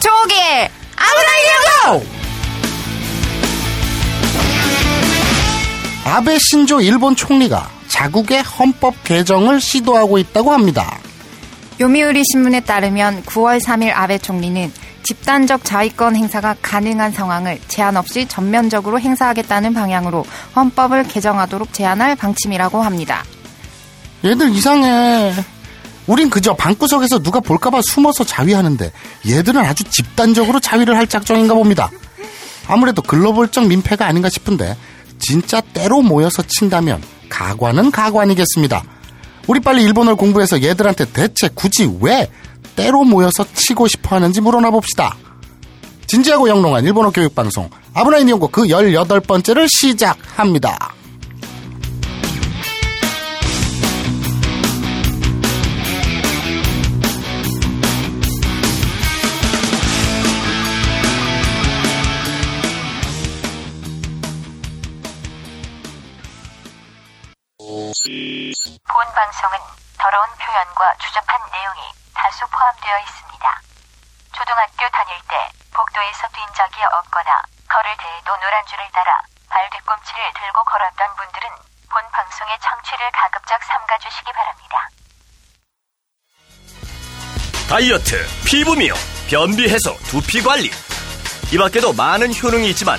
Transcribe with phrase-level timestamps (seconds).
[0.00, 0.34] 조기
[0.96, 2.06] 아무나 이려고
[6.04, 10.98] 아베 신조 일본 총리가 자국의 헌법 개정을 시도하고 있다고 합니다.
[11.80, 14.72] 요미우리 신문에 따르면 9월 3일 아베 총리는
[15.04, 23.24] 집단적 자위권 행사가 가능한 상황을 제한 없이 전면적으로 행사하겠다는 방향으로 헌법을 개정하도록 제안할 방침이라고 합니다.
[24.24, 25.32] 얘들 이상해.
[26.06, 28.92] 우린 그저 방구석에서 누가 볼까봐 숨어서 자위하는데
[29.28, 31.90] 얘들은 아주 집단적으로 자위를 할 작정인가 봅니다.
[32.66, 34.76] 아무래도 글로벌적 민폐가 아닌가 싶은데
[35.18, 38.82] 진짜 때로 모여서 친다면 가관은 가관이겠습니다.
[39.46, 42.30] 우리 빨리 일본어를 공부해서 얘들한테 대체 굳이 왜
[42.76, 45.16] 때로 모여서 치고 싶어 하는지 물어나 봅시다.
[46.06, 50.94] 진지하고 영롱한 일본어 교육방송 아브라인 연구 그 18번째를 시작합니다.
[68.02, 69.58] 본 방송은
[69.96, 71.80] 더러운 표현과 추접한 내용이
[72.14, 73.60] 다수 포함되어 있습니다.
[74.34, 75.36] 초등학교 다닐 때
[75.70, 77.30] 복도에서 뛴 적이 없거나
[77.70, 81.48] 걸을 때에도 노란 줄을 따라 발 뒤꿈치를 들고 걸었던 분들은
[81.90, 84.88] 본 방송의 청취를 가급적 삼가주시기 바랍니다.
[87.70, 88.98] 다이어트, 피부 미용,
[89.30, 90.70] 변비 해소, 두피 관리.
[91.52, 92.98] 이 밖에도 많은 효능이 있지만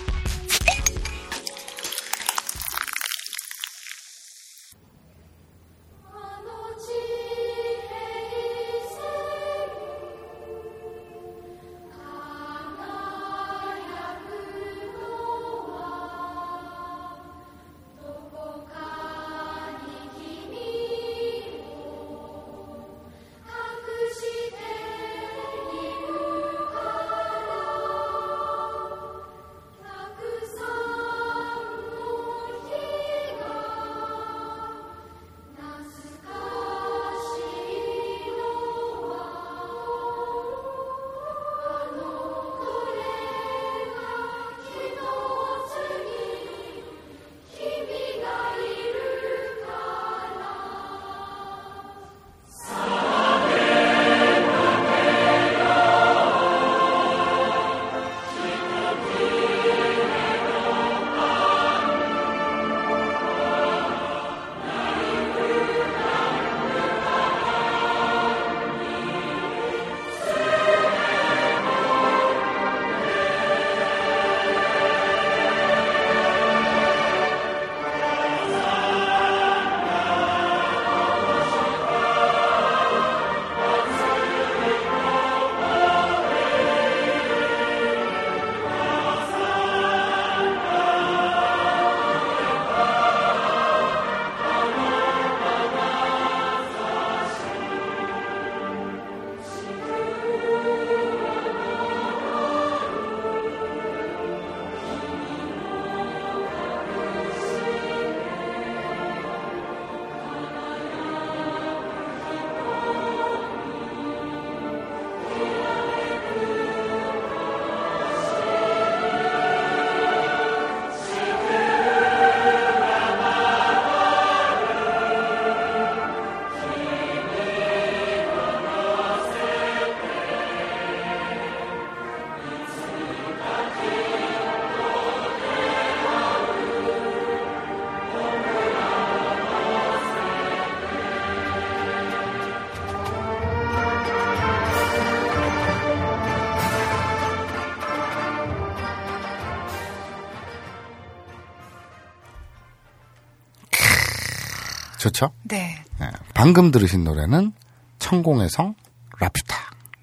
[156.41, 157.53] 방금 들으신 노래는
[157.99, 158.73] 천공의 성
[159.19, 159.55] 라퓨타.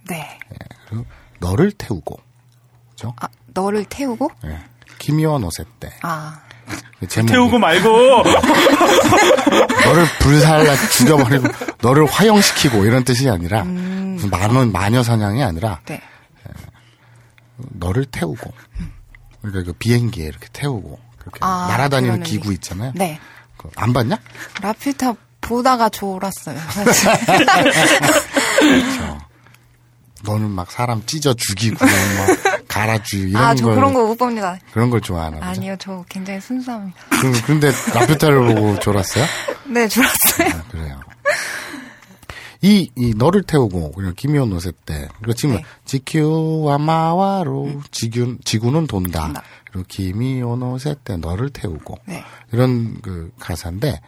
[0.09, 0.39] 네.
[0.89, 1.05] 그리고
[1.41, 2.17] 너를 태우고.
[2.91, 3.13] 그죠?
[3.21, 4.31] 아, 너를 태우고?
[4.45, 4.61] 예.
[5.01, 5.91] 김이원 오세 때.
[6.03, 6.41] 아.
[7.09, 7.89] 제목이 태우고 말고
[9.85, 11.49] 너를 불살라 죽여버리고
[11.81, 16.01] 너를 화형시키고 이런 뜻이 아니라 무슨 만원 마녀 사냥이 아니라 네.
[17.57, 18.53] 너를 태우고
[19.41, 22.53] 그러니까 그 비행기에 이렇게 태우고 그렇게 아, 날아다니는 기구.
[22.53, 22.93] 있잖아요.
[22.95, 23.19] 네.
[23.77, 24.19] 안 봤냐?
[24.61, 25.15] 라퓨타
[25.49, 26.59] 보다가 졸았어요.
[26.71, 27.11] 사실.
[30.25, 34.59] 너는 막 사람 찢어 죽이고 막 갈아주고 이런 아, 저 걸 그런 거 못 봅니다.
[34.73, 35.47] 그런 걸 좋아하나 보죠.
[35.49, 36.99] 아니요, 저 굉장히 순수합니다.
[37.09, 39.25] 그, 근데 라퓨타를 보고 졸았어요?
[39.67, 40.49] 네, 졸았어요.
[40.49, 41.01] 아, 그래요.
[42.61, 45.07] 이, 이, 너를 태우고, 그냥 기미오 노세 때.
[45.21, 45.65] 그리고 지금, 네.
[45.85, 49.21] 지큐와 마와로, 지구, 지구는 돈다.
[49.27, 49.43] 돈다.
[49.71, 51.97] 그리고 기미오 노세 때 너를 태우고.
[52.07, 52.25] 네.
[52.53, 54.01] 이런 그 가사인데,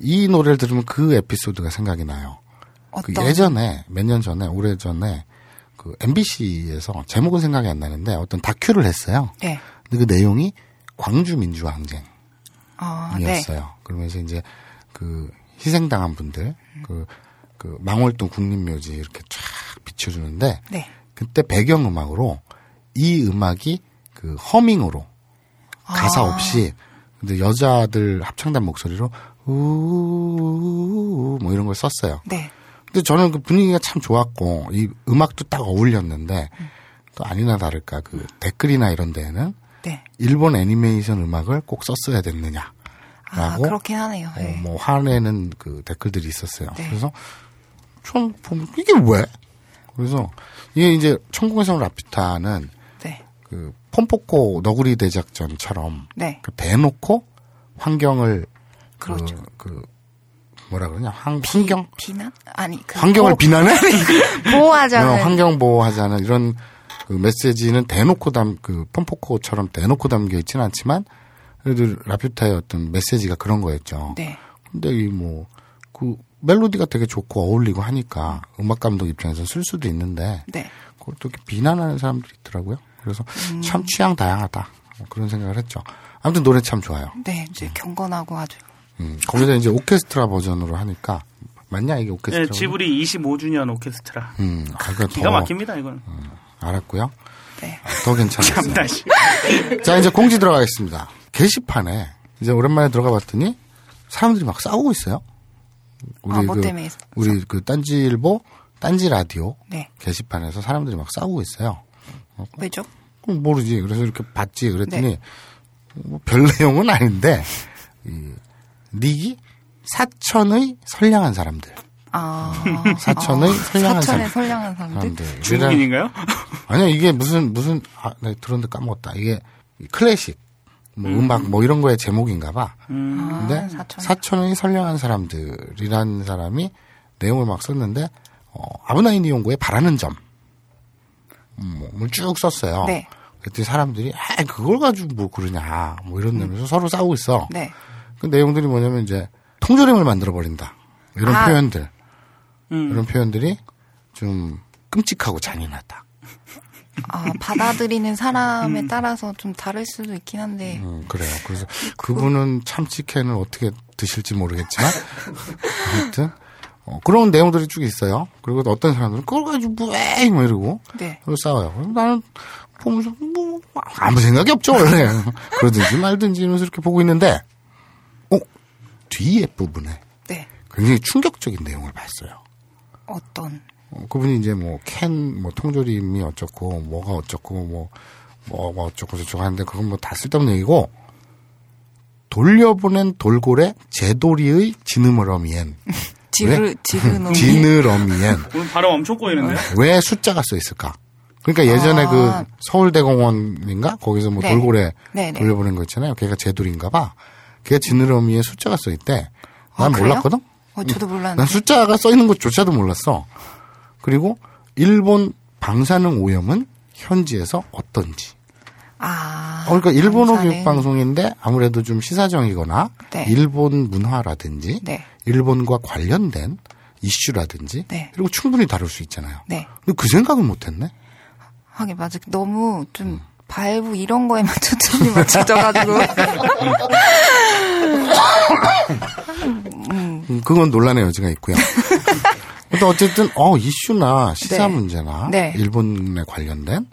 [0.00, 2.38] 이 노래를 들으면 그 에피소드가 생각이 나요.
[3.04, 3.12] 그?
[3.24, 5.24] 예전에, 몇 년 전에, 오래 전에,
[5.76, 9.30] 그 MBC에서, 제목은 생각이 안 나는데, 어떤 다큐를 했어요.
[9.40, 9.60] 네.
[9.88, 10.52] 근데 그 내용이
[10.96, 12.02] 광주 민주항쟁.
[12.80, 13.24] 어, 네.
[13.36, 13.70] 이었어요.
[13.82, 14.42] 그러면서 이제
[14.92, 15.30] 그
[15.64, 16.54] 희생당한 분들
[16.86, 17.04] 그,
[17.58, 19.40] 그 망월동 국립묘지 이렇게 쫙
[19.84, 20.86] 비춰주는데 네.
[21.14, 22.40] 그때 배경 음악으로
[22.94, 23.80] 이 음악이
[24.14, 25.06] 그 허밍으로
[25.84, 26.24] 가사 아.
[26.32, 26.72] 없이
[27.18, 29.10] 근데 여자들 합창단 목소리로
[29.46, 32.20] 우뭐 이런 걸 썼어요.
[32.26, 32.50] 네.
[32.86, 36.48] 근데 저는 그 분위기가 참 좋았고 이 음악도 딱 어울렸는데
[37.14, 40.04] 또 아니나 다를까 그 댓글이나 이런 데에는 네.
[40.18, 42.72] 일본 애니메이션 음악을 꼭 썼어야 됐느냐.
[43.30, 44.28] 아, 라고 그렇긴 하네요.
[44.28, 44.60] 어, 네.
[44.62, 46.68] 뭐 화내는 그 댓글들이 있었어요.
[46.76, 46.88] 네.
[46.88, 47.12] 그래서
[48.02, 49.24] 좀 보면 이게 왜?
[49.94, 50.30] 그래서
[50.74, 52.70] 이게 이제 천국에서 온 라피타는
[53.04, 53.24] 네.
[53.44, 56.40] 그 폼포코 너구리 대작전처럼 네.
[56.42, 57.24] 그 대놓고
[57.76, 58.46] 환경을
[59.00, 59.36] 그, 그렇죠.
[59.56, 59.82] 그
[60.70, 62.30] 뭐라 그러냐 환, 환경 비난?
[62.54, 63.74] 아니, 그 환경을 보- 비난해?
[64.52, 65.08] 보호하자는.
[65.08, 66.54] 어, 환경 보호하자는 이런
[67.08, 71.04] 그 메시지는 대놓고 담, 그 pom포코처럼 대놓고 담겨 있지는 않지만
[71.64, 74.14] 그래도 라퓨타의 어떤 메시지가 그런 거였죠.
[74.16, 74.38] 네.
[74.70, 75.46] 근데 이 뭐,
[75.92, 80.70] 그 멜로디가 되게 좋고 어울리고 하니까 음악 감독 입장에서 쓸 수도 있는데 네.
[81.00, 82.76] 그걸 또 비난하는 사람들이 있더라고요.
[83.02, 83.60] 그래서 음.
[83.60, 84.68] 참 취향 다양하다.
[84.98, 85.82] 뭐 그런 생각을 했죠.
[86.22, 87.10] 아무튼 노래 참 좋아요.
[87.24, 88.56] 네, 이제 경건하고 아주.
[89.00, 91.22] 음, 거기다 이제 오케스트라 버전으로 하니까
[91.70, 92.44] 맞냐 이게 오케스트라?
[92.46, 92.50] 네?
[92.50, 94.34] 지브리 25주년 오케스트라.
[94.40, 96.00] 음, 아, 그러니까 기가 더 막힙니다, 이건.
[96.60, 97.10] 알았고요.
[97.62, 97.78] 네.
[98.04, 98.74] 더 괜찮았어요.
[99.84, 101.08] 자, 이제 공지 들어가겠습니다.
[101.32, 102.08] 게시판에
[102.40, 103.56] 이제 오랜만에 들어가 봤더니
[104.08, 105.20] 사람들이 막 싸우고 있어요.
[106.22, 106.88] 우리 아, 뭐 그 때문에?
[107.16, 108.40] 우리 그 딴지일보
[108.80, 109.88] 딴지 라디오 네.
[110.00, 111.82] 게시판에서 사람들이 막 싸우고 있어요.
[112.58, 112.82] 왜죠?
[113.22, 113.78] 그럼 모르지.
[113.82, 114.70] 그래서 이렇게 봤지.
[114.70, 115.18] 그랬더니 네.
[115.94, 117.42] 뭐 별 내용은 아닌데
[118.06, 118.32] 이
[118.94, 119.36] 닉이
[119.84, 121.74] 사천의 선량한 사람들.
[122.12, 122.52] 아.
[122.98, 124.28] 사천의 선량한 사천의 사람.
[124.28, 125.00] 선량한 사람들?
[125.00, 125.42] 사람들.
[125.42, 126.10] 중국인인가요?
[126.66, 129.12] 아니요, 이게 무슨, 무슨, 아, 나 들었는데 까먹었다.
[129.16, 129.40] 이게
[129.92, 130.38] 클래식,
[130.96, 131.30] 뭐 음.
[131.30, 132.74] 악뭐 이런 거의 제목인가 봐.
[132.86, 134.04] 근데 아, 사천.
[134.04, 136.70] 사천 의 선량한 사람들이라는 사람이
[137.18, 138.08] 내용을 막 썼는데,
[138.52, 140.14] 어, 아브나인 이용고의 바라는 점.
[141.58, 142.84] 음, 뭐쭉 썼어요.
[142.86, 143.06] 네.
[143.40, 145.96] 그랬더니 사람들이, 아, 그걸 가지고 뭐 그러냐.
[146.04, 147.48] 뭐 이런 내면서 서로 싸우고 있어.
[147.50, 147.70] 네.
[148.20, 149.28] 그 내용들이 뭐냐면 이제
[149.60, 150.74] 통조림을 만들어 버린다.
[151.16, 151.46] 이런 아.
[151.46, 151.88] 표현들.
[152.72, 152.90] 음.
[152.92, 153.58] 이런 표현들이
[154.12, 156.04] 좀 끔찍하고 잔인하다.
[157.08, 160.80] 아, 받아들이는 사람에 따라서 좀 다를 수도 있긴 한데.
[160.82, 161.30] 음, 그래요.
[161.46, 164.90] 그래서 그분은 참치캔을 어떻게 드실지 모르겠지만
[165.94, 166.30] 아무튼
[166.84, 168.28] 어, 그런 내용들이 쭉 있어요.
[168.42, 171.20] 그리고 또 어떤 사람들은 그걸 가지고 뭐에 뭐 이러고 네.
[171.24, 171.90] 그리고 싸워요.
[171.94, 172.22] 나는
[172.80, 173.60] 보면서 뭐
[173.98, 175.06] 아무 생각이 없죠 원래
[175.60, 177.40] 그러든지 말든지 이러면서 이렇게 보고 있는데 어
[179.10, 180.46] 뒤에 부분에 네.
[180.72, 182.38] 굉장히 충격적인 내용을 봤어요.
[183.06, 183.60] 어떤.
[183.90, 187.88] 어, 그분이 이제 뭐 캔 뭐 통조림이 어쩌고 뭐가 어쩌고 뭐
[188.46, 190.90] 뭐가 어쩌고 저쩌고 하는데 그건 뭐 다 쓸데없는 얘기고
[192.28, 195.76] 돌려보낸 돌고래 제돌이의 지느러미엔
[196.30, 196.74] 지르.
[196.84, 199.58] 지느러미엔 오늘 바람 엄청 꼬이는데요?
[199.78, 200.94] 왜 숫자가 써 있을까?
[201.42, 202.08] 그러니까 예전에 아.
[202.08, 204.50] 그 서울대공원인가 거기서 뭐 네.
[204.50, 205.38] 돌고래 네, 네.
[205.38, 206.14] 돌려보낸 거 있잖아요.
[206.14, 207.14] 걔가 제돌인가 봐.
[207.64, 209.30] 걔가 지느러미에 숫자가 써 있대.
[209.76, 209.98] 난 아?
[209.98, 210.40] 몰랐거든.
[210.74, 211.36] 어, 저도 몰랐는데.
[211.36, 213.26] 난 숫자가 써 있는 것조차도 몰랐어.
[214.02, 214.38] 그리고
[214.76, 218.32] 일본 방사능 오염은 현지에서 어떤지.
[218.98, 219.64] 아.
[219.66, 220.50] 어, 그러니까 일본어 방사능.
[220.52, 223.26] 교육 방송인데 아무래도 좀 시사적이거나 네.
[223.28, 225.04] 일본 문화라든지 네.
[225.24, 226.58] 일본과 관련된
[227.02, 228.10] 이슈라든지 네.
[228.12, 229.38] 그리고 충분히 다룰 수 있잖아요.
[229.48, 229.66] 네.
[229.84, 230.90] 근데 그 생각은 못했네.
[231.70, 232.18] 하긴 맞아.
[232.26, 233.20] 너무 좀 음.
[233.50, 235.92] 발부 이런 거에만 초점이 맞춰져가지고.
[239.92, 241.56] 음, 그건 논란의 여지가 있고요.
[242.70, 244.74] 근데 어쨌든 어 이슈나 시사 네.
[244.74, 245.52] 문제나 네.
[245.56, 246.86] 일본에 관련된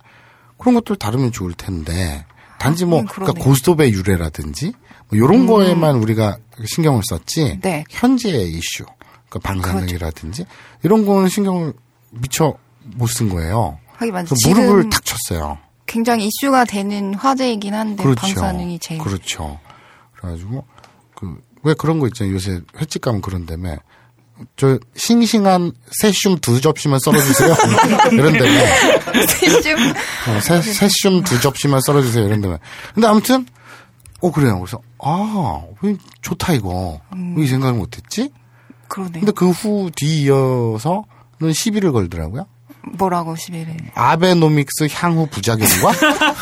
[0.58, 2.26] 그런 것들 다루면 좋을 텐데
[2.58, 3.44] 단지 뭐 음, 그러니까.
[3.44, 4.74] 고스톱의 유래라든지
[5.10, 7.84] 뭐 이런 거에만 우리가 신경을 썼지 네.
[7.92, 8.86] 현재의 이슈
[9.30, 10.46] 그러니까 방사능이라든지
[10.84, 11.74] 이런 거는 신경을
[12.10, 12.56] 미처
[12.96, 13.78] 못 쓴 거예요.
[13.98, 14.14] 하긴.
[14.14, 15.60] 그래서 무릎을 탁 쳤어요.
[15.88, 19.60] 굉장히 이슈가 되는 화제이긴 한데 방사능이 제일 그렇죠.
[20.16, 20.64] 그래가지고
[21.16, 22.34] 그 왜 그런 거 있잖아요.
[22.36, 23.76] 요새 횟집 가면 그런다며
[24.56, 27.56] 저 싱싱한 새슘 두 접시만 썰어주세요.
[28.14, 28.66] 이런 데면
[29.28, 32.26] 세슘 어, 새, 새슘 두 접시만 썰어주세요.
[32.26, 32.60] 이런 데면
[32.94, 33.46] 근데 아무튼
[34.22, 34.60] 어 그래요.
[34.60, 37.02] 그래서 아왜 좋다 이거
[37.36, 38.32] 왜이 생각을 못했지?
[38.88, 39.12] 그러네.
[39.20, 42.46] 근데 그 후 뒤이어서는 시비를 걸더라고요.
[42.94, 43.76] 뭐라고 시비를?
[43.94, 45.92] 아베노믹스 향후 부작용과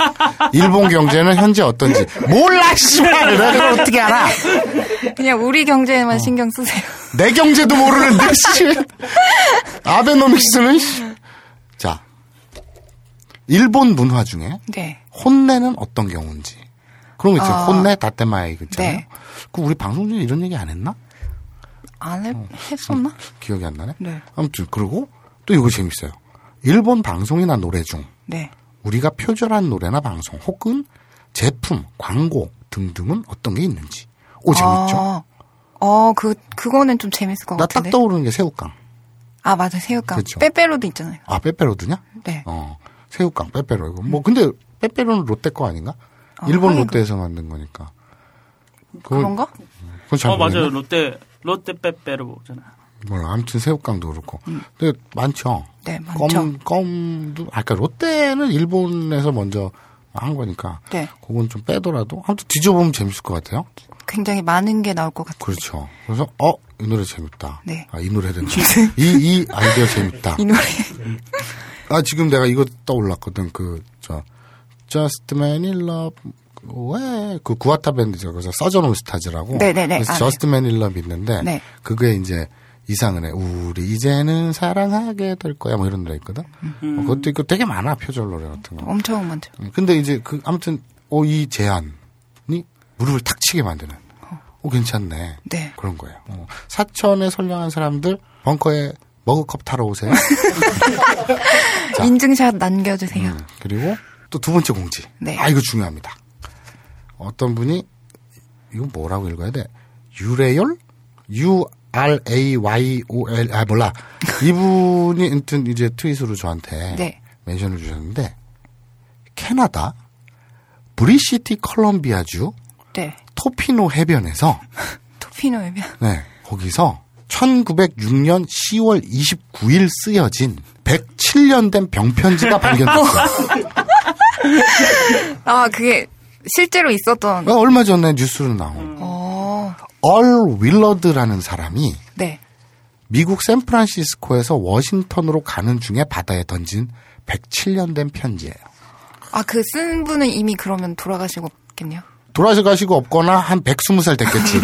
[0.54, 4.28] 일본 경제는 현재 어떤지 몰라 씨발 내가 그걸 어떻게 알아?
[5.16, 5.66] 그냥 우리 어.
[5.66, 6.82] 경제에만 신경 쓰세요.
[7.18, 8.24] 내 경제도 모르는데
[8.54, 8.76] 씨.
[9.84, 11.04] 아베노믹스는 씨.
[11.78, 12.02] 자
[13.48, 15.00] 일본 문화 중에 네.
[15.24, 16.58] 혼내는 어떤 경우인지
[17.18, 17.54] 그런 거 있죠.
[17.54, 17.66] 아.
[17.66, 18.92] 혼내 다테마이 그 있잖아요.
[18.98, 19.08] 네.
[19.52, 20.96] 그 우리 방송 중에 이런 얘기 안 했나?
[22.00, 22.34] 안 해,
[22.72, 23.14] 했었나?
[23.40, 23.94] 기억이 안 나네.
[24.00, 24.22] 네.
[24.36, 25.08] 아무튼 그리고
[25.46, 26.12] 또 이거 재밌어요.
[26.66, 28.50] 일본 방송이나 노래 중 네.
[28.84, 30.86] 우리가 표절한 노래나 방송 혹은
[31.34, 34.08] 제품, 광고 등등은 어떤 게 있는지.
[34.44, 34.98] 오 재밌죠.
[34.98, 35.24] 아,
[35.80, 37.90] 어, 그, 그거는 좀 재밌을 것나딱 같은데.
[37.92, 38.72] 떠오르는 게 새우깡.
[39.44, 39.80] 아, 맞아.
[39.80, 40.18] 새우깡.
[40.18, 40.40] 그쵸.
[40.40, 41.20] 빼빼로도 있잖아요.
[41.26, 42.02] 아 빼빼로드냐?
[42.24, 42.44] 네.
[42.46, 42.78] 어
[43.10, 44.48] 새우깡 빼빼로 이거 뭐 근데
[44.80, 45.94] 빼빼로는 롯데 거 아닌가?
[46.38, 47.92] 아, 일본 하긴 롯데에서 만든 거니까.
[49.04, 49.46] 그걸- 그런가?
[50.06, 50.70] 그건 잘어 맞아요.
[50.70, 50.74] 모르겠네.
[50.74, 52.62] 롯데 롯데 빼빼로잖아.
[53.08, 53.32] 몰라.
[53.34, 54.40] 아무튼 새우깡도 그렇고.
[54.78, 55.66] 근데 많죠.
[55.68, 55.84] 음.
[55.86, 56.28] 네, 많죠.
[56.28, 59.72] 껌 껌도 아까 롯데는 일본에서 먼저
[60.14, 60.80] 한 거니까.
[60.92, 61.08] 네.
[61.26, 63.66] 그건 좀 빼더라도 아무튼 뒤져보면 재밌을 것 같아요.
[64.08, 65.40] 굉장히 많은 게 나올 것 같아요.
[65.46, 65.90] 그렇죠.
[66.06, 67.62] 그래서 어 이 노래 재밌다.
[67.64, 67.88] 네.
[67.92, 68.48] 아 이 노래는
[69.00, 70.36] 이이 아이디어 재밌다.
[70.40, 70.60] 이 노래.
[71.90, 73.52] 아 지금 내가 이거 떠올랐거든.
[73.52, 74.22] 그 저
[74.88, 76.16] Just Man in Love
[76.68, 78.32] 왜 그 구아타 밴드죠.
[78.34, 79.58] 그래서 서전 올스타즈라고.
[79.58, 80.20] 네네네, 그래서 알아요.
[80.30, 81.62] Just Man in Love 있는데 네.
[81.82, 82.48] 그게 이제
[82.88, 83.30] 이상은 해.
[83.32, 85.76] 우리 이제는 사랑하게 될 거야.
[85.78, 86.44] 뭐 이런 노래 있거든.
[86.44, 88.86] 어, 그것도 있고 되게 많아 표절 노래 같은 거.
[88.86, 89.52] 엄청 많죠.
[89.74, 91.92] 근데 이제 그 아무튼 어, 이 제안이
[92.98, 93.96] 무릎을 탁 치게 만드는.
[94.62, 95.38] 어 괜찮네.
[95.46, 95.74] 네.
[95.78, 96.18] 그런 거예요.
[96.28, 98.94] 어, 사천에 선량한 사람들 벙커에
[99.26, 100.12] 머그컵 타러 오세요.
[101.98, 102.04] 자.
[102.04, 103.30] 인증샷 남겨주세요.
[103.32, 103.96] 음, 그리고
[104.30, 105.04] 또 두 번째 공지.
[105.20, 105.38] 네.
[105.38, 106.16] 아 이거 중요합니다.
[107.18, 107.84] 어떤 분이
[108.74, 109.64] 이거 뭐라고 읽어야 돼?
[110.20, 110.78] 유레열?
[111.32, 111.64] U
[111.96, 113.94] R A Y O L 아 몰라.
[114.44, 117.22] 이분이 아무튼 이제 트윗으로 저한테 네.
[117.46, 118.36] 멘션을 주셨는데
[119.36, 119.94] 캐나다
[120.96, 122.52] 브리티시 컬럼비아주
[122.94, 123.16] 네.
[123.36, 124.60] 토피노 해변에서
[125.20, 125.84] 토피노 해변.
[126.00, 133.70] 네, 거기서 1906년 10월 29일 쓰여진 107년 된 병편지가 발견됐어요.
[135.44, 136.06] 아, 그게
[136.48, 137.50] 실제로 있었던.
[137.50, 138.95] 어, 얼마 전에 뉴스로 나온 어,
[140.08, 142.40] 얼 윌러드라는 사람이 네.
[143.08, 146.90] 미국 샌프란시스코에서 워싱턴으로 가는 중에 바다에 던진
[147.26, 148.54] 107년 된 편지예요.
[149.32, 152.02] 아, 그 쓴 분은 이미 그러면 돌아가시겠네요.
[152.34, 154.62] 돌아가시고 없거나 한 120살 됐겠지.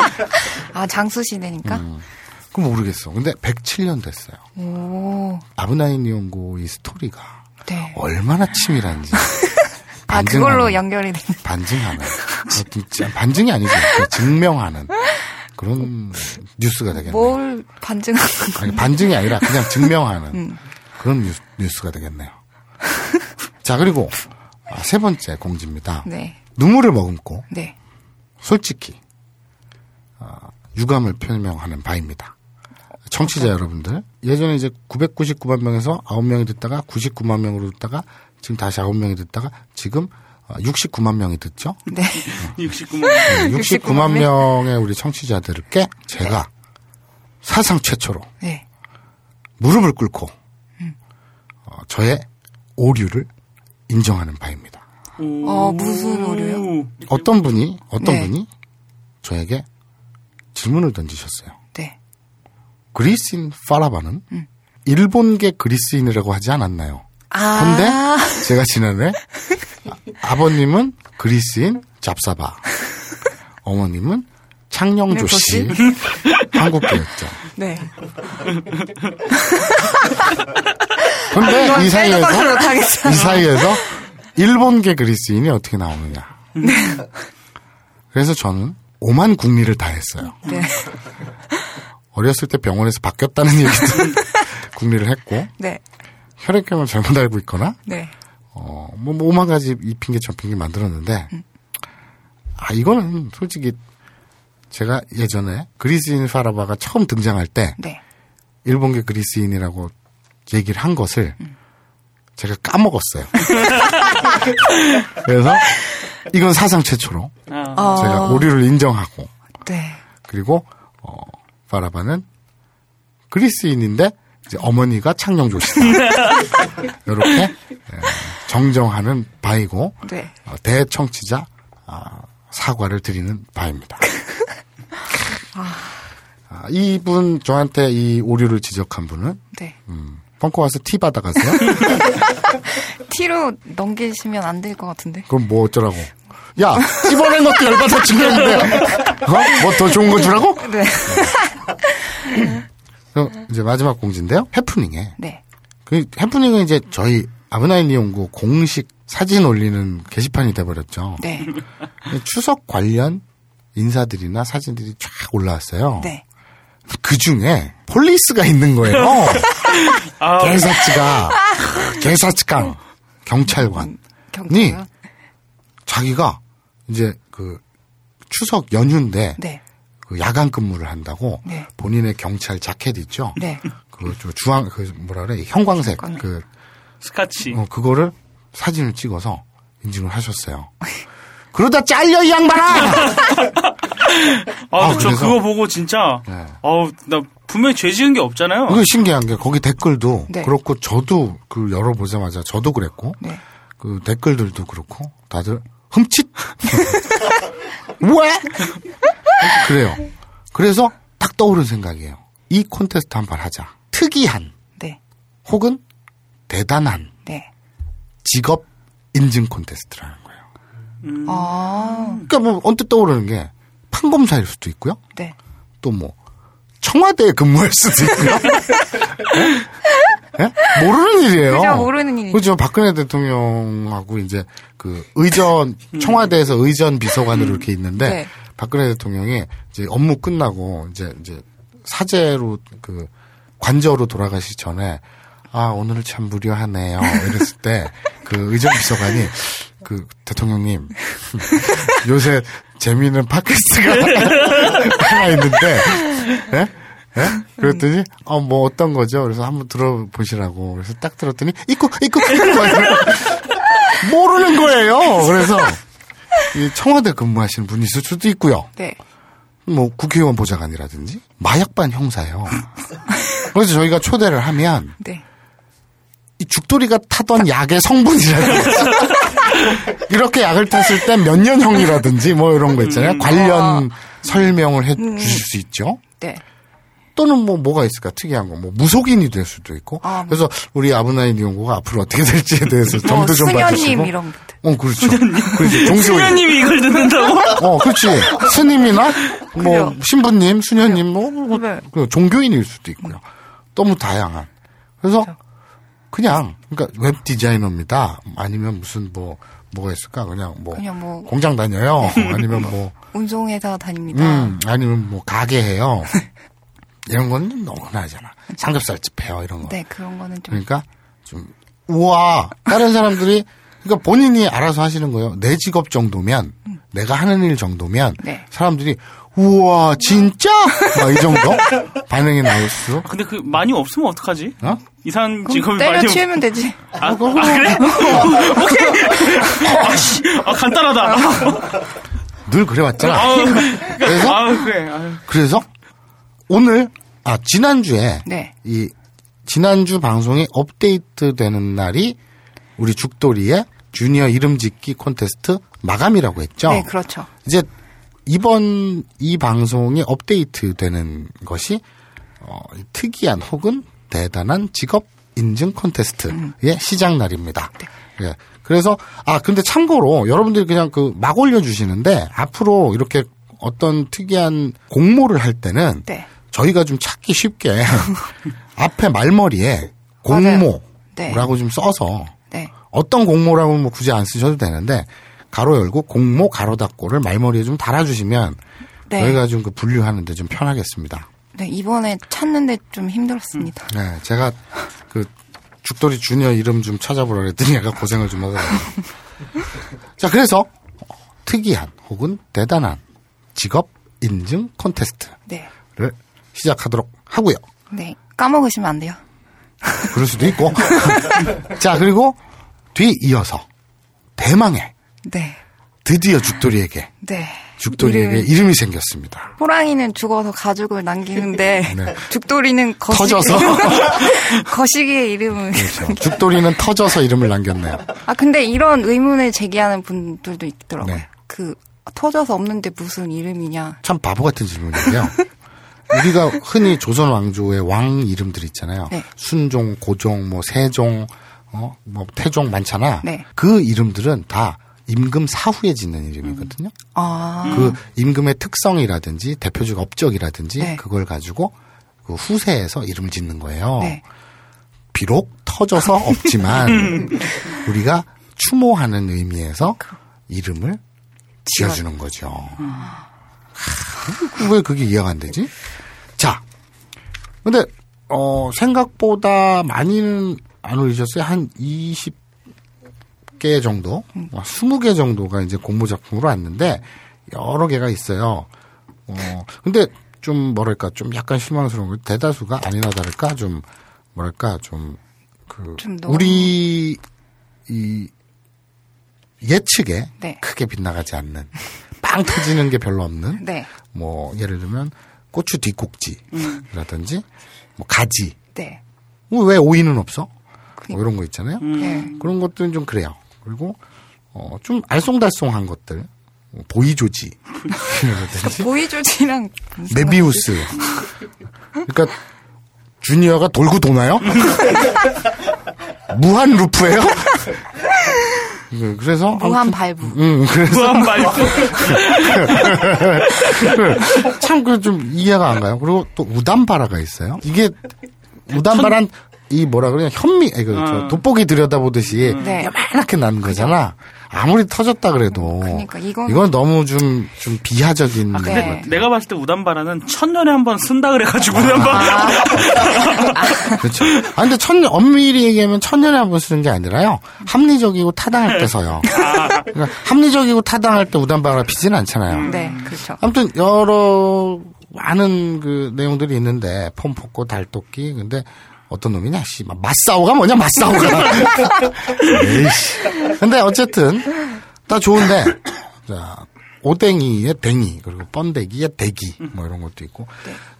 [0.72, 1.76] 아, 장수 시대니까?
[1.76, 1.98] 음.
[2.52, 3.10] 그럼 모르겠어.
[3.12, 4.36] 근데 107년 됐어요.
[4.56, 7.20] 오, 아브나인 이용고 이 스토리가
[7.66, 7.92] 네.
[7.96, 9.12] 얼마나 치밀한지.
[10.10, 11.40] 아, 그걸로 연결이 되는.
[11.42, 14.88] 반증하는 어, 반증이 아니죠 그 증명하는
[15.56, 16.12] 그런
[16.58, 17.12] 뉴스가 되겠네요.
[17.12, 18.62] 뭘 반증하는 거.
[18.62, 20.58] 아니, 반증이 아니라 그냥 증명하는 음.
[20.98, 22.30] 그런 뉴스, 뉴스가 되겠네요.
[23.62, 24.08] 자 그리고
[24.70, 26.04] 아, 세 번째 공지입니다.
[26.06, 26.36] 네.
[26.56, 27.76] 눈물을 머금고 네.
[28.40, 28.98] 솔직히
[30.18, 30.38] 아,
[30.76, 32.36] 유감을 표명하는 바입니다.
[33.10, 38.02] 청취자 여러분들 예전에 이제 999만 명에서 9명이 듣다가 99만 명으로 듣다가
[38.40, 40.08] 지금 다시 9명이 듣다가 지금
[40.46, 41.76] 아, 69만 명이 듣죠.
[41.86, 42.02] 네.
[42.58, 43.08] 69만.
[43.52, 46.48] 69만 명의 우리 청취자들께 제가
[47.40, 48.66] 사상 최초로 네.
[49.58, 50.28] 무릎을 꿇고
[51.66, 52.20] 어, 저의
[52.76, 53.26] 오류를
[53.88, 54.80] 인정하는 바입니다.
[55.18, 56.88] 어, 무슨 오류요?
[57.08, 58.20] 어떤 분이 어떤 네.
[58.22, 58.46] 분이
[59.22, 59.64] 저에게
[60.54, 61.50] 질문을 던지셨어요.
[61.74, 61.98] 네.
[62.92, 64.22] 그리스인 파라바는
[64.86, 67.06] 일본계 그리스인이라고 하지 않았나요?
[67.30, 67.60] 아.
[67.76, 69.12] 근데 제가 지난해
[69.88, 72.56] 아- 아버님은 그리스인 잡사바,
[73.62, 74.24] 어머님은
[74.70, 75.68] 창녕조 씨
[76.52, 77.26] 한국계였죠.
[77.56, 77.78] 네.
[81.34, 83.10] 근데 이 빼놓지 사이에서.
[83.10, 83.74] 이 사이에서
[84.36, 86.26] 일본계 그리스인이 어떻게 나오느냐.
[88.12, 90.34] 그래서 저는 오만 국리를 다 했어요.
[90.46, 90.60] 네.
[92.12, 93.86] 어렸을 때 병원에서 바뀌었다는 얘기도
[94.76, 95.78] 국리를 했고 네.
[96.40, 98.08] 혈액형을 잘못 알고 있거나 네.
[98.52, 101.28] 어, 뭐, 뭐 오만 가지 이 핑계 저 핑계 만들었는데,
[102.56, 103.72] 아, 이거는 솔직히
[104.70, 108.00] 제가 예전에 그리스인 파라바가 처음 등장할 때, 네.
[108.64, 109.90] 일본계 그리스인이라고
[110.52, 111.34] 얘기를 한 것을
[112.36, 113.26] 제가 까먹었어요.
[115.24, 115.54] 그래서
[116.32, 119.28] 이건 사상 최초로 아, 어, 제가 오류를 인정하고
[119.66, 119.92] 네.
[120.26, 120.64] 그리고
[121.02, 121.16] 어,
[121.68, 122.24] 바라바는
[123.30, 124.10] 그리스인인데
[124.58, 125.80] 어머니가 창녕조시다.
[127.06, 127.30] 이렇게
[127.70, 127.78] 예,
[128.48, 130.30] 정정하는 바이고 네.
[130.46, 131.46] 어, 대청취자
[131.86, 132.10] 아,
[132.50, 133.98] 사과를 드리는 바입니다.
[136.48, 139.74] 아, 이분 저한테 이 오류를 지적한 분은 네.
[139.88, 141.52] 음, 펑크 와서 티 받아가세요?
[143.10, 145.22] 티로 넘기시면 안 될 것 같은데.
[145.28, 145.96] 그럼 뭐 어쩌라고?
[146.60, 146.76] 야,
[147.08, 149.30] 찝어낸 것도 열받아 죽겠는데, 어?
[149.62, 150.56] 뭐 더 좋은 거 주라고?
[150.70, 150.84] 네.
[153.12, 154.46] 그럼 이제 마지막 공지인데요.
[154.56, 155.14] 해프닝에.
[155.18, 155.42] 네.
[155.84, 161.16] 그 해프닝은 이제 저희 아브나인 연구 공식 사진 올리는 게시판이 돼버렸죠.
[161.20, 161.44] 네.
[162.24, 163.20] 추석 관련
[163.74, 166.00] 인사들이나 사진들이 쫙 올라왔어요.
[166.04, 166.24] 네.
[167.02, 168.96] 그 중에 폴리스가 있는 거예요.
[170.18, 171.30] 아, 개사치가
[172.02, 172.74] 개사치강
[173.24, 173.96] 경찰관이?
[175.86, 176.40] 자기가
[176.88, 177.58] 이제 그
[178.28, 179.60] 추석 연휴인데 네.
[180.10, 181.64] 그 야간 근무를 한다고 네.
[181.76, 183.32] 본인의 경찰 자켓 있죠.
[183.36, 183.60] 네.
[183.92, 186.20] 그저 주황 그 뭐라 그래 형광색 형광색.
[186.20, 186.42] 그
[186.98, 187.54] 스카치.
[187.56, 188.10] 어, 그거를
[188.52, 189.44] 사진을 찍어서
[189.84, 190.68] 인증을 하셨어요.
[191.52, 192.64] 그러다 잘려 이 양반아.
[194.72, 195.10] 아, 아, 저?
[195.10, 196.44] 그거 보고 진짜, 네.
[196.62, 198.68] 어우, 나 분명히 죄 지은 게 없잖아요.
[198.70, 200.42] 이거 신기한 게 거기 댓글도 네.
[200.42, 203.38] 그렇고 저도 그 열어보자마자 저도 그랬고 네.
[203.78, 206.28] 그 댓글들도 그렇고 다들 흠칫
[208.00, 208.40] 왜
[209.66, 209.96] 그래요.
[210.52, 212.16] 그래서 딱 떠오른 생각이에요.
[212.48, 213.68] 이 콘테스트 한 번 하자.
[213.90, 215.00] 특이한 네.
[215.48, 215.78] 혹은
[216.48, 217.50] 대단한 네.
[218.24, 218.64] 직업
[219.14, 221.24] 인증 콘테스트라는 거예요.
[221.28, 223.50] 아, 그러니까 뭐 언뜻 떠오르는 게
[223.90, 224.96] 판검사일 수도 있고요.
[225.16, 225.34] 네.
[225.80, 226.14] 또 뭐
[226.80, 228.30] 청와대에 근무할 수도 있고요.
[229.36, 230.44] 예?
[230.44, 230.84] 예?
[230.86, 231.58] 모르는 일이에요.
[231.60, 232.32] 그죠, 모르는 일이죠.
[232.36, 232.56] 그죠.
[232.56, 234.44] 박근혜 대통령하고 이제
[234.76, 238.28] 그 의전 청와대에서 의전 비서관으로 이렇게 있는데 네.
[238.60, 241.40] 박근혜 대통령이 이제 업무 끝나고 이제 이제
[241.84, 243.06] 사제로 그
[243.58, 245.00] 관저로 돌아가시 전에
[245.50, 247.00] 아 오늘은 참 무료하네요.
[247.00, 247.90] 이랬을 때
[248.24, 249.26] 그 의전 비서관이
[249.82, 250.88] 그 대통령님
[252.08, 252.42] 요새
[252.78, 253.90] 재미있는 팟캐스트가
[255.08, 255.80] 하나 있는데
[256.52, 256.68] 예?
[257.16, 257.28] 예?
[257.56, 259.22] 그랬더니 어 뭐 어떤 거죠?
[259.24, 262.46] 그래서 한번 들어보시라고 그래서 딱 들었더니 있고 있고 있고
[264.12, 265.26] 모르는 거예요.
[265.26, 265.89] 그래서 이
[266.74, 268.68] 청와대 근무하시는 분이 있을 수도 있고요.
[268.76, 268.94] 네.
[269.66, 272.44] 뭐 국회의원 보좌관이라든지 마약반 형사예요.
[273.54, 275.22] 그래서 저희가 초대를 하면 네.
[276.38, 278.70] 이 죽돌이가 타던 약의 성분이라든지
[280.10, 283.18] 이렇게 약을 탔을 때 몇 년형이라든지 뭐 이런 거 있잖아요.
[283.18, 283.90] 관련
[284.22, 285.98] 설명을 해 주실 수 있죠.
[286.20, 286.34] 네.
[287.14, 288.10] 또는 뭐 뭐가 있을까?
[288.10, 288.56] 특이한 거.
[288.56, 290.00] 뭐 무속인이 될 수도 있고.
[290.02, 293.76] 아, 그래서 우리 아브나인 연구가 앞으로 어떻게 될지에 대해서 뭐, 점도 좀 봐주시고.
[293.76, 294.32] 수녀님 이런.
[294.62, 295.08] 어 그렇죠.
[295.08, 295.86] 그렇죠.
[295.86, 296.02] 종교인.
[296.02, 297.38] 수녀님이 이걸 듣는다고?
[297.66, 298.06] 어 그렇지.
[298.54, 299.10] 스님이나
[299.54, 299.94] 뭐 그래요.
[300.02, 301.80] 신부님 수녀님 뭐, 뭐 네.
[301.92, 303.20] 그 종교인일 수도 있고요.
[303.74, 304.46] 너무 다양한.
[305.00, 305.40] 그래서 그렇죠.
[306.10, 308.20] 그냥 그러니까 웹 디자이너입니다.
[308.36, 309.36] 아니면 무슨 뭐
[309.74, 310.24] 뭐가 있을까?
[310.24, 312.10] 그냥 뭐 그냥 뭐 공장 다녀요?
[312.32, 314.22] 아니면 뭐 운송회사 다닙니다.
[314.22, 316.02] 음, 아니면 뭐 가게 해요.
[317.10, 318.30] 이런 건 너무 흔하잖아.
[318.56, 319.68] 삼겹살집 해요, 이런 거.
[319.68, 320.52] 네, 그런 거는 좀.
[320.52, 320.82] 그러니까
[321.24, 321.46] 좀
[321.88, 323.44] 우와 다른 사람들이
[323.82, 325.36] 그러니까 본인이 알아서 하시는 거예요.
[325.40, 326.52] 내 직업 정도면
[326.92, 328.44] 내가 하는 일 정도면 네.
[328.50, 328.96] 사람들이
[329.36, 330.50] 우와 진짜
[330.98, 331.56] 막이 정도
[332.08, 334.54] 반응이 나올수록 근데 그 많이 없으면 어떡하지?
[334.62, 334.76] 어?
[335.04, 336.00] 이상한 직업이 많이 없...
[336.00, 336.74] 때려치우면 되지.
[336.92, 337.76] 아, 아, 그래?
[338.62, 339.78] 오케이.
[339.78, 340.22] 아, 씨.
[340.44, 341.16] 아, 간단하다.
[342.50, 343.14] 늘 그래왔잖아.
[343.14, 343.36] 아,
[343.98, 344.88] 그래서 아, 그래.
[344.90, 345.62] 아, 그래서
[346.48, 346.88] 오늘
[347.24, 348.54] 아 지난주에 네.
[348.64, 348.88] 이
[349.46, 352.16] 지난주 방송이 업데이트되는 날이
[352.76, 356.70] 우리 죽돌이의 주니어 이름 짓기 콘테스트 마감이라고 했죠.
[356.70, 357.26] 네, 그렇죠.
[357.46, 357.62] 이제
[358.26, 361.80] 이번 이 방송이 업데이트되는 것이
[362.40, 362.60] 어,
[362.92, 365.04] 특이한 혹은 대단한 직업
[365.36, 367.70] 인증 콘테스트의 시작 날입니다.
[368.22, 368.34] 예.
[368.62, 373.24] 그래서 아 근데 참고로 여러분들이 그냥 그 막 올려주시는데 앞으로 이렇게
[373.58, 376.26] 어떤 특이한 공모를 할 때는 네.
[376.60, 377.84] 저희가 좀 찾기 쉽게
[378.76, 379.92] 앞에 말머리에
[380.22, 380.82] 공모라고
[381.16, 381.32] 네.
[381.58, 382.68] 좀 써서 네.
[382.90, 385.04] 어떤 공모라고 뭐 굳이 안 쓰셔도 되는데
[385.50, 388.54] 가로 열고 공모 가로 닫고를 말머리에 좀 달아주시면
[389.08, 389.20] 네.
[389.20, 391.28] 저희가 좀 그 분류하는데 좀 편하겠습니다.
[391.54, 393.88] 네, 이번에 찾는데 좀 힘들었습니다.
[393.94, 394.52] 네, 제가
[395.08, 395.24] 그
[395.82, 398.78] 죽돌이 주니어 이름 좀 찾아보라 그랬더니 얘가 고생을 좀 하더라고요.
[400.16, 400.64] 자, 그래서
[401.44, 402.98] 특이한 혹은 대단한
[403.54, 403.88] 직업
[404.22, 405.68] 인증 콘테스트를 네.
[406.52, 407.56] 시작하도록 하고요.
[407.90, 408.14] 네.
[408.36, 409.12] 까먹으시면 안 돼요.
[410.14, 410.72] 그럴 수도 있고.
[411.78, 412.34] 자, 그리고
[412.94, 413.66] 뒤 이어서
[414.36, 414.92] 대망의
[415.30, 415.56] 네.
[416.04, 417.46] 드디어 죽돌이에게 네.
[417.78, 419.56] 죽돌이에게 이름이- 이름 이 생겼습니다.
[419.58, 422.14] 호랑이는 죽어서 가죽을 남기는데 네.
[422.30, 423.58] 죽돌이는 거시, 터져서.
[424.66, 426.14] 거시기의 이름을 그렇죠.
[426.14, 427.98] 죽돌이는 터져서 이름을 남겼네요.
[428.26, 431.14] 아 근데 이런 의문을 제기하는 분들도 있더라고요.
[431.16, 431.26] 네.
[431.46, 431.74] 그
[432.14, 433.98] 터져서 없는데 무슨 이름이냐.
[434.02, 435.28] 참 바보 같은 질문이에요.
[436.18, 439.08] 우리가 흔히 조선 왕조의 왕 이름들 있잖아요.
[439.10, 439.22] 네.
[439.36, 441.26] 순종, 고종, 뭐 세종,
[441.72, 443.22] 어, 뭐 태종 많잖아.
[443.24, 443.44] 네.
[443.54, 446.90] 그 이름들은 다 임금 사후에 짓는 이름이거든요.
[447.14, 450.96] 아그 임금의 특성이라든지 대표적 업적이라든지 네.
[450.96, 451.72] 그걸 가지고
[452.24, 454.00] 그 후세에서 이름을 짓는 거예요.
[454.02, 454.22] 네.
[455.12, 457.28] 비록 터져서 없지만
[457.88, 458.24] 우리가
[458.56, 459.96] 추모하는 의미에서
[460.48, 460.98] 이름을
[461.64, 462.48] 지어주는 거죠.
[463.72, 465.68] 하, 왜 그게 이해가 안 되지?
[467.64, 467.84] 자, 근데
[468.28, 471.44] 어 생각보다 많이는 안 올리셨어요.
[471.44, 472.32] 한 20개
[473.82, 477.00] 정도, 20개 정도가 이제 공모 작품으로 왔는데
[477.52, 478.66] 여러 개가 있어요.
[479.26, 480.06] 어 근데
[480.40, 483.82] 좀 뭐랄까 좀 약간 실망스러운 거 대다수가 아니나 다를까 좀
[484.34, 485.16] 뭐랄까 좀
[485.70, 485.96] 그
[486.26, 487.16] 우리
[487.88, 488.28] 이
[489.62, 490.58] 예측에 네.
[490.60, 491.68] 크게 빗나가지 않는
[492.20, 493.86] 빵 터지는 게 별로 없는 네.
[494.12, 495.10] 뭐 예를 들면
[495.50, 497.42] 고추 뒷꼭지라든지
[497.96, 499.00] 뭐 가지 네.
[499.48, 500.48] 뭐 왜 오이는 없어?
[501.08, 501.78] 뭐 이런 거 있잖아요.
[501.80, 502.24] 네.
[502.40, 503.34] 그런 것들은 좀 그래요.
[503.64, 503.96] 그리고
[504.52, 506.24] 어, 좀 알쏭달쏭한 것들
[506.72, 507.50] 뭐 보이조지
[508.84, 509.68] 보이조지랑
[510.14, 510.76] 메비우스
[511.92, 512.26] 그러니까
[513.20, 514.38] 주니어가 돌고 도나요?
[516.38, 517.20] 무한 루프예요?
[518.90, 520.26] 그, 그래서 무한 발부.
[520.36, 521.50] 음, 그래서 무한 발표.
[524.60, 525.98] 참그 좀 이해가 안 가요.
[525.98, 527.58] 그리고 또 우담바라가 있어요.
[527.62, 527.88] 이게
[528.74, 529.28] 우담바란
[529.70, 531.28] 이 뭐라 그러냐 현미 아니, 그, 저 어.
[531.28, 532.84] 돋보기 들여다보듯이 네.
[532.86, 534.14] 요만하게 나는 거잖아.
[534.52, 539.02] 아무리 터졌다 그래도 그러니까 이건- 이건 너무 좀 좀 비하적인 아, 것 근데 같아요.
[539.06, 542.20] 내가 봤을 때 우담바라는 천년에 한 번 쓴다 그래가지고 우담바.
[544.00, 544.24] 그렇죠.
[544.56, 547.38] 아 근데 천 엄밀히 얘기하면 천년에 한 번 쓰는 게 아니라요.
[547.66, 549.20] 합리적이고 타당할 때 써요.
[549.22, 552.70] 그러니까 합리적이고 타당할 때 우담바가 비지는 않잖아요.
[552.70, 553.36] 네, 그렇죠.
[553.40, 554.78] 아무튼 여러
[555.12, 558.64] 많은 그 내용들이 있는데 폼 뽑고 달토끼 근데
[559.10, 559.62] 어떤 놈이냐?
[559.66, 560.74] 씨막 맞싸우가 뭐냐?
[560.76, 561.18] 맞싸우가.
[562.64, 563.18] 에이씨.
[563.58, 564.40] 근데 어쨌든
[565.06, 565.64] 다 좋은데
[566.28, 566.56] 자
[567.02, 570.46] 오뎅이의 댕이 그리고 번데기의 대기 뭐 이런 것도 있고.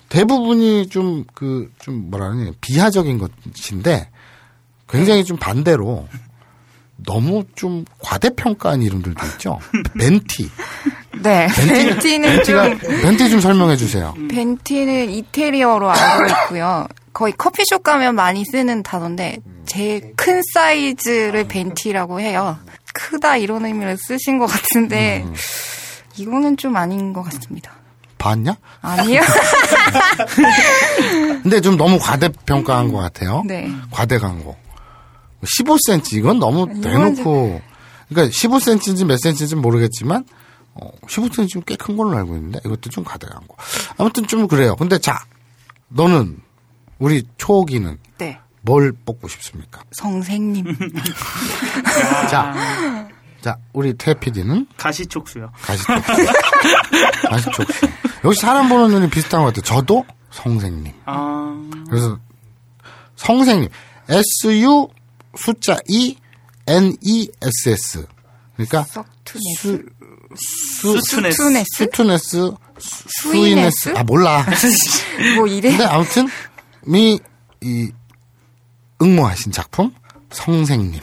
[0.09, 2.51] 대부분이 좀 그 좀 뭐라 그러냐?
[2.61, 3.19] 비하적인
[3.55, 4.09] 것인데
[4.89, 6.09] 굉장히 좀 반대로
[6.97, 9.59] 너무 좀 과대평가한 이름들도 있죠?
[9.99, 10.51] 벤티.
[11.23, 11.47] 네.
[11.55, 14.15] 벤티 는 벤티가 좀 벤티 좀 설명해 주세요.
[14.29, 16.87] 벤티는 이태리어로 알고 있고요.
[17.13, 22.59] 거의 커피숍 가면 많이 쓰는 단어인데 제일 큰 사이즈를 벤티라고 해요.
[22.93, 25.25] 크다 이런 의미를 쓰신 것 같은데
[26.17, 27.73] 이거는 좀 아닌 것 같습니다.
[28.19, 28.57] 봤냐?
[28.83, 29.23] 아니요?
[31.43, 33.43] 근데 좀 너무 과대평가한 것 같아요.
[33.47, 33.71] 네.
[33.91, 34.57] 과대 광고.
[35.43, 37.61] 15cm 이건 너무 대놓고
[38.09, 40.25] 그러니까 15cm인지 몇 cm인지 모르겠지만
[40.75, 43.57] 어, 15cm면 꽤큰 걸로 알고 있는데 이것도 좀 과대 광고.
[43.97, 44.77] 아무튼 좀 그래요.
[44.77, 45.19] 근데 자
[45.89, 46.39] 너는
[47.01, 48.39] 우리 초기는 네.
[48.63, 49.83] 뭘 뽑고 싶습니까?
[49.91, 50.65] 선생님.
[52.31, 52.55] 자,
[53.41, 55.51] 자 우리 태 PD는 가시촉수요.
[55.63, 56.13] 가시촉수.
[57.29, 57.89] 가시촉수.
[58.25, 59.63] 역시 사람 보는 눈이 비슷한 것 같아요.
[59.63, 60.93] 저도 성생님.
[61.07, 62.19] 아, 그래서
[63.17, 63.69] 성생님
[64.09, 64.89] S-U
[65.37, 66.17] 숫자 E
[66.67, 68.07] N-E-S-S
[68.57, 69.87] 그러니까 서투네스.
[70.37, 71.37] 수, 수투네스.
[71.37, 71.67] 수투네스?
[71.77, 73.21] 수투네스 수이네스?
[73.89, 74.47] 수이네스 아 몰라
[75.37, 75.71] 뭐 이래?
[75.71, 76.31] 근데 아무튼 미
[77.63, 77.91] 이
[79.03, 79.93] 응모하신 작품
[80.31, 81.01] 성생님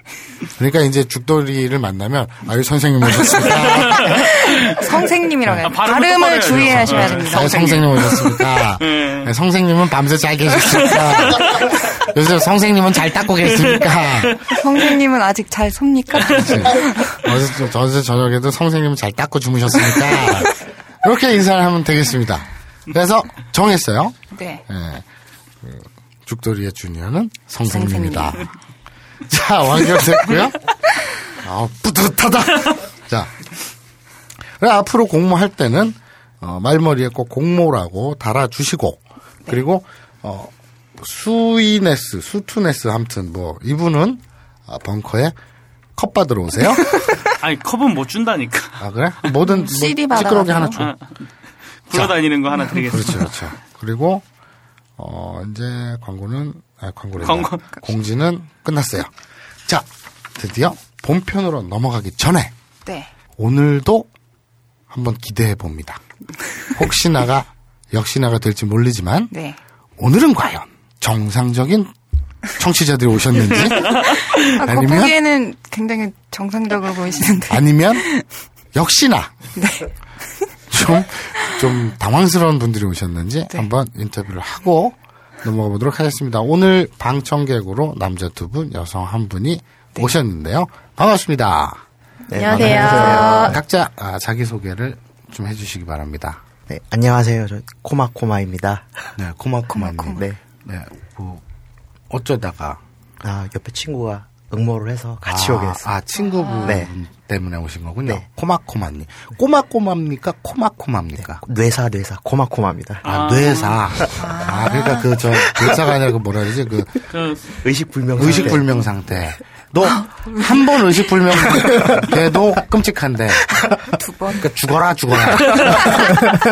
[0.58, 5.66] 그러니까 이제 죽돌이를 만나면 아유 선생님 오셨습니다 선생님이라고 해요.
[5.66, 6.40] 아, 발음을.
[6.40, 7.38] 주의하셔야 아, 됩니다.
[7.40, 9.24] 아, 성생님 오셨습니까 네.
[9.26, 11.30] 네, 성생님은 밤새 잘 계셨습니까
[12.16, 13.88] 요새 성생님은 잘 닦고 계십니까
[14.62, 16.18] 선생님은 아직 잘 섭니까?
[16.18, 20.06] 어제, 어제 저녁에도 선생님은 잘 닦고 주무셨으니까
[21.06, 22.40] 이렇게 인사를 하면 되겠습니다.
[22.86, 24.12] 그래서 정했어요.
[24.38, 24.62] 네.
[24.70, 25.19] 예, 그
[26.26, 28.32] 죽돌이의 주니어는 성생님이다.
[29.28, 30.50] 자 완결됐고요.
[31.46, 32.40] 아 뿌듯하다.
[33.08, 33.26] 자,
[34.60, 35.92] 그래, 앞으로 공모할 때는
[36.40, 39.00] 어, 말머리에 꼭 공모라고 달아주시고
[39.46, 39.84] 그리고
[40.22, 40.48] 어,
[41.02, 44.20] 수이네스, 수투네스 아무튼 뭐 이분은
[44.66, 45.32] 아, 벙커에
[45.96, 46.72] 컵 받으러 오세요.
[47.42, 48.58] 아니 컵은 못 준다니까.
[48.84, 49.10] 아 그래?
[49.32, 50.70] 뭐든 뭐 찌끄러기 하나?
[50.70, 50.96] 줘.
[51.90, 53.12] 굴러다니는 거 하나 드리겠습니다.
[53.12, 53.56] 그렇죠, 그렇죠.
[53.80, 54.22] 그리고
[55.02, 55.64] 어 이제
[56.02, 57.24] 광고는 아 광고래.
[57.24, 57.56] 광고.
[57.82, 59.02] 공지는 끝났어요.
[59.66, 59.82] 자,
[60.34, 62.52] 드디어 본편으로 넘어가기 전에
[62.86, 63.06] 네.
[63.36, 64.04] 오늘도
[64.86, 65.98] 한번 기대해 봅니다.
[66.80, 67.46] 혹시나가
[67.94, 69.54] 역시나가 될지 모르지만 네.
[69.96, 70.62] 오늘은 과연
[71.00, 71.86] 정상적인
[72.60, 77.48] 청취자들이 오셨는지 아, 아니면- 겉보기에는 굉장히 정상적으로 보이시는데.
[77.54, 77.94] 아니면
[78.76, 79.94] 역시나 네.
[80.80, 81.04] 좀,
[81.60, 83.58] 좀 당황스러운 분들이 오셨는지 네.
[83.58, 84.92] 한번 인터뷰를 하고
[85.44, 86.40] 넘어가 보도록 하겠습니다.
[86.40, 89.60] 오늘 방청객으로 남자 두 분, 여성 한 분이
[89.94, 90.02] 네.
[90.02, 90.66] 오셨는데요.
[90.96, 91.74] 반갑습니다.
[92.32, 93.50] 안녕하세요.
[93.52, 94.96] 각자 아, 자기소개를
[95.32, 96.42] 좀 해주시기 바랍니다.
[96.68, 97.48] 네, 안녕하세요.
[97.48, 98.84] 저 코마코마입니다.
[99.18, 100.18] 네, 고마코마님.
[100.18, 100.32] 네.
[100.64, 100.78] 네,
[101.16, 101.40] 뭐,
[102.08, 102.78] 어쩌다가.
[103.22, 105.94] 아, 옆에 친구가 응모를 해서 같이 아, 오게 됐어요.
[105.94, 106.88] 아, 친구분 네.
[107.30, 108.14] 때문에 오신 거군요.
[108.14, 108.26] 네.
[108.34, 109.04] 코마코마님.
[109.38, 110.32] 꼬마꼬마입니까?
[110.42, 111.40] 코마코마입니까?
[111.48, 113.00] 뇌사, 뇌사, 코마코마입니다.
[113.04, 113.88] 아, 뇌사.
[114.24, 115.30] 아, 그러니까 그, 저,
[115.64, 116.64] 뇌사가 아니라 그 뭐라 그러지?
[116.64, 118.18] 그, 그, 의식불명.
[118.20, 119.32] 의식불명 상태.
[119.72, 121.32] 너, 한 번 의식불명
[122.10, 123.28] 돼도 끔찍한데.
[124.00, 124.30] 두 번.
[124.32, 125.36] 그러니까 죽어라, 죽어라.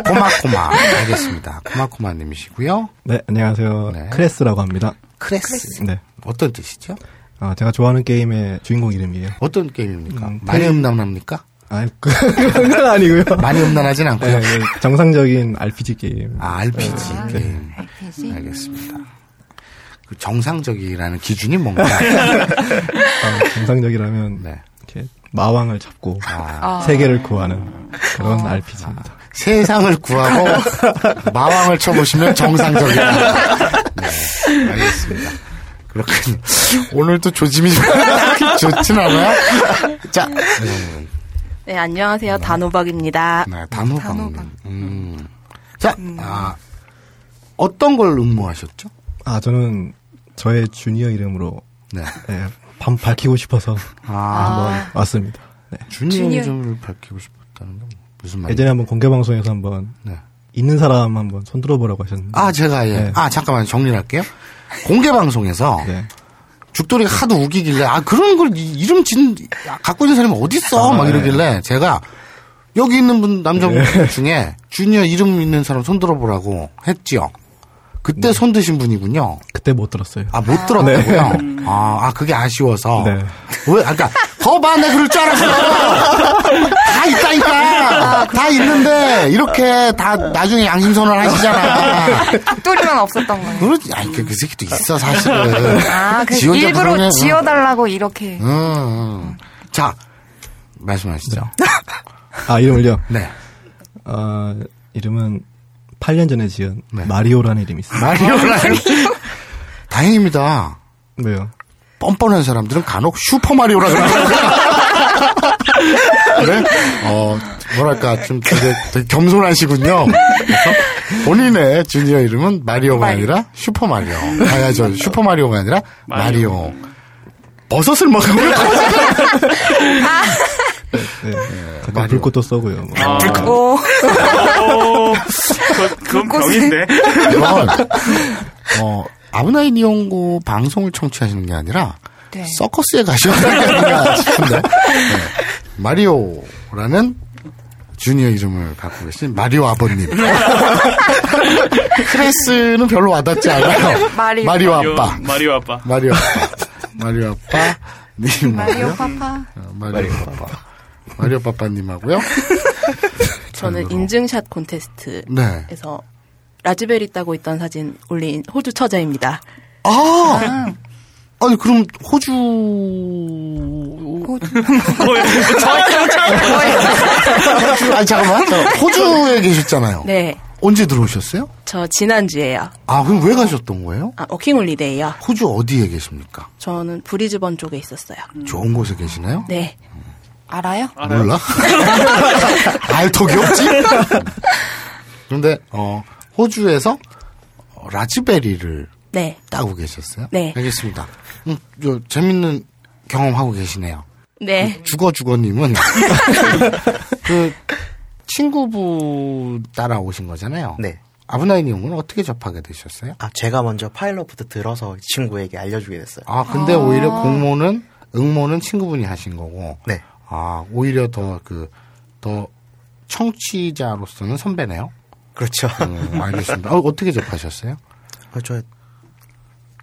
[0.07, 0.71] 코마코마.
[1.01, 1.61] 알겠습니다.
[1.73, 2.89] 코마코마님이시고요.
[3.05, 3.91] 네, 안녕하세요.
[3.93, 4.09] 네.
[4.11, 4.93] 크레스라고 합니다.
[5.19, 5.83] 크레스.
[5.83, 5.99] 네.
[6.25, 6.95] 어떤 뜻이죠?
[7.41, 9.29] 어, 제가 좋아하는 게임의 주인공 이름이에요.
[9.41, 10.27] 어떤 게임입니까?
[10.29, 11.45] 음, 많이 음란합니까?
[11.71, 13.25] 아, 그건 아니고요.
[13.41, 14.41] 많이 음란하진 않고요.
[14.41, 16.37] 네, 네, 정상적인 RPG 게임.
[16.41, 17.71] 아, RPG 게임.
[18.01, 18.33] RPG.
[18.35, 18.99] 알겠습니다.
[20.09, 21.83] 그 정상적이라는 기준이 뭔가?
[21.85, 21.87] 어,
[23.55, 24.59] 정상적이라면 네.
[24.79, 27.63] 이렇게 마왕을 잡고 아, 세계를 구하는
[28.17, 29.13] 그런 RPG입니다.
[29.35, 30.47] 세상을 구하고
[31.33, 33.13] 마왕을 쳐보시면 정상적이다.
[33.97, 35.31] 네, 알겠습니다.
[36.03, 36.39] 그렇군요.
[36.93, 37.71] 오늘도 조짐이
[38.59, 39.35] 좀 좋진 않아요?
[40.11, 41.07] 자, 네,
[41.67, 42.39] 네, 안녕하세요.
[42.39, 43.47] 단호박입니다.
[43.49, 44.51] 네, 단호박님.
[44.67, 45.29] 음.
[45.79, 46.55] 자, 아,
[47.57, 48.89] 어떤 걸 응모하셨죠?
[49.25, 49.93] 아, 저는
[50.37, 51.61] 저의 주니어 이름으로
[51.93, 52.03] 네.
[52.29, 52.45] 네,
[52.79, 54.15] 밤 밝히고 싶어서 아,
[54.73, 55.41] 한번 왔습니다.
[55.71, 55.79] 네.
[55.89, 56.31] 주니어.
[56.43, 57.89] 이름을 밝히고 싶었다는 건
[58.23, 58.53] 무슨 말이에요?
[58.53, 60.17] 예전에 한번 공개 방송에서 한번 네.
[60.55, 62.33] 있는 사람 한번 손 들어 보라고 하셨는데.
[62.35, 62.99] 아, 제가, 예.
[62.99, 63.13] 네.
[63.15, 64.23] 아, 잠깐만, 정리를 할게요.
[64.87, 66.05] 공개 방송에서 네.
[66.73, 69.35] 죽돌이가 하도 우기길래, 아, 그런 걸 이- 이름 진,
[69.83, 70.93] 갖고 있는 사람이 어딨어?
[70.93, 71.11] 아, 막 네.
[71.11, 72.01] 이러길래 제가
[72.77, 77.31] 여기 있는 분, 남자분 중에 주니어 이름 있는 사람 손 들어보라고 했지요.
[78.03, 79.39] 그때 손 드신 분이군요.
[79.53, 80.27] 그때 못 들었어요.
[80.33, 81.21] 아, 못 들었다고요?
[81.67, 83.03] 아, 아, 그게 아쉬워서.
[83.05, 83.13] 네.
[83.67, 85.45] 왜, 아까, 그러니까 거봐, 내가 그럴 줄 알았어!
[89.27, 92.25] 이렇게 다 나중에 양심선언 하시잖아.
[92.45, 93.59] 닭도리만 없었던 거예요.
[93.59, 95.81] 그러지, 아니, 그, 그 새끼도 있어, 사실은.
[95.91, 97.11] 아, 그지 일부러 그러네.
[97.11, 98.39] 지어달라고 이렇게.
[98.41, 99.37] 응, 응.
[99.73, 99.95] 자,
[100.79, 101.51] 말씀하시죠.
[102.47, 103.01] 아, 이름을요?
[103.09, 103.29] 네.
[104.05, 104.55] 어,
[104.95, 105.41] 이름은
[106.01, 107.05] 8년 전에 지은 네.
[107.05, 108.01] 마리오라는 이름이 있어요.
[108.01, 108.77] 마리오라는.
[109.91, 110.79] 다행입니다.
[111.25, 111.51] 왜요?
[111.99, 114.29] 뻔뻔한 사람들은 간혹 슈퍼마리오라 그러거든요.
[116.47, 116.65] 네?
[117.05, 117.39] 어,
[117.77, 120.07] 뭐랄까, 좀 되게, 되게 겸손하시군요.
[120.07, 124.15] 그래서 본인의 주니어 이름은 마리오가 아니라 슈퍼 마리오.
[124.17, 126.73] 아니, 저 슈퍼 마리오가 아니라 마리오.
[127.69, 128.51] 버섯을 먹으면
[131.23, 131.33] 네.
[131.85, 132.09] 잠깐 마리오.
[132.09, 132.77] 불꽃도 쏘고요.
[132.77, 132.95] 뭐.
[132.99, 135.15] 아, 오, 오,
[135.75, 136.77] 그, 그건 병인데.
[137.33, 137.69] 이건,
[138.81, 141.97] 어, 아브나이 니온고 방송을 청취하시는 게 아니라
[142.31, 142.47] 네.
[142.59, 144.57] 서커스에 가셔야 되는 게 아닌가 싶은데.
[144.57, 144.63] 네.
[145.77, 147.15] 마리오라는
[147.99, 150.09] 주니어 이름을 갖고 계신 마리오 아버님.
[152.11, 154.09] 크레스는 별로 와닿지 않아요.
[154.17, 154.45] 마리오.
[154.45, 155.19] 마리오 아빠.
[155.21, 155.81] 마리오 아빠.
[155.85, 156.49] 마리오 아빠.
[156.95, 157.77] 마리오 아빠.
[158.17, 158.57] 님.
[158.57, 159.45] 마리오 파파.
[159.57, 160.47] 어, 마리오 아빠.
[161.17, 162.21] 마리오 빠빠님하고요.
[163.53, 165.67] 저는 인증샷 콘테스트에서 네.
[166.63, 169.41] 라즈베리 따고 있던 사진 올린 호주 처자입니다.
[169.85, 169.91] 아!
[169.91, 170.75] 아
[171.47, 172.33] 니, 그럼, 호주,
[177.95, 178.47] 아니, 잠깐만.
[178.49, 180.03] 저 호주에 계셨잖아요.
[180.07, 181.49] 네, 언제 들어오셨어요?
[181.65, 182.69] 저 지난주에요.
[182.87, 184.13] 아, 그럼 왜 가셨던 거예요?
[184.17, 185.15] 아, 워킹홀리데이요.
[185.27, 186.49] 호주 어디에 계십니까?
[186.59, 188.19] 저는 브리즈번 쪽에 있었어요.
[188.47, 189.45] 좋은 곳에 계시나요?
[189.49, 189.77] 네,
[190.49, 190.89] 알아요?
[190.97, 191.39] 몰라?
[192.93, 193.69] 알 턱이 없지?
[195.29, 196.03] 그런데, 어,
[196.37, 196.99] 호주에서
[197.75, 200.29] 어, 라즈베리를 네, 따고 계셨어요?
[200.31, 200.53] 네.
[200.57, 201.07] 알겠습니다.
[201.49, 202.65] 음, 저, 재밌는
[203.09, 204.05] 경험하고 계시네요.
[204.41, 204.81] 네.
[204.85, 205.75] 죽어 죽어님은
[207.25, 207.53] 그
[208.29, 210.77] 친구분 따라오신 거잖아요.
[210.79, 210.99] 네.
[211.27, 213.15] 아브나이 형은 어떻게 접하게 되셨어요?
[213.19, 216.25] 아, 제가 먼저 파일럿부터 들어서 친구에게 알려주게 됐어요.
[216.27, 219.79] 아 근데 오히려 공모는 응모는 친구분이 하신 거고.
[219.87, 220.01] 네.
[220.29, 221.69] 아 오히려 더 그
[222.21, 222.49] 더
[223.07, 224.91] 청취자로서는 선배네요.
[225.35, 225.69] 그렇죠.
[225.83, 226.73] 음, 알겠습니다.
[226.75, 227.77] 어, 어떻게 접하셨어요?
[228.35, 228.61] 어, 저,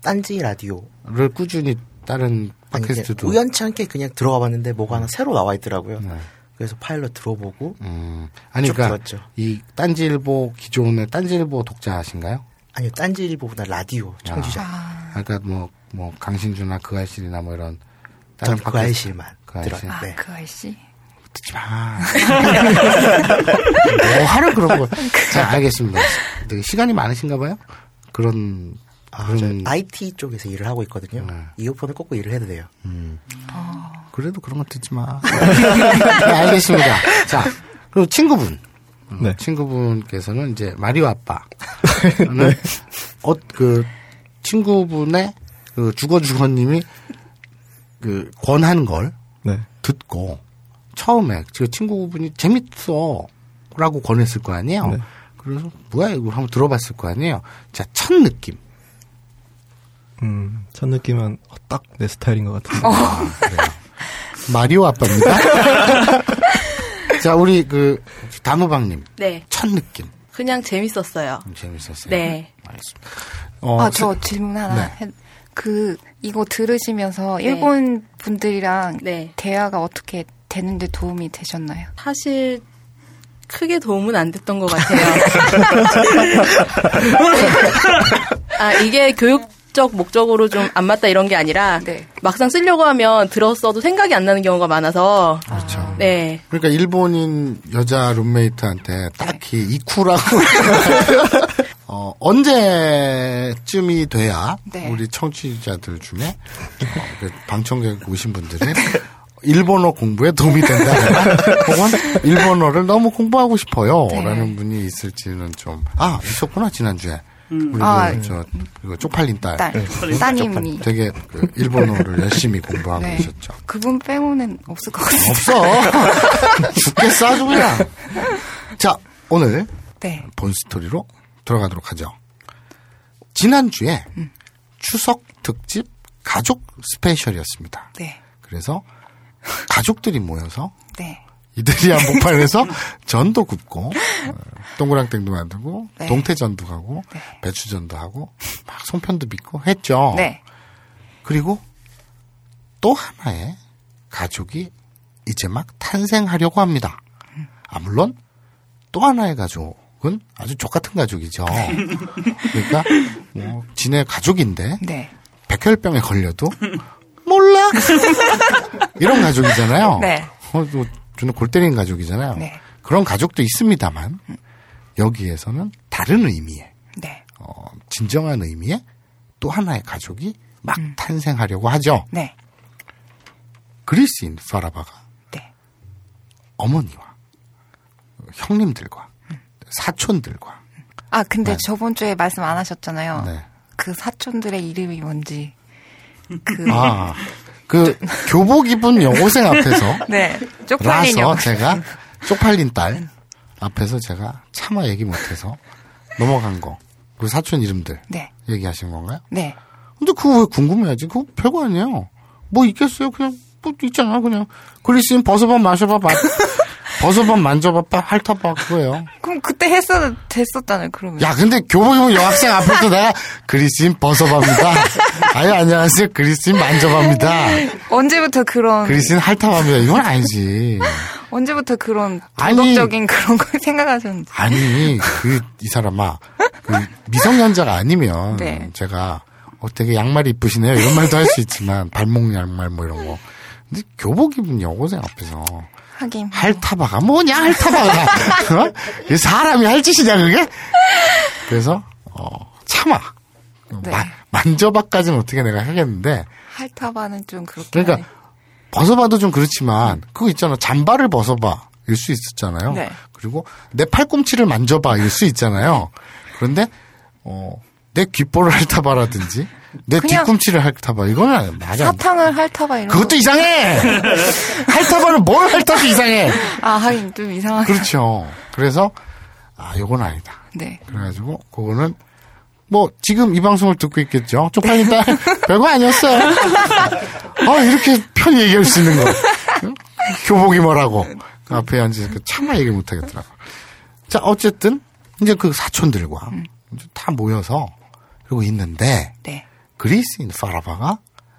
[0.06, 0.84] 딴지 라디오.
[1.04, 3.28] 를 꾸준히 다른 팟캐스트도.
[3.28, 6.00] 우연치 않게 그냥 들어가 봤는데 뭐가 하나 새로 나와 있더라고요.
[6.00, 6.16] 네.
[6.58, 9.26] 그래서 파일럿 들어보고 음, 아니, 쭉 그러니까 들었죠.
[9.36, 12.46] 이 딴지일보 기존의 딴지일보 독자신가요?
[12.74, 14.64] 아니요 딴지일보보다 라디오 청취자
[15.10, 17.80] 그러니까 뭐, 뭐 강신주나 그 알실이나 뭐 이런
[18.44, 18.78] 저는 그.
[18.78, 19.74] 알실만 그 알실.
[19.80, 19.92] 들어요.
[19.92, 20.14] 아, 네.
[20.16, 20.78] 그 아저씨.
[21.34, 21.98] 듣지 마.
[24.16, 24.88] 뭐 하러 그런 거.
[25.34, 26.00] 자, 알겠습니다.
[26.48, 27.58] 되게 시간이 많으신가 봐요?
[28.14, 28.76] 그런,
[29.18, 31.26] 아, 그런, 저 IT 쪽에서 일을 하고 있거든요.
[31.26, 31.34] 네.
[31.58, 32.66] 이어폰을 꽂고 일을 해도 돼요.
[34.12, 35.20] 그래도 그런 거 듣지 마.
[35.24, 37.26] 네, 알겠습니다.
[37.28, 37.44] 자,
[37.92, 38.60] 그리고 친구분.
[39.12, 39.36] 음, 네.
[39.38, 41.46] 친구분께서는 이제 마리오 아빠는
[43.22, 43.86] 어, 그
[44.44, 45.34] 친구분의
[45.76, 46.82] 그 주거 주거님이
[48.02, 49.60] 그 권한 걸 네.
[49.82, 50.40] 듣고
[50.96, 53.28] 처음에 그 친구분이 재밌어
[53.78, 54.88] 라고 권했을 거 아니에요.
[54.88, 54.98] 네.
[55.38, 57.42] 그래서 뭐야 이거 한번 들어봤을 거 아니에요.
[57.72, 58.58] 자, 첫 느낌.
[60.24, 62.88] 음, 첫 느낌은 딱 내 스타일인 것 같은데.
[64.54, 65.38] 마리오 아빠입니다.
[67.24, 68.02] 자, 우리 그
[68.44, 69.44] 다무방님 네.
[69.50, 71.40] 첫 느낌 그냥 재밌었어요.
[71.56, 72.10] 재밌었어요.
[72.10, 72.52] 네.
[72.68, 73.10] 알겠습니다.
[73.62, 74.76] 어, 아, 저 질문 하나.
[74.76, 75.06] 네.
[75.06, 75.12] 해-
[75.54, 79.32] 그, 이거 들으시면서 일본 분들이랑 네.
[79.38, 81.88] 대화가 어떻게 되는데 도움이 되셨나요?
[81.98, 82.62] 사실
[83.48, 85.00] 크게 도움은 안 됐던 것 같아요.
[88.60, 92.08] 아 이게 교육 적 목적으로 좀 안 맞다 이런 게 아니라 네.
[92.22, 95.96] 막상 쓰려고 하면 들었어도 생각이 안 나는 경우가 많아서 그렇죠.
[96.00, 100.22] 네 그러니까 일본인 여자 룸메이트한테 딱히 이쿠라고
[101.88, 104.90] 어, 언제쯤이 돼야 네.
[104.90, 108.74] 우리 청취자들 중에 어, 그 방청객 오신 분들이
[109.44, 110.92] 일본어 공부에 도움이 된다.
[111.68, 114.08] 혹은 일본어를 너무 공부하고 싶어요.
[114.10, 114.24] 네.
[114.24, 117.22] 라는 분이 있을지는 좀, 아, 있었구나, 지난주에.
[117.50, 118.46] 우리 아, 그, 저,
[118.84, 119.58] 이거 쪽팔린 딸.
[119.58, 119.74] 딸,
[120.20, 120.80] 따님이.
[120.80, 123.18] 되게 그 일본어를 열심히 공부하고 네.
[123.18, 123.54] 계셨죠.
[123.66, 125.30] 그분 빼고는 없을 것 같아요.
[125.30, 126.72] 없어.
[126.74, 127.78] 죽겠어, 아주 그냥.
[128.78, 128.98] 자,
[129.30, 129.68] 오늘
[130.00, 130.26] 네.
[130.36, 131.08] 본 스토리로
[131.46, 132.12] 들어가도록 하죠.
[133.36, 134.04] 지난주에
[134.80, 135.88] 추석 특집
[136.24, 137.92] 가족 스페셜이었습니다.
[137.98, 138.20] 네.
[138.42, 138.82] 그래서
[139.70, 141.25] 가족들이 모여서 네.
[141.58, 142.66] 이들이 한복판에서
[143.06, 144.34] 전도 굽고 어,
[144.78, 146.08] 동그랑땡도 만들고 네.
[146.08, 147.22] 동태전도 하고 네.
[147.42, 148.34] 배추전도 하고
[148.68, 150.14] 막 송편도 빚고 했죠.
[150.18, 150.42] 네.
[151.24, 151.60] 그리고
[152.82, 153.56] 또 하나의
[154.10, 154.70] 가족이
[155.28, 157.02] 이제 막 탄생하려고 합니다.
[157.68, 158.16] 아, 물론
[158.92, 161.46] 또 하나의 가족은 아주 족 같은 가족이죠.
[162.52, 162.84] 그러니까
[163.34, 165.10] 뭐 지네 가족인데 네.
[165.48, 166.50] 백혈병에 걸려도
[167.26, 167.72] 몰라
[169.00, 170.00] 이런 가족이잖아요.
[170.00, 170.26] 네.
[170.54, 170.86] 어, 또
[171.18, 172.36] 저는 골 때리는 가족이잖아요.
[172.36, 172.60] 네.
[172.82, 174.20] 그런 가족도 있습니다만
[174.98, 177.24] 여기에서는 다른 의미의 네.
[177.40, 178.84] 어, 진정한 의미의
[179.40, 182.06] 또 하나의 가족이 막 탄생하려고 하죠.
[182.12, 182.36] 네.
[183.86, 184.92] 그리스인 파라바가
[185.32, 185.54] 네.
[186.58, 187.16] 어머니와
[188.34, 189.10] 형님들과
[189.70, 190.66] 사촌들과
[191.12, 191.58] 아, 근데 네.
[191.66, 193.24] 저번 주에 말씀 안 하셨잖아요.
[193.26, 193.46] 네.
[193.78, 195.54] 그 사촌들의 이름이 뭔지.
[196.44, 197.14] 그, 아,
[197.68, 197.98] 그
[198.30, 200.38] 교복 입은 여고생 앞에서 네.
[200.66, 201.82] 쪽팔린 라서 여 제가
[202.28, 203.10] 쪽팔린 딸
[203.60, 205.56] 앞에서 제가 차마 얘기 못해서
[206.20, 206.78] 넘어간 거.
[207.18, 208.32] 그 사촌 이름들 네.
[208.50, 209.20] 얘기하신 건가요?
[209.30, 209.56] 네.
[209.98, 211.08] 근데 그거 왜 궁금해하지?
[211.08, 212.10] 그거 별거 아니에요.
[212.50, 213.10] 뭐 있겠어요?
[213.12, 214.20] 그냥 뭐 있잖아.
[214.20, 214.46] 그냥
[214.84, 216.00] 그리스인 버섯밥 마셔봐.
[216.00, 216.10] 마,
[217.02, 217.84] 버섯밥 만져봐.
[217.92, 218.54] 핥아봐.
[218.56, 219.06] 그거예요.
[219.22, 221.22] 그럼 그때 했어도 됐었잖아요, 그러면.
[221.22, 223.14] 야, 근데 교복 입은 여학생 앞에서 내가
[223.46, 224.74] 그리스인 버섯밥입니다.
[225.34, 226.10] 아유, 안녕하세요.
[226.14, 227.48] 그리스인 만져밥니다.
[227.90, 229.78] 언제부터 그런, 그리스인 핥아밥니다.
[229.78, 230.80] 이건 아니지.
[231.32, 232.56] 언제부터 그런 아니.
[232.56, 234.32] 도덕적인 그런 걸 생각하셨는지.
[234.36, 236.18] 아니, 그, 이 사람아.
[236.64, 236.74] 그
[237.10, 238.70] 미성년자가 아니면 네.
[238.74, 239.22] 제가
[239.60, 240.74] 어, 되게 양말이 이쁘시네요.
[240.74, 243.18] 이런 말도 할 수 있지만 발목 양말 뭐 이런 거.
[243.70, 245.44] 근데 교복 입은 여고생 앞에서
[245.98, 246.30] 하긴.
[246.32, 248.04] 핥아봐가 뭐냐 핥아봐가
[248.64, 248.74] 어?
[249.10, 250.48] 이 사람이 할 짓이냐 그게?
[251.50, 252.28] 그래서 어
[252.66, 253.00] 참아
[253.82, 253.92] 네.
[253.92, 256.26] 마- 만져봐까지는 어떻게 내가 하겠는데
[256.56, 257.70] 핥아봐는 좀 그렇게.
[257.72, 258.08] 그러니까.
[258.72, 262.74] 벗어봐도 좀 그렇지만 그거 있잖아 잠바를 벗어봐 일 수 있었잖아요.
[262.74, 262.90] 네.
[263.14, 265.92] 그리고 내 팔꿈치를 만져봐 일 수 있잖아요.
[266.38, 266.68] 그런데
[267.24, 267.54] 어
[267.94, 269.48] 내 귓볼을 핥아봐라든지
[269.86, 271.86] 내 뒤꿈치를 핥아봐 이거는 맞아.
[271.86, 273.16] 사탕을 핥아봐 이런 그것도 거.
[273.16, 273.78] 이상해.
[274.68, 276.32] 핥아봐는 뭘 핥아도 이상해.
[276.62, 277.74] 아, 하긴 좀 이상하게.
[277.74, 278.28] 그렇죠.
[278.54, 278.92] 그래서
[279.58, 280.34] 아 요건 아니다.
[280.54, 280.80] 네.
[280.88, 281.94] 그래가지고 그거는
[282.68, 284.50] 뭐 지금 이 방송을 듣고 있겠죠.
[284.54, 285.04] 쪽팔린 딸
[285.48, 286.20] 별거 아니었어요.
[287.48, 289.12] 아 이렇게 편히 얘기할 수 있는 거.
[289.64, 289.74] 응?
[290.26, 291.06] 교복이 뭐라고
[291.46, 293.28] 그 앞에 앉아서 그 차마 얘기 못 하겠더라고.
[294.08, 294.82] 자 어쨌든
[295.22, 296.30] 이제 그 사촌들과
[296.74, 297.68] 이제 다 모여서
[298.26, 299.46] 그러고 있는데 네.
[299.86, 300.98] 그리스인 파라바가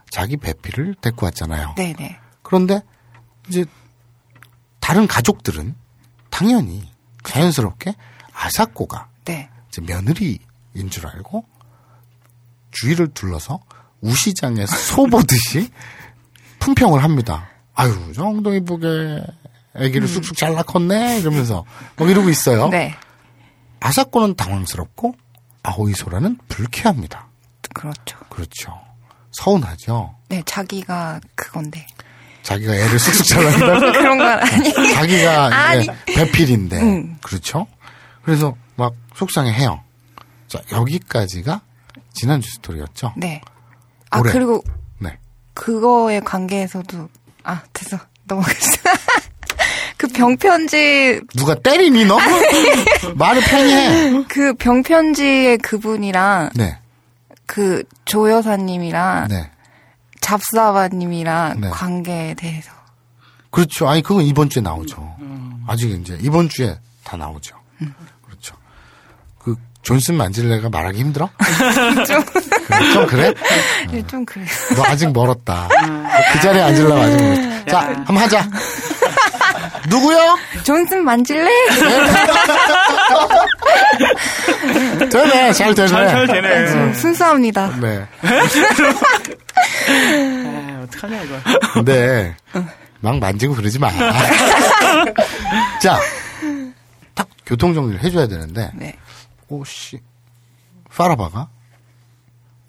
[0.09, 1.75] 자기 배필을 데리고 왔잖아요.
[1.77, 2.17] 네네.
[2.43, 2.81] 그런데
[3.49, 3.65] 이제
[4.79, 5.75] 다른 가족들은
[6.31, 6.89] 당연히
[7.25, 7.97] 자연스럽게
[8.33, 9.51] 아사코가 네.
[9.67, 11.45] 이제 며느리인 줄 알고
[12.71, 13.59] 주위를 둘러서
[14.01, 15.69] 우시장에 소 보듯이
[16.61, 17.49] 품평을 합니다.
[17.75, 19.25] 아유, 저 엉덩이 보게
[19.75, 21.65] 애기를 쑥쑥 잘라 컸네 이러면서
[21.97, 22.69] 막 이러고 있어요.
[22.69, 22.95] 네.
[23.81, 25.17] 아사코는 당황스럽고
[25.65, 27.26] 아오이소라는 불쾌합니다.
[27.77, 28.19] 그렇죠.
[28.31, 28.73] 그렇죠.
[29.33, 30.15] 서운하죠.
[30.31, 31.87] 네, 자기가 그건데.
[32.43, 33.93] 자기가 애를 쑥쑥 잘랐다.
[33.93, 34.95] 그런 건 아니.
[34.95, 35.83] 자기가 아니.
[35.83, 37.19] 이제 배필인데 음.
[37.23, 37.67] 그렇죠.
[38.23, 39.83] 그래서 막 속상해해요.
[40.49, 41.61] 자 여기까지가
[42.15, 43.13] 지난주 스토리였죠.
[43.17, 43.43] 네.
[44.11, 44.33] 아, 올해.
[44.33, 44.63] 그리고
[44.99, 45.19] 네.
[45.55, 47.09] 그거에 관계에서도,
[47.45, 47.99] 아, 됐어.
[48.25, 48.57] 넘어갔어.
[49.99, 52.19] 그 병편지, 누가 때리니 너?
[53.17, 54.25] 말을 편히 해.
[54.29, 56.79] 그 병편지의 그분이랑 네.
[57.47, 59.51] 그 조 여사님이랑 네.
[60.21, 61.71] 잡사바님이랑 네.
[61.71, 62.71] 관계에 대해서.
[63.51, 63.89] 그렇죠.
[63.89, 65.17] 아니 그건 이번 주에 나오죠.
[65.67, 67.57] 아직 이제 이번 주에 다 나오죠.
[68.25, 68.55] 그렇죠.
[69.39, 71.31] 그 존슨 만질레가 말하기 힘들어?
[72.07, 73.35] 좀, 그래, 좀 그래?
[73.91, 74.47] 네, 좀 그래요.
[74.77, 75.69] 너 아직 멀었다.
[76.33, 77.65] 그 자리에 앉으려면 아직 멀었다.
[77.67, 78.49] 자, 한번 하자.
[79.89, 80.37] 누구요?
[80.65, 81.49] 존슨 만질래?
[85.11, 85.89] 되네, 잘 되네.
[85.89, 86.69] 잘, 잘 되네.
[86.71, 87.77] 좀 순수합니다.
[87.81, 88.07] 네.
[89.89, 91.37] 아, 어떡하냐, 이거.
[91.75, 92.35] 근데
[93.01, 93.91] 막 만지고 그러지 마.
[95.81, 95.99] 자,
[97.15, 98.97] 딱 교통 정리를 해줘야 되는데, 네.
[99.49, 100.01] 오 씨,
[100.95, 101.49] 파라바가,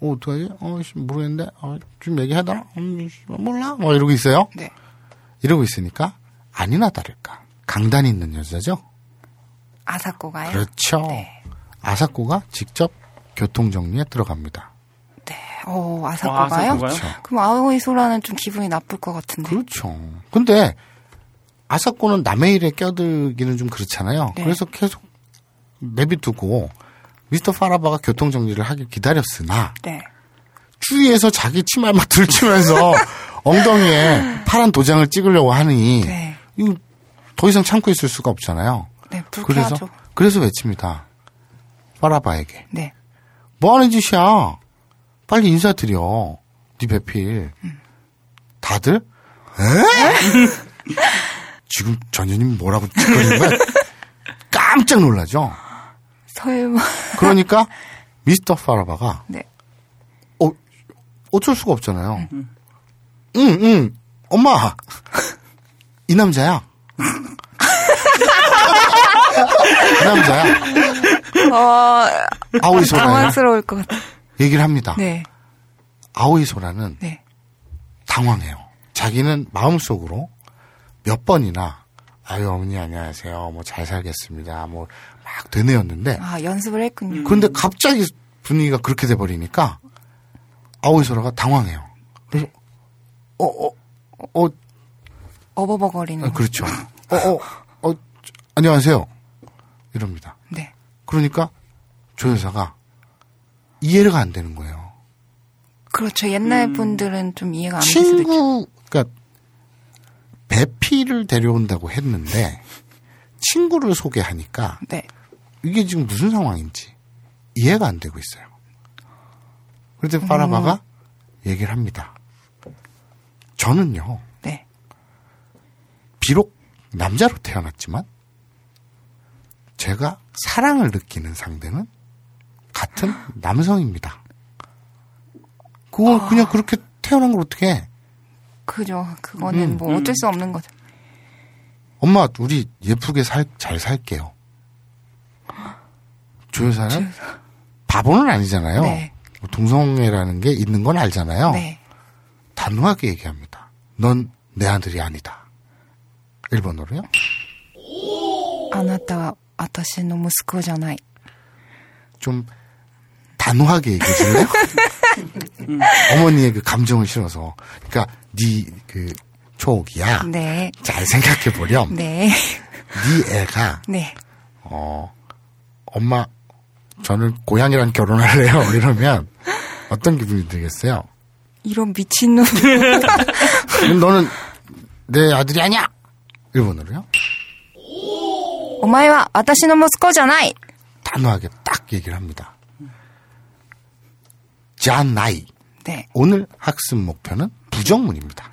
[0.00, 0.48] 어 어떡하지?
[0.60, 2.64] 어 씨 모르겠는데, 어, 좀 얘기하다.
[2.76, 3.74] 음, 씨, 몰라.
[3.74, 4.48] 뭐 이러고 있어요.
[4.54, 4.70] 네.
[5.42, 6.14] 이러고 있으니까
[6.58, 8.78] 아니나 다를까 강단이 있는 여자죠.
[9.84, 10.50] 아사코가요?
[10.50, 11.06] 그렇죠.
[11.06, 11.30] 네.
[11.80, 12.90] 아사코가 직접
[13.36, 14.72] 교통 정리에 들어갑니다.
[15.66, 16.44] 어, 와, 아사코가요?
[16.44, 16.78] 아사코가요?
[16.78, 17.06] 그렇죠.
[17.22, 19.50] 그럼 아오이 소라는 좀 기분이 나쁠 것 같은데.
[19.50, 19.94] 그렇죠.
[20.30, 20.74] 근데
[21.68, 24.32] 아사코는 남의 일에 껴들기는 좀 그렇잖아요.
[24.34, 24.42] 네.
[24.44, 25.02] 그래서 계속
[25.78, 26.70] 내비두고
[27.28, 30.02] 미스터 파라바가 교통 정리를 하길 기다렸으나 네.
[30.80, 32.94] 주위에서 자기 치마 막 들치면서
[33.44, 36.37] 엉덩이에 파란 도장을 찍으려고 하니 네.
[36.58, 36.74] 이거
[37.36, 38.88] 더 이상 참고 있을 수가 없잖아요.
[39.10, 39.88] 네, 그래서 불쾌하죠.
[40.14, 41.06] 그래서 외칩니다.
[42.00, 42.92] 파라바에게 네.
[43.58, 44.58] 뭐 하는 짓이야?
[45.26, 46.38] 빨리 인사드려.
[46.80, 47.52] 네 배필.
[48.60, 48.96] 다들?
[48.96, 49.00] 에?
[51.68, 53.50] 지금 전현님 뭐라고 짓거리는 거야?
[54.50, 55.52] 깜짝 놀라죠?
[56.26, 56.80] 설마.
[57.18, 57.66] 그러니까
[58.24, 59.42] 미스터 파라바가 네.
[60.40, 60.50] 어,
[61.32, 62.28] 어쩔 수가 없잖아요.
[62.32, 62.48] 응,
[63.36, 63.94] 응,
[64.28, 64.74] 엄마.
[66.08, 66.62] 이 남자야.
[70.00, 70.44] 이 남자야.
[71.52, 72.06] 어,
[72.62, 73.06] 아오이 소라야.
[73.06, 73.96] 당황스러울 것 같아.
[74.40, 74.94] 얘기를 합니다.
[74.98, 75.22] 네.
[76.14, 77.22] 아오이 소라는 네.
[78.06, 78.56] 당황해요.
[78.94, 80.28] 자기는 마음속으로
[81.04, 81.84] 몇 번이나
[82.26, 83.50] 아유 어머니 안녕하세요.
[83.52, 84.66] 뭐 잘 살겠습니다.
[84.66, 84.86] 뭐
[85.24, 87.22] 막 되뇌었는데 아, 연습을 했군요.
[87.24, 88.06] 그런데 갑자기
[88.42, 89.78] 분위기가 그렇게 돼 버리니까
[90.82, 91.84] 아오이 소라가 당황해요.
[92.30, 92.46] 그래서
[93.38, 93.66] 어어어
[94.18, 94.48] 어, 어
[95.66, 96.24] 버버거리는.
[96.24, 96.64] 아, 그렇죠.
[96.64, 97.94] 어, 어, 어,
[98.54, 99.06] 안녕하세요.
[99.94, 100.36] 이럽니다.
[100.50, 100.72] 네.
[101.04, 101.50] 그러니까
[102.16, 102.74] 조 여사가
[103.80, 104.92] 이해가 안 되는 거예요.
[105.92, 106.28] 그렇죠.
[106.28, 108.00] 옛날 분들은 좀 이해가 안 있죠.
[108.00, 109.12] 친구, 그러니까
[110.48, 112.62] 배피를 데려온다고 했는데
[113.40, 115.06] 친구를 소개하니까 네.
[115.64, 116.94] 이게 지금 무슨 상황인지
[117.56, 118.46] 이해가 안 되고 있어요.
[119.98, 120.82] 그런데 파라바가
[121.46, 122.14] 얘기를 합니다.
[123.56, 124.27] 저는요, 네.
[126.28, 126.54] 비록
[126.92, 128.04] 남자로 태어났지만
[129.78, 131.86] 제가 사랑을 느끼는 상대는
[132.74, 134.22] 같은 남성입니다.
[135.90, 137.88] 그걸 그냥 그렇게 태어난 걸 어떻게 해?
[138.66, 139.06] 그죠.
[139.22, 140.70] 그거는 음, 뭐 어쩔 수 없는 거죠.
[141.98, 144.30] 엄마, 우리 예쁘게 살, 잘 살게요.
[146.52, 147.10] 조 여사는
[147.86, 148.82] 바보는 아니잖아요.
[148.82, 149.12] 네.
[149.40, 151.52] 뭐 동성애라는 게 있는 건 알잖아요.
[151.52, 151.80] 네.
[152.54, 153.70] 단호하게 얘기합니다.
[153.96, 155.47] 넌 내 아들이 아니다.
[156.50, 157.02] 일본어로요?
[158.72, 160.96] 아나타와 아타시노 무스코잖아이.
[162.20, 162.44] 좀
[163.36, 164.46] 단호하게 얘기해 줄래요?
[166.14, 167.54] 어머니의 그 감정을 실어서.
[167.88, 169.12] 그러니까 네그
[169.56, 170.22] 초옥이야.
[170.24, 170.70] 네.
[170.82, 171.94] 잘 생각해 보렴.
[171.94, 172.28] 네.
[172.28, 174.14] 네 애가 네.
[174.62, 175.12] 어
[175.86, 176.24] 엄마
[177.02, 178.62] 저는 고양이랑 결혼할래요.
[178.74, 179.28] 이러면
[179.88, 181.04] 어떤 기분이 들겠어요?
[181.64, 182.44] 이런 미친놈.
[184.00, 184.28] 너는
[185.06, 185.86] 내 아들이 아니야.
[186.54, 187.04] 일본어로요?
[188.80, 190.52] 오마이와 아타시노 모스코잖아이.
[191.04, 192.54] 단호하게 딱 얘기를 합니다.
[194.76, 195.46] 자나이.
[195.84, 196.06] 네.
[196.14, 198.50] 오늘 학습 목표는 부정문입니다.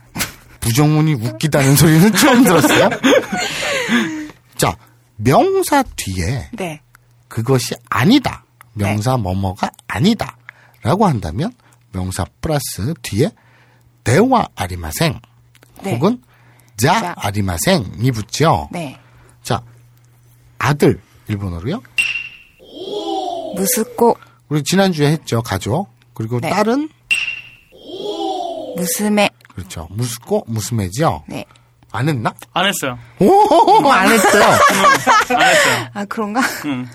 [0.61, 2.89] 부정문이 웃기다는 소리는 처음 들었어요.
[4.57, 4.75] 자,
[5.17, 6.81] 명사 뒤에 네.
[7.27, 8.45] 그것이 아니다.
[8.73, 9.21] 명사 네.
[9.21, 10.37] 뭐뭐가 아니다.
[10.81, 11.51] 라고 한다면
[11.91, 13.29] 명사 플러스 뒤에
[14.03, 15.19] 대화 아리마생
[15.83, 15.93] 네.
[15.95, 16.21] 혹은
[16.77, 17.15] 자 자.
[17.17, 18.69] 아리마생이 붙죠.
[18.71, 18.99] 네.
[19.43, 19.61] 자,
[20.59, 21.81] 아들 일본어로요.
[23.55, 24.17] 무스코,
[24.49, 25.41] 우리 지난주에 했죠.
[25.41, 25.89] 가족.
[26.13, 26.49] 그리고 네.
[26.49, 26.89] 딸은
[28.75, 29.29] 무스메.
[29.53, 29.87] 그렇죠.
[29.91, 31.23] 무스코 무스메죠.
[31.27, 31.45] 네.
[31.91, 32.33] 안 했나?
[32.53, 32.99] 안 했어요.
[33.19, 34.43] 오, 안 했어요.
[35.29, 35.87] 안 했어요.
[35.93, 36.41] 아, 그런가?
[36.65, 36.87] 응.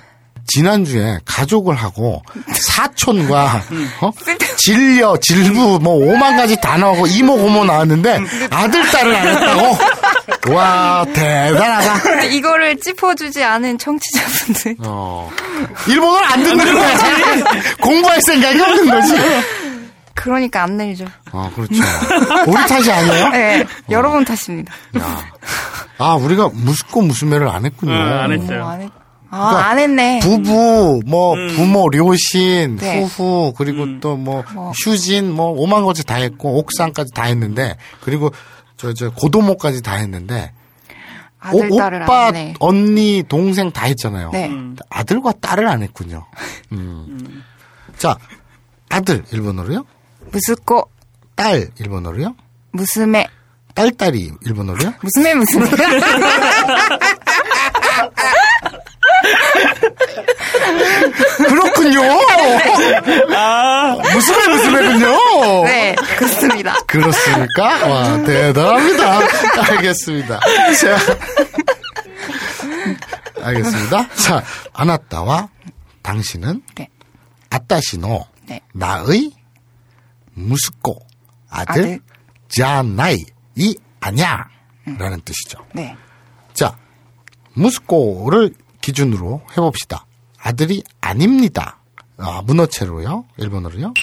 [0.52, 2.22] 지난주에 가족을 하고
[2.52, 3.90] 사촌과 음.
[4.00, 4.10] 어?
[4.56, 8.20] 진려, 질부 뭐 오만 가지 다 나오고 이모 고모 나왔는데
[8.50, 9.78] 아들 딸을 안 했다고?
[10.54, 12.22] 와 대단하다.
[12.24, 14.76] 이거를 짚어주지 않은 청취자분들.
[14.84, 15.30] 어.
[15.86, 16.98] 일본어를 안 듣는 거야.
[17.80, 19.14] 공부할 생각이 없는 거지.
[20.14, 21.06] 그러니까 안 늘죠.
[21.32, 21.74] 아 그렇죠.
[22.46, 23.28] 우리 탓이 아니에요?
[23.30, 23.66] 네.
[23.90, 24.72] 여러분 탓입니다.
[24.98, 25.24] 야.
[25.98, 27.92] 아 우리가 무스코 무스메를 안 했군요.
[27.92, 28.66] 응, 안 어, 했어요.
[28.66, 28.99] 안 했, 아,
[29.30, 30.18] 그러니까 안 했네.
[30.20, 33.02] 부부, 뭐, 부모,両親, 네.
[33.04, 34.42] 후후, 그리고 또 뭐,
[34.84, 38.30] 휴진, 뭐, 오만 가지 다 했고, 옥상까지 다 했는데, 그리고
[38.76, 40.52] 저, 저, 고도모까지 다 했는데,
[41.38, 42.54] 아들, 오, 딸을 오빠, 안 했네.
[42.58, 44.30] 언니, 동생 다 했잖아요.
[44.32, 44.50] 네.
[44.90, 46.26] 아들과 딸을 안 했군요.
[46.72, 47.42] 음.
[47.96, 48.16] 자,
[48.88, 49.84] 아들, 일본어로요?
[50.32, 50.90] 무스코,
[51.36, 52.34] 딸, 일본어로요?
[52.72, 53.28] 무스메.
[53.74, 54.92] 딸딸이, 일본어로요?
[55.00, 55.70] 무스메, 무스메.
[61.48, 62.00] 그렇군요!
[64.12, 65.64] 무슨 애, 무슨 애군요!
[65.64, 66.74] 네, 그렇습니다.
[66.86, 67.86] 그렇습니까?
[67.88, 69.20] 와, 대단합니다.
[69.70, 70.40] 알겠습니다.
[70.80, 70.98] 자.
[73.42, 74.08] 알겠습니다.
[74.14, 75.48] 자, 아나타와
[76.02, 76.88] 당신은 네.
[77.50, 78.60] 아따시노 네.
[78.74, 79.32] 나의
[80.34, 80.98] 무스코
[81.50, 82.00] 아들, 아들.
[82.48, 83.24] 자나이
[83.56, 84.46] 이 아냐
[84.98, 85.64] 라는 뜻이죠.
[85.72, 85.96] 네.
[86.52, 86.76] 자,
[87.54, 90.06] 무스코를 기준으로 해봅시다.
[90.38, 91.78] 아들이 아닙니다.
[92.16, 93.24] 아, 문어체로요.
[93.36, 93.94] 일본어로요.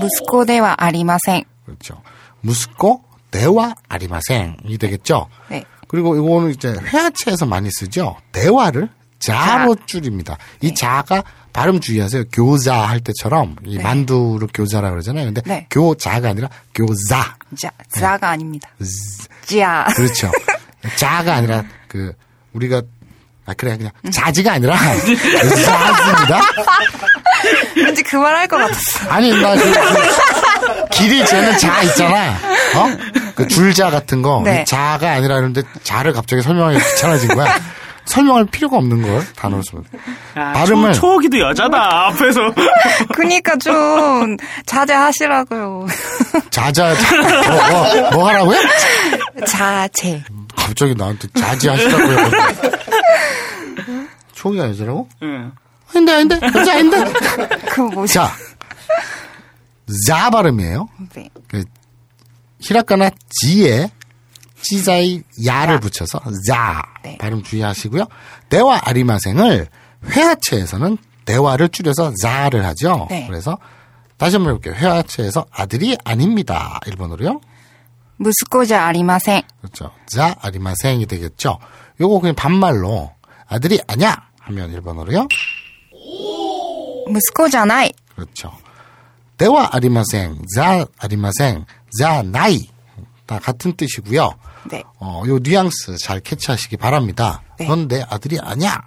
[0.00, 1.44] 무스코 대와 아리마생.
[1.64, 2.02] 그렇죠.
[2.40, 5.28] 무스코 대화 아리마생이 되겠죠.
[5.50, 5.64] 네.
[5.88, 8.16] 그리고 이거는 이제 회화체에서 많이 쓰죠.
[8.32, 8.88] 대화를
[9.18, 9.82] 자로 자.
[9.86, 10.38] 줄입니다.
[10.60, 12.24] 이 자가 발음 주의하세요.
[12.32, 13.82] 교자 할 때처럼 이 네.
[13.82, 15.24] 만두를 교자라 그러잖아요.
[15.26, 15.66] 근데 네.
[15.70, 17.36] 교자가 아니라 교자.
[17.60, 18.70] 자, 자가 아닙니다.
[19.44, 19.86] 지아.
[19.96, 20.30] 그렇죠.
[20.96, 22.12] 자가 아니라 그
[22.52, 22.82] 우리가
[23.46, 24.10] 아 그래 그냥 음.
[24.10, 26.40] 자지가 아니라 자입니다.
[27.76, 29.08] 왠지 그 말 할 것 같았어.
[29.10, 32.32] 아니 나 그, 그 길이 재는 자 있잖아.
[32.76, 32.96] 어?
[33.34, 34.42] 그 줄자 같은 거.
[34.44, 34.62] 네.
[34.62, 37.54] 이 자가 아니라 그러는데 자를 갑자기 설명하기 귀찮아진 거야.
[38.04, 39.84] 설명할 필요가 없는 걸 단어로 쓰면.
[40.38, 42.52] 야, 발음을 초, 초기도 여자다 앞에서.
[43.14, 44.36] 그니까 좀
[44.66, 45.86] 자제하시라고요.
[46.50, 47.16] 자자 자,
[47.50, 48.58] 뭐, 뭐, 뭐 하라고요?
[49.46, 50.22] 자제.
[50.68, 52.16] 갑자기 나한테 자지하시라고요.
[54.34, 55.08] 초기가 여자라고?
[55.22, 55.52] 응.
[55.90, 57.04] 아닌데 아닌데 여자 아닌데.
[57.70, 58.12] 그거 뭐지?
[58.14, 58.30] 자,
[60.06, 60.88] 자 발음이에요.
[61.14, 61.30] 네.
[61.48, 61.64] 그
[62.60, 63.90] 히라카나 지에
[64.60, 67.16] 지자이 야를 붙여서 자 네.
[67.16, 68.06] 발음 주의하시고요.
[68.50, 69.68] 대화 아리마생을
[70.04, 73.06] 회화체에서는 대화를 줄여서 자를 하죠.
[73.08, 73.26] 네.
[73.26, 73.56] 그래서
[74.18, 74.74] 다시 한번 해볼게요.
[74.74, 76.78] 회화체에서 아들이 아닙니다.
[76.86, 77.40] 일본어로요.
[78.18, 79.42] 무스코자 아리마생.
[79.60, 79.90] 그렇죠.
[80.06, 81.58] 자 아리마생이 되겠죠.
[82.00, 83.12] 요거 그냥 반말로
[83.46, 85.26] 아들이 아냐 하면 일본어로요.
[87.08, 87.92] 무스코자나이.
[88.14, 88.52] 그렇죠.
[89.36, 91.64] 대화 아리마생, 자 아리마생,
[91.98, 92.68] 자 나이
[93.26, 94.30] 다 같은 뜻이고요.
[94.70, 94.82] 네.
[94.98, 97.42] 어, 요 뉘앙스 잘 캐치하시기 바랍니다.
[97.58, 97.66] 네.
[97.68, 98.82] 넌내 아들이 아니야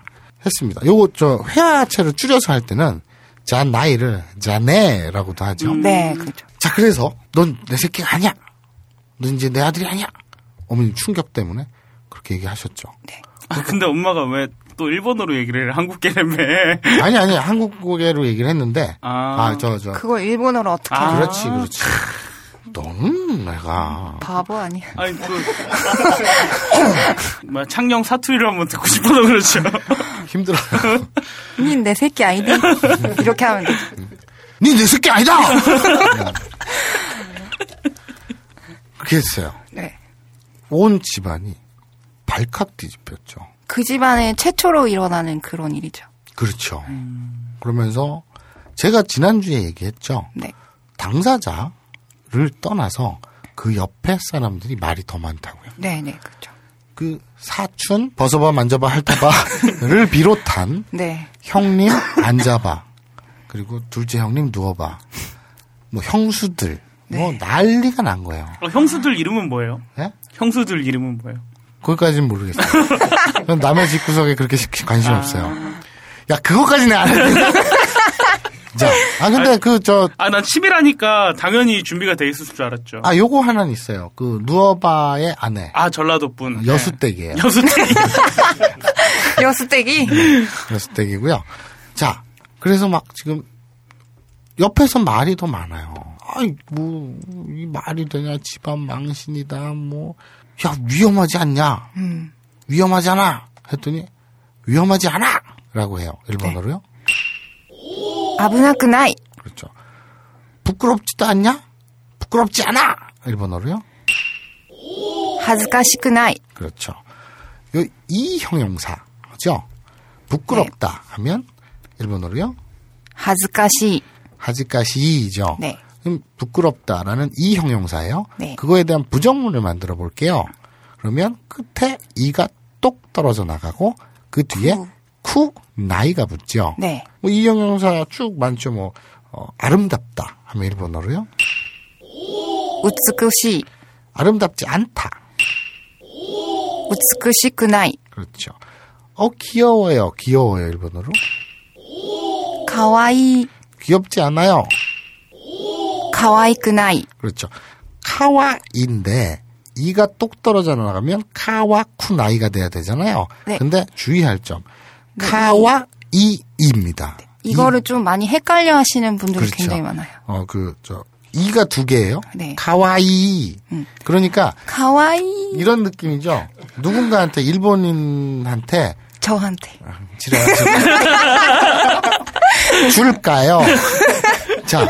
[0.46, 0.82] 했습니다.
[0.86, 3.02] 요거 저 회화체를 줄여서 할 때는
[3.46, 5.74] 자 나이를 자네라고도 하죠.
[5.76, 6.46] 네, 그렇죠.
[6.60, 8.34] 자 그래서 넌 내 새끼가 아니야.
[9.22, 10.08] 넌 이제 내 아들이 아니야.
[10.68, 11.68] 어머님 충격 때문에
[12.10, 12.92] 그렇게 얘기하셨죠.
[13.50, 14.48] 아, 근데 엄마가 왜
[14.82, 15.74] 또 일본어로 얘기를 해?
[15.76, 16.80] 한국 게임에.
[17.04, 19.56] 아니 아니 한국어로 얘기를 했는데 아.
[19.60, 21.10] 저저 그걸 일본어로 어떻게 아.
[21.10, 21.16] 아.
[21.20, 21.82] 그렇지 그렇지.
[22.74, 24.86] 너는 내가 바보 아니야.
[24.98, 25.44] 아니 그
[27.52, 29.60] 뭐, 창녕 사투리를 한번 듣고 싶어서 그렇죠.
[30.28, 30.62] 힘들어요.
[31.62, 32.50] 닌내 새끼 아이디?
[33.22, 33.78] 이렇게 하면 되죠.
[34.62, 35.38] 니내 새끼 아니다!
[39.02, 39.54] 그렇게 했어요.
[39.72, 39.97] 네.
[40.70, 41.56] 온 집안이
[42.26, 43.45] 발칵 뒤집혔죠.
[43.68, 46.06] 그 집안에 최초로 일어나는 그런 일이죠.
[46.36, 46.84] 그렇죠.
[47.60, 48.24] 그러면서
[48.76, 50.28] 제가 지난주에 얘기했죠.
[50.36, 50.52] 네.
[50.97, 53.20] 당사자를 떠나서
[53.56, 55.72] 그 옆에 사람들이 말이 더 많다고요.
[55.78, 56.52] 네, 네, 그렇죠.
[56.95, 61.28] 그 사춘, 벗어봐, 만져봐, 핥아봐를 비롯한 네.
[61.41, 61.89] 형님
[62.24, 62.86] 앉아봐.
[63.47, 64.99] 그리고 둘째 형님 누워봐.
[65.89, 66.80] 뭐 형수들
[67.12, 67.18] 네.
[67.20, 68.47] 뭐 난리가 난 거예요.
[68.62, 69.82] 어, 형수들 이름은 뭐예요?
[69.99, 70.12] 예?
[70.34, 71.39] 형수들 이름은 뭐예요?
[71.84, 72.66] 거기까지는 모르겠어요.
[73.47, 75.51] 전 남의 집구석에 그렇게 시- 관심 없어요.
[76.30, 77.14] 야 그거까지는 안 해.
[78.78, 78.88] 자,
[79.20, 83.01] 아 근데 그 저 아, 난 치밀하니까 당연히 준비가 돼 있을 줄 알았죠.
[83.03, 84.12] 아, 요거 하나는 있어요.
[84.16, 85.72] 그, 누어바의 아내.
[85.74, 86.66] 아, 전라도 분.
[86.66, 87.36] 여수댁이에요.
[87.36, 87.41] 네.
[87.43, 87.89] 여수댁이.
[89.41, 90.07] 여수댁이
[90.72, 91.43] 여수댁이고요.
[91.95, 92.24] 자,
[92.59, 93.41] 그래서 막 지금,
[94.59, 95.93] 옆에서 말이 더 많아요.
[96.34, 97.18] 아이, 뭐,
[97.50, 100.16] 이 말이 되냐, 집안 망신이다, 뭐,
[100.66, 101.92] 야, 위험하지 않냐?
[101.98, 102.32] 음.
[102.68, 103.48] 위험하지 않아?
[103.72, 104.06] 했더니,
[104.66, 105.42] 위험하지 않아!
[105.74, 106.14] 라고 해요.
[106.28, 106.82] 일본어로요.
[108.40, 109.68] 아브나크나이 그렇죠.
[110.64, 111.62] 부끄럽지도 않냐?
[112.20, 112.96] 부끄럽지 않아!
[113.26, 113.82] 일본어로요.
[115.42, 116.94] 하즈카시크나이 그렇죠.
[117.76, 119.64] 요, 이 형용사죠.
[120.30, 121.46] 부끄럽다 하면
[122.00, 122.56] 일본어로요.
[123.14, 124.02] 하즈카시
[124.38, 125.58] 하지까시죠.
[125.60, 125.78] 네.
[126.04, 128.26] 그럼 부끄럽다라는 이 형용사예요.
[128.38, 128.56] 네.
[128.56, 130.45] 그거에 대한 부정문을 만들어 볼게요.
[130.97, 132.47] 그러면 끝에 이가
[132.80, 133.95] 똑 떨어져 나가고
[134.30, 134.76] 그 뒤에
[135.24, 136.76] 쿠, 나이가 붙죠.
[136.80, 137.04] 네.
[137.22, 138.72] 뭐 이 형용사 쭉 많죠.
[138.72, 138.91] 뭐
[139.32, 141.28] 어, 아름답다 하면 일본어로요.
[142.84, 143.64] 우츠쿠시
[144.14, 145.10] 아름답지 않다.
[146.89, 148.52] 우츠쿠시쿠나이 그렇죠.
[149.14, 150.12] 어 귀여워요.
[150.20, 151.12] 귀여워요 일본어로.
[152.68, 153.45] 가와이
[153.82, 154.64] 귀엽지 않아요.
[156.22, 157.48] 가와이쿠나이 그렇죠.
[158.04, 159.42] 카와인데
[159.78, 163.28] 이가 똑 떨어져 나가면 카와쿠나이가 돼야 되잖아요.
[163.46, 163.58] 네.
[163.58, 164.64] 근데 주의할 점
[165.20, 167.18] 카와이입니다.
[167.44, 169.56] 이거를 좀 많이 헷갈려 하시는 분들이 그렇죠.
[169.58, 170.08] 굉장히 많아요.
[170.28, 171.04] 어 그 저
[171.34, 172.20] 이가 두 개예요.
[172.36, 172.54] 네.
[172.58, 173.56] 카와이.
[173.72, 173.86] 음.
[174.04, 176.48] 그러니까 가와이 이런 느낌이죠.
[176.80, 179.72] 누군가한테 일본인한테 저한테
[180.18, 180.64] 지랄하지
[182.94, 183.62] 줄까요?
[184.66, 184.86] 자,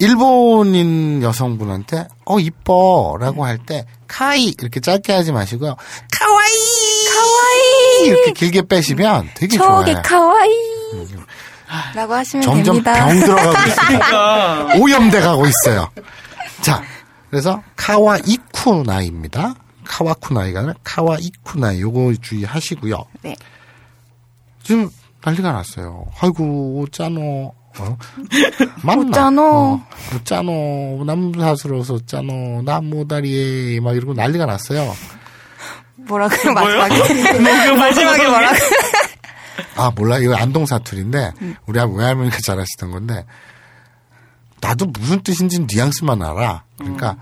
[0.00, 5.76] 일본인 여성분한테 어 이뻐라고 할 때 카이 이렇게 짧게 하지 마시고요.
[6.12, 6.50] 카와이
[7.14, 10.02] 카와이 이렇게 길게 빼시면 되게 저게 좋아요.
[10.02, 10.50] 가와이
[11.94, 13.06] 라고 하시면 점점 됩니다.
[13.06, 13.86] 병 들어가고 있어요.
[13.98, 14.74] 그러니까.
[14.80, 15.88] 오염돼 가고 있어요.
[16.62, 16.82] 자,
[17.30, 19.54] 그래서 카와이쿠나이입니다.
[19.84, 23.04] 카와쿠나이가 아니라 카와이쿠나이 요거 주의하시고요.
[23.22, 23.36] 네.
[24.64, 24.90] 지금
[25.22, 26.06] 난리가 났어요.
[26.20, 27.54] 아이고 짜노
[27.88, 27.96] 어?
[28.82, 29.02] 맞나?
[29.10, 29.80] 어쩌노.
[30.52, 34.92] 어, 남사스러워서 어쩌노 나무다리에 막 이러고 난리가 났어요.
[35.96, 36.78] 뭐라고요 뭐요?
[36.78, 38.56] 마지막에 마지막에 뭐라고?
[39.76, 41.32] 아 몰라 이거 안동 사투리인데
[41.66, 43.24] 우리 외할머니가 잘하시던 건데
[44.60, 46.64] 나도 무슨 뜻인지 뉘앙스만 알아.
[46.78, 47.16] 그러니까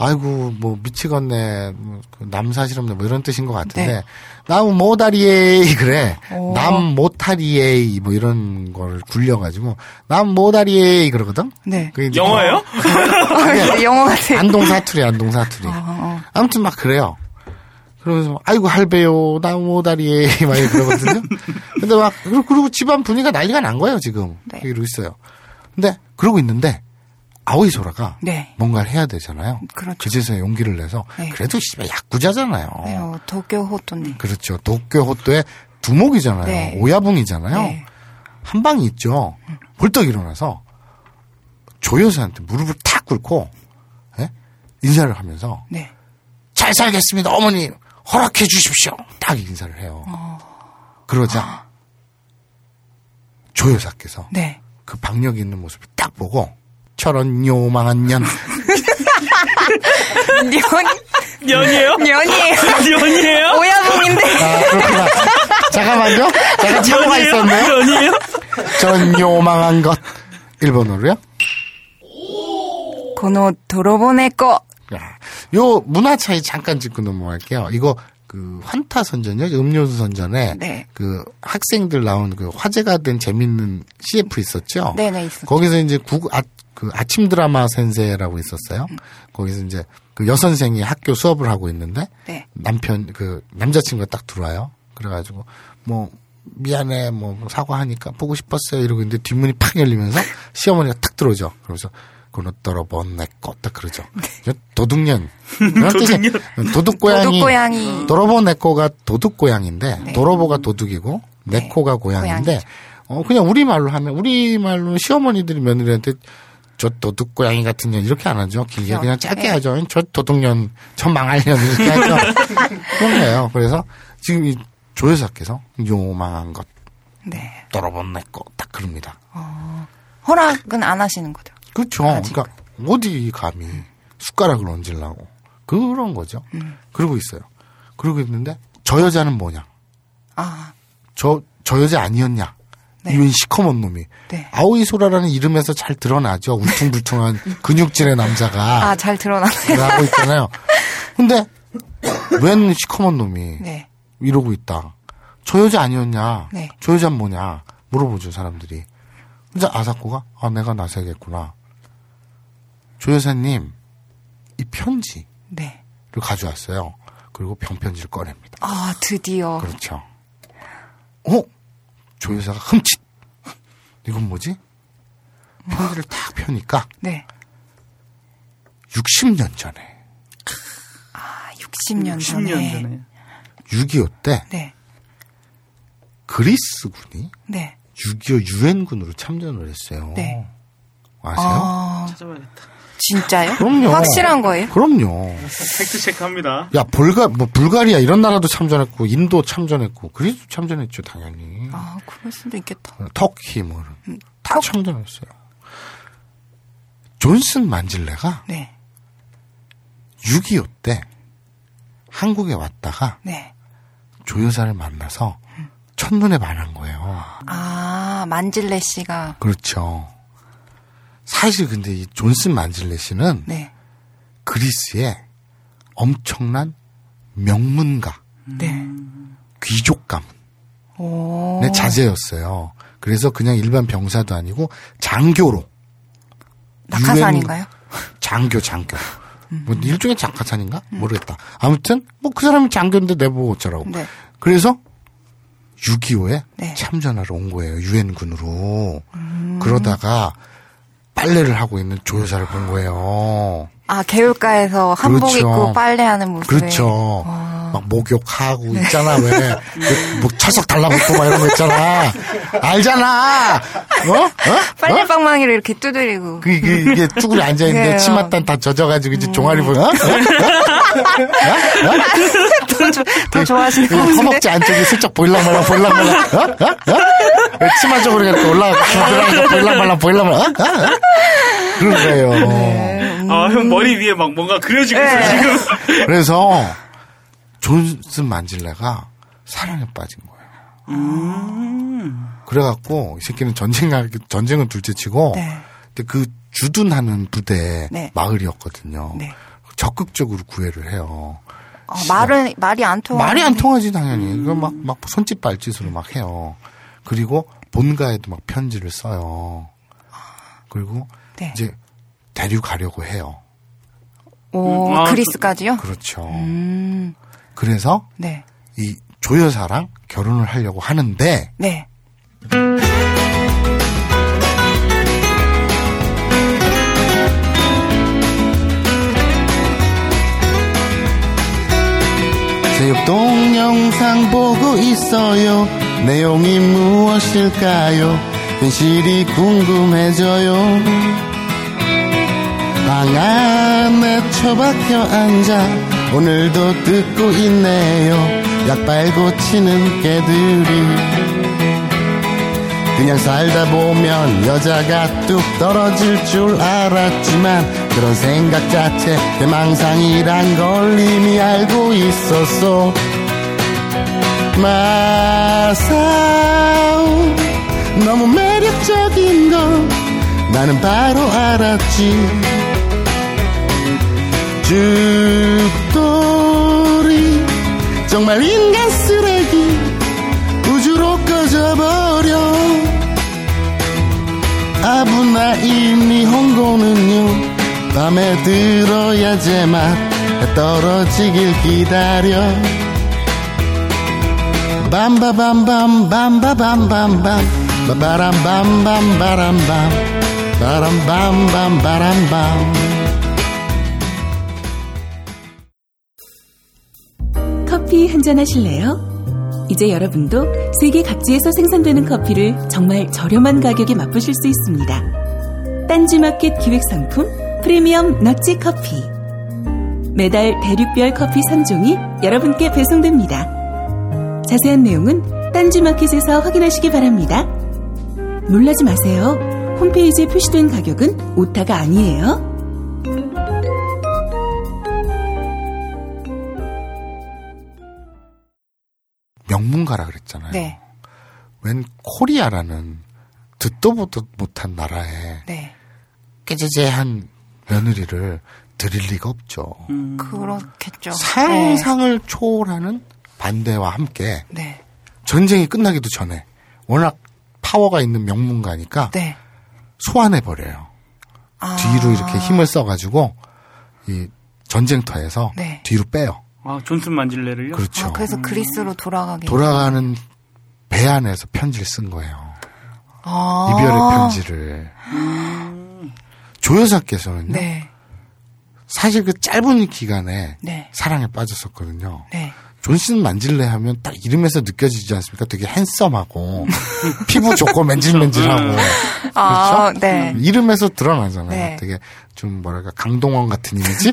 [0.00, 4.02] 아이고 뭐 미치겠네 뭐그 남사시럽네 뭐 이런 뜻인 것 같은데 네.
[4.46, 6.52] 나무 모다리에 그래 오.
[6.54, 9.76] 남 모타리에 뭐 이런 걸 굴려가지고
[10.06, 11.50] 남 모다리에 그러거든.
[11.66, 11.90] 네.
[11.94, 12.62] 그게 이제 영어예요?
[13.72, 14.38] 그게 영어 같아.
[14.38, 15.66] 안동 사투리 안동 사투리.
[15.66, 16.20] 어, 어.
[16.32, 17.16] 아무튼 막 그래요.
[18.00, 21.22] 그러면서 막, 아이고 할배요 나무 다리에 막 그러거든요.
[21.80, 24.60] 근데 막 그리고, 그리고 집안 분위기가 난리가 난 거예요 지금 네.
[24.62, 25.16] 이러고 있어요.
[25.74, 26.82] 근데 그러고 있는데
[27.48, 28.54] 아오이 소라가 네.
[28.58, 29.60] 뭔가를 해야 되잖아요.
[29.74, 29.96] 그렇죠.
[29.98, 31.30] 그제서야 용기를 내서 네.
[31.30, 32.70] 그래도 씨발 야구자잖아요.
[32.84, 34.18] 네, 어, 도쿄 호토님.
[34.18, 34.58] 그렇죠.
[34.58, 35.44] 도쿄 호또의
[35.80, 36.44] 두목이잖아요.
[36.44, 36.76] 네.
[36.78, 37.62] 오야붕이잖아요.
[37.62, 37.86] 네.
[38.42, 39.36] 한 방이 있죠.
[39.78, 40.62] 벌떡 일어나서
[41.80, 43.50] 조여사한테 무릎을 탁 꿇고
[44.20, 44.30] 예?
[44.82, 45.90] 인사를 하면서 네.
[46.52, 47.70] 잘 살겠습니다, 어머니.
[48.12, 48.96] 허락해 주십시오.
[49.20, 50.04] 딱 인사를 해요.
[51.06, 51.66] 그러자
[53.54, 54.60] 조여사께서 네.
[54.84, 56.54] 그 박력 있는 모습을 딱 보고
[56.98, 58.22] 저런 요망한 년.
[60.42, 60.84] 년.
[61.40, 61.94] 년이에요?
[61.96, 62.54] 년이에요.
[62.58, 63.52] 아, 년이에요?
[63.52, 64.44] 오야봉인데.
[64.44, 65.06] 아, 그렇구나.
[65.72, 66.28] 잠깐만요.
[66.60, 67.68] 잠깐 참고가 있었네.
[67.68, 68.12] 년이에요?
[68.80, 69.96] 전 요망한 것.
[70.60, 71.14] 일본어로요?
[73.16, 74.60] 고노 도로보네꺼.
[75.54, 77.68] 요 문화 차이 잠깐 짚고 넘어갈게요.
[77.72, 77.96] 이거
[78.28, 80.86] 그 환타 선전이요, 음료수 선전에 네.
[80.92, 84.94] 그 학생들 나온 그 화제가 된 재밌는 CF 있었죠.
[84.96, 85.46] 네네, 있었죠.
[85.46, 86.42] 거기서 이제 국, 아,
[86.74, 88.86] 그 아침 드라마 센세라고 있었어요.
[89.32, 92.46] 거기서 이제 그 여선생이 학교 수업을 하고 있는데 네.
[92.52, 94.72] 남편 그 남자친구가 딱 들어와요.
[94.94, 95.44] 그래가지고
[95.84, 96.10] 뭐
[96.44, 100.20] 미안해 뭐 사과하니까 보고 싶었어요 이러고 있는데 뒷문이 팍 열리면서
[100.52, 101.52] 시어머니가 탁 들어오죠.
[101.62, 101.90] 그러면서
[102.38, 104.04] 그노 떨어본 내꺼 딱 그러죠.
[104.44, 105.28] 저 도둑년.
[105.58, 106.16] 그런 뜻이
[106.72, 107.24] 도둑 고양이.
[107.24, 108.06] 도둑 고양이.
[108.06, 110.12] 도로보 네코가 도둑 고양인데 네.
[110.12, 112.66] 도로보가 도둑이고 네코가 고양인데 고양이죠.
[113.08, 116.12] 어 그냥 우리 말로 하면 우리 말로 시어머니들이 며느리한테
[116.76, 118.64] 저 도둑 고양이 같은 년 이렇게 안 하죠.
[118.66, 119.00] 길게 그렇죠.
[119.00, 119.48] 그냥 짧게 네.
[119.48, 119.84] 하죠.
[119.88, 122.16] 저 도둑년, 저 망할 년 이렇게 하죠.
[122.98, 123.50] 그런 거예요.
[123.52, 123.82] 그래서
[124.20, 124.54] 지금 이
[124.94, 126.64] 조여사께서 요망한 것
[127.26, 127.50] 네.
[127.72, 129.18] 떨어본 내꺼 딱 그럽니다.
[130.28, 131.52] 허락은 안 하시는 거죠.
[131.78, 132.02] 그렇죠.
[132.04, 132.44] 그러니까
[132.86, 133.66] 어디 감히
[134.18, 135.26] 숟가락을 얹으려고
[135.66, 136.42] 그런 거죠.
[136.92, 137.40] 그러고 있어요.
[137.96, 139.64] 그러고 있는데 저 여자는 뭐냐?
[140.36, 140.72] 아,
[141.14, 142.54] 저 저 여자 아니었냐?
[143.04, 143.12] 네.
[143.12, 144.48] 이런 시커먼 놈이 네.
[144.52, 146.54] 아오이 소라라는 이름에서 잘 드러나죠.
[146.54, 149.82] 울퉁불퉁한 근육질의 남자가 아, 잘 드러나네요.
[149.82, 150.48] 하고 있잖아요.
[151.14, 151.44] 근데
[152.40, 153.86] 웬 시커먼 놈이 네.
[154.22, 154.94] 이러고 있다.
[155.44, 156.48] 저 여자 아니었냐?
[156.54, 156.70] 네.
[156.80, 157.64] 저 여자는 뭐냐?
[157.90, 158.84] 물어보죠 사람들이.
[159.52, 161.52] 근데 아사코가 아 내가 나서야겠구나.
[162.98, 163.72] 조 여사님
[164.58, 165.84] 이 편지를 네.
[166.12, 166.94] 가져왔어요.
[167.32, 168.58] 그리고 병편지를 꺼냅니다.
[168.60, 169.58] 아, 드디어.
[169.58, 170.02] 그렇죠.
[171.24, 171.42] 어?
[172.18, 173.00] 조 여사가 흠칫.
[174.06, 174.56] 이건 뭐지?
[175.70, 177.26] 편지를 딱 펴니까 네.
[178.88, 179.74] 60년 전에
[181.12, 182.50] 아, 60년 전에.
[182.50, 183.00] 10년 전에.
[183.66, 184.72] 6.25 때 네.
[186.26, 187.76] 그리스군이 네.
[187.94, 190.12] 6.25 유엔군으로 참전을 했어요.
[190.16, 190.48] 네.
[191.22, 191.46] 아세요?
[191.46, 192.77] 아, 찾아봐야겠다.
[192.98, 193.54] 진짜요?
[193.56, 193.88] 그럼요.
[193.90, 194.68] 확실한 거예요?
[194.70, 195.36] 그럼요.
[195.78, 196.70] 팩트 체크합니다.
[196.74, 201.68] 야, 불가, 뭐, 불가리아 이런 나라도 참전했고, 인도 참전했고, 그리스도 참전했죠, 당연히.
[201.72, 202.96] 아, 그럴 수도 있겠다.
[203.14, 203.82] 터키, 뭐,
[204.42, 205.30] 다 터- 참전했어요.
[207.18, 208.70] 존슨 만질레가 네.
[210.24, 211.00] 6.25 때
[212.10, 213.52] 한국에 왔다가 네.
[214.24, 215.38] 조 여사를 만나서
[215.96, 217.24] 첫눈에 반한 거예요.
[217.46, 219.36] 아, 만질레 씨가.
[219.40, 220.08] 그렇죠.
[221.28, 223.70] 사실 근데 이 존슨 만질레 씨는 네.
[224.44, 225.14] 그리스의
[225.94, 226.72] 엄청난
[227.34, 228.82] 명문가, 네.
[229.62, 230.34] 귀족 가문의
[230.96, 231.60] 오.
[231.62, 232.72] 네, 자제였어요.
[232.98, 234.70] 그래서 그냥 일반 병사도 아니고
[235.00, 235.68] 장교로
[236.86, 237.66] 낙하산인가요?
[238.20, 238.96] 장교 장교.
[239.66, 240.80] 뭐 일종의 장가산인가?
[240.88, 241.36] 모르겠다.
[241.58, 243.84] 아무튼 뭐 그 사람이 장교인데 내보고 어쩌라고.
[243.90, 244.06] 네.
[244.40, 244.78] 그래서
[245.76, 246.74] 6.25에 네.
[246.74, 247.74] 참전하러 온 거예요.
[247.76, 249.02] 유엔군으로.
[249.60, 250.32] 그러다가
[251.18, 253.68] 빨래를 하고 있는 조여사를 본 거예요.
[253.88, 255.38] 아, 개울가에서 한복 그렇죠.
[255.38, 256.46] 입고 빨래하는 모습.
[256.46, 257.24] 그렇죠.
[257.72, 259.30] 막 목욕하고 있잖아, 왜.
[259.74, 262.12] 그, 뭐 철석 달라붙고 막 이런 거 있잖아.
[262.62, 263.56] 알잖아!
[263.56, 264.12] 어?
[264.12, 264.30] 어?
[264.80, 266.40] 빨래방망이를 이렇게 두드리고.
[266.40, 267.98] 그, 이게, 이게 쭈그려 앉아있는데 그래요.
[268.00, 269.80] 치맛단 다 젖어가지고 이제 종아리 보여?
[269.80, 269.92] 어?
[272.78, 274.22] 더, 좋- 더 좋아하시는 것그 같은데.
[274.22, 276.38] 허벅지 안쪽이 슬쩍 보일랑말랑 보일랑말랑 어?
[276.38, 277.64] 어?
[277.64, 277.68] 어?
[277.80, 280.44] 치마 쪽으로 이렇게 올라가고 겨드랑이가 보일랑말랑 보일랑말랑 어?
[280.44, 280.84] 어?
[280.84, 280.98] 어?
[281.78, 282.30] 그런 거예요.
[282.32, 283.30] 음.
[283.30, 285.28] 아, 형 머리 위에 막 뭔가 그려지고 있어, 네.
[285.28, 286.06] 지금.
[286.06, 286.64] 그래서
[287.60, 289.06] 존슨 만질레가
[289.44, 290.38] 사랑에 빠진 거예요.
[292.46, 293.90] 그래갖고 이 새끼는 전쟁
[294.28, 295.58] 전쟁은 둘째치고 네.
[295.94, 298.10] 근데 그 주둔하는 부대 네.
[298.14, 299.14] 마을이었거든요.
[299.18, 299.34] 네.
[299.78, 301.38] 적극적으로 구애를 해요.
[301.86, 304.34] 어, 말은, 말이 안 통하 말이 안 통하지 당연히.
[304.34, 306.56] 이거 막, 막 손짓 발짓으로 막 해요.
[307.04, 309.68] 그리고 본가에도 막 편지를 써요.
[310.68, 311.06] 그리고
[311.36, 311.52] 네.
[311.54, 311.74] 이제
[312.34, 313.38] 데려가려고 해요.
[314.52, 315.76] 오, 음, 아, 그리스까지요?
[315.76, 316.26] 그렇죠.
[316.26, 317.14] 음,
[317.54, 318.44] 그래서 네.
[318.76, 321.86] 이 조여사랑 결혼을 하려고 하는데 네.
[332.88, 335.68] 제육동 영상 보고 있어요.
[336.06, 338.18] 내용이 무엇일까요?
[338.60, 340.54] 현실이 궁금해져요.
[342.86, 345.68] 방 안에 처박혀 앉아
[346.14, 348.16] 오늘도 듣고 있네요.
[348.68, 350.64] 약발 고치는 개들이
[352.96, 361.92] 그냥 살다 보면 여자가 뚝 떨어질 줄 알았지만 그런 생각 자체 대망상이란 걸 이미 알고
[361.94, 362.94] 있었어.
[364.62, 365.84] 마사오
[368.04, 369.88] 너무 매력적인 걸
[370.52, 372.14] 나는 바로 알았지.
[375.82, 377.44] 죽돌이
[378.06, 379.76] 정말 인간 쓰레기
[380.70, 382.38] 우주로 꺼져버려.
[384.84, 387.47] 아부나이 홍고는요
[387.98, 389.96] 밤에 들어야 제맛.
[390.40, 392.38] 해 떨어지길 기다려.
[394.88, 397.44] 밤바밤밤 밤바밤밤밤
[397.88, 399.90] 바바람밤밤 바람밤.
[400.60, 402.72] 바람밤밤 바람밤.
[407.68, 409.66] 커피 한잔 하실래요?
[409.70, 410.46] 이제 여러분도
[410.80, 415.86] 세계 각지에서 생산되는 커피를 정말 저렴한 가격에 맛보실 수 있습니다.
[415.88, 418.98] 딴지마켓 기획상품 프리미엄 너치 커피.
[420.14, 423.44] 매달 대륙별 커피 3종이 여러분께 배송됩니다.
[424.44, 427.42] 자세한 내용은 딴지마켓에서 확인하시기 바랍니다.
[428.48, 429.36] 놀라지 마세요.
[429.80, 432.38] 홈페이지에 표시된 가격은 오타가 아니에요.
[439.50, 440.52] 명문가라 그랬잖아요.
[440.52, 440.80] 네.
[441.60, 443.00] 웬 코리아라는
[443.58, 445.74] 듣도 보도 못한 나라에 네.
[446.46, 447.36] 깨재재한
[447.70, 448.40] 며느리를
[448.76, 449.74] 드릴 리가 없죠.
[450.16, 451.12] 그렇겠죠.
[451.12, 453.02] 상상을 초월하는
[453.38, 454.82] 반대와 함께 네.
[455.24, 456.44] 전쟁이 끝나기도 전에
[456.86, 457.16] 워낙
[457.60, 459.36] 파워가 있는 명문가니까 네.
[459.98, 460.86] 소환해 버려요.
[461.60, 461.76] 아.
[461.76, 463.34] 뒤로 이렇게 힘을 써가지고
[464.06, 464.28] 이
[464.68, 465.80] 전쟁터에서 네.
[465.84, 466.42] 뒤로 빼요.
[466.64, 467.74] 아, 존슨 만질레를요?
[467.76, 468.06] 그렇죠.
[468.06, 469.46] 아, 그래서 그리스로 돌아가게.
[469.46, 470.14] 돌아가는
[470.88, 472.36] 배 안에서 편지를 쓴 거예요.
[473.22, 473.68] 아.
[473.70, 474.92] 이별의 편지를.
[476.68, 477.52] 조여사께서는요.
[477.52, 477.88] 네.
[478.86, 480.88] 사실 그 짧은 기간에 네.
[480.92, 482.26] 사랑에 빠졌었거든요.
[482.32, 482.52] 네.
[482.80, 485.46] 존슨 만질레 하면 딱 이름에서 느껴지지 않습니까?
[485.46, 486.66] 되게 핸섬하고
[487.26, 488.76] 피부 좋고 맨질맨질하고
[489.34, 490.00] 아, 그렇죠?
[490.00, 490.34] 네.
[490.38, 491.50] 이름에서 드러나잖아요.
[491.50, 491.76] 네.
[491.80, 491.98] 되게
[492.34, 494.12] 좀 뭐랄까 강동원 같은 이미지.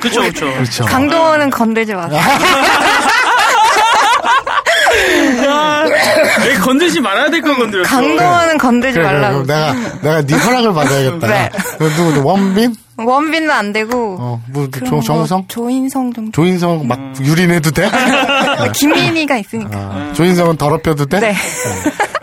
[0.00, 0.46] 그렇죠, 그렇죠.
[0.46, 0.84] 그렇죠.
[0.84, 2.20] 강동원은 건들지 마세요.
[5.36, 5.46] 내
[6.62, 7.88] 건들지 말아야 될 건 건드렸어.
[7.88, 9.42] 강동원은 건들지 그래, 그래, 말라고.
[9.42, 11.26] 그럼 내가 내가 네 허락을 받아야겠다.
[11.26, 11.50] 네.
[11.78, 12.74] 그 누구 원빈?
[12.98, 14.16] 원빈은 안 되고.
[14.18, 15.44] 어, 뭐 그럼 조, 뭐 정우성?
[15.48, 16.30] 조인성 정도.
[16.32, 17.90] 조인성 막 유린해도 돼?
[18.74, 19.70] 김민희가 있으니까.
[19.78, 21.20] 아, 조인성은 더럽혀도 돼?
[21.20, 21.34] 네.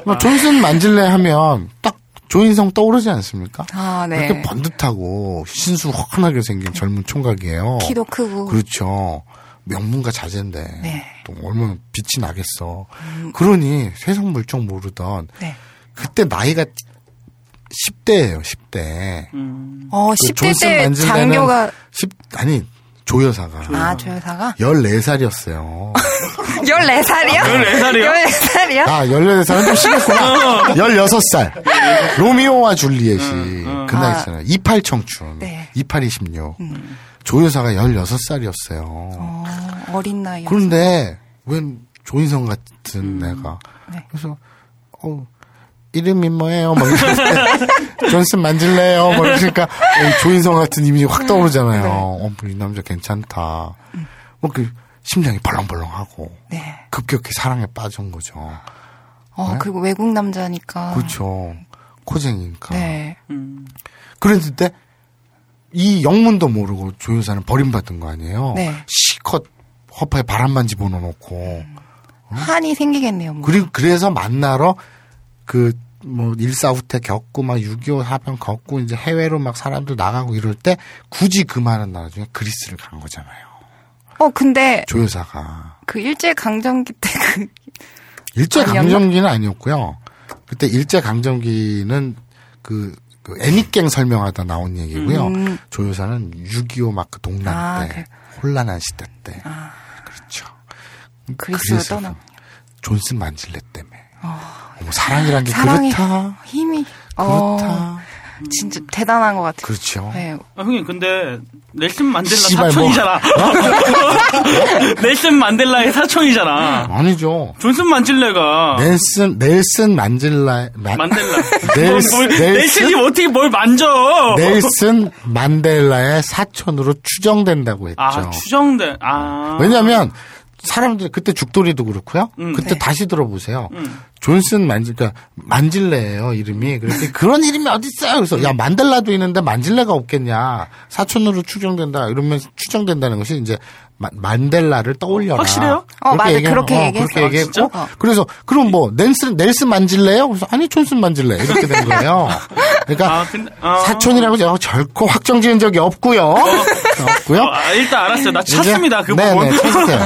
[0.05, 1.95] 뭐 존슨 만질레 하면 딱
[2.27, 3.65] 조인성 떠오르지 않습니까?
[3.73, 4.25] 아, 네.
[4.25, 7.77] 이렇게 번듯하고 신수 환하게 생긴 젊은 총각이에요.
[7.83, 8.45] 키도 크고.
[8.47, 9.21] 그렇죠.
[9.65, 11.05] 명문가 자제인데 네.
[11.25, 12.85] 또 얼마나 빛이 나겠어.
[13.33, 15.55] 그러니 세상 물정 모르던 네.
[15.95, 16.65] 그때 나이가
[17.87, 18.41] 10대예요.
[18.41, 19.27] 10대.
[19.91, 22.65] 어, 그 10대 존슨 때 장교가 10 아니
[23.05, 25.93] 조여사가 아, 조여사가 14살이었어요.
[25.93, 27.39] 14살이요?
[27.43, 28.25] 14살이요?
[28.25, 28.87] 14살이요?
[28.87, 30.63] 아, 14살은 좀 심했구나.
[30.75, 32.17] 16살.
[32.19, 34.41] 로미오와 줄리엣이 그 나이 있잖아요.
[34.45, 35.39] 28 청춘.
[35.39, 35.67] 네.
[35.75, 36.57] 28, 26.
[37.23, 38.83] 조여사가 16살이었어요.
[38.85, 39.43] 어,
[39.93, 40.45] 어린 나이에.
[40.45, 43.59] 그런데 웬 조인성 같은 애가
[43.91, 44.05] 네.
[44.09, 44.37] 그래서
[45.01, 45.25] 어
[45.93, 46.73] 이름이 뭐예요?
[46.75, 49.09] 막 이렇게 존슨 만질래요?
[49.11, 51.81] 막 이러니까 어, 조인성 같은 이미지 확 떠오르잖아요.
[51.83, 51.89] 네.
[51.89, 53.73] 어, 이 남자 괜찮다.
[54.39, 54.69] 뭐그
[55.03, 56.87] 심장이 벌렁벌렁하고 네.
[56.89, 58.33] 급격히 사랑에 빠진 거죠.
[59.35, 59.57] 어, 네?
[59.59, 60.93] 그리고 외국 남자니까.
[60.95, 61.55] 그렇죠.
[62.05, 62.75] 코쟁이니까.
[62.75, 63.17] 네.
[64.19, 64.71] 그랬을 때
[65.73, 68.53] 이 영문도 모르고 조효사는 버림받은 거 아니에요.
[68.55, 68.73] 네.
[68.87, 69.43] 시컷
[69.99, 71.63] 허파에 바람만 집어넣어놓고
[72.29, 73.33] 한이 생기겠네요.
[73.33, 73.41] 뭐.
[73.43, 74.75] 그리고 그래서 만나러
[75.45, 75.73] 그
[76.05, 80.77] 뭐 일사후퇴 겪고 막 6.25 사병 겪고 이제 해외로 막 사람들 나가고 이럴 때
[81.09, 83.47] 굳이 그 많은 나라 중에 그리스를 간 거잖아요.
[84.19, 87.47] 어, 근데 조효사가 그 일제 강점기 때그
[88.35, 88.63] 일제?
[88.63, 89.97] 강점기는 아니었고요.
[90.45, 92.15] 그때 일제 강점기는
[92.61, 95.27] 그, 그 애니깽 설명하다 나온 얘기고요.
[95.27, 95.57] 음.
[95.69, 99.71] 조효사는 6.25막그 동란 아, 때 그- 혼란한 시대 때 아,
[100.05, 100.45] 그렇죠.
[101.37, 102.15] 그리스로 그래서 떠나.
[102.81, 106.37] 존슨 만질레 때문에 어 머, 사랑이란 게 사랑이 그렇다.
[106.43, 106.83] 힘이
[107.15, 107.23] 그렇다.
[107.23, 107.99] 어,
[108.49, 109.61] 진짜 대단한 것 같아요.
[109.65, 110.11] 그렇죠.
[110.13, 110.37] 네.
[110.55, 111.39] 아, 형님, 근데,
[111.73, 112.71] 넬슨 만델라 씨발, 뭐.
[112.71, 113.21] 사촌이잖아.
[115.01, 116.87] 넬슨 만델라의 사촌이잖아.
[116.89, 117.53] 아니죠.
[117.59, 118.75] 존슨 만질레가.
[118.79, 121.37] 넬슨 넬슨 만질라 만, 만델라.
[121.75, 124.35] 넬슨 뭘, 넬슨 넬슨이 어떻게 뭘 만져?
[124.37, 128.01] 넬슨 만델라의 사촌으로 추정된다고 했죠.
[128.01, 129.57] 아, 추정된, 아.
[129.59, 130.11] 왜냐하면
[130.63, 132.31] 사람들 그때 죽돌이도 그렇고요.
[132.39, 132.53] 음.
[132.53, 132.79] 그때 네.
[132.79, 133.69] 다시 들어보세요.
[133.73, 133.99] 음.
[134.21, 136.79] 존슨 만질 그러니까 만질레예요 이름이.
[136.79, 138.15] 그래서 그런 이름이 어디 있어요?
[138.15, 140.67] 그래서 야 만델라도 있는데 만질레가 없겠냐?
[140.87, 142.07] 사촌으로 추정된다.
[142.07, 143.57] 이러면 추정된다는 것이 이제
[143.97, 145.39] 마- 만델라를 떠올려라.
[145.39, 145.85] 확실해요?
[146.01, 146.33] 어, 맞아.
[146.33, 147.07] 얘기하- 그렇게 어, 얘기했어.
[147.13, 147.69] 그렇게 얘기했고 진짜?
[147.73, 147.87] 어.
[147.97, 150.27] 그래서 그럼 뭐 넬슨 넬슨 만질레요?
[150.29, 152.27] 그래서 아니 존슨 만질레 이렇게 된 거예요.
[152.85, 153.79] 그러니까 아, 근데, 아.
[153.85, 156.21] 사촌이라고 제가 결코 확정 지은 적이 없고요.
[157.17, 157.43] 없고요.
[157.43, 158.31] 아, 일단 알았어요.
[158.31, 159.03] 나 찾습니다.
[159.03, 159.57] 그 네네, 부분.
[159.71, 159.99] 찾으세요.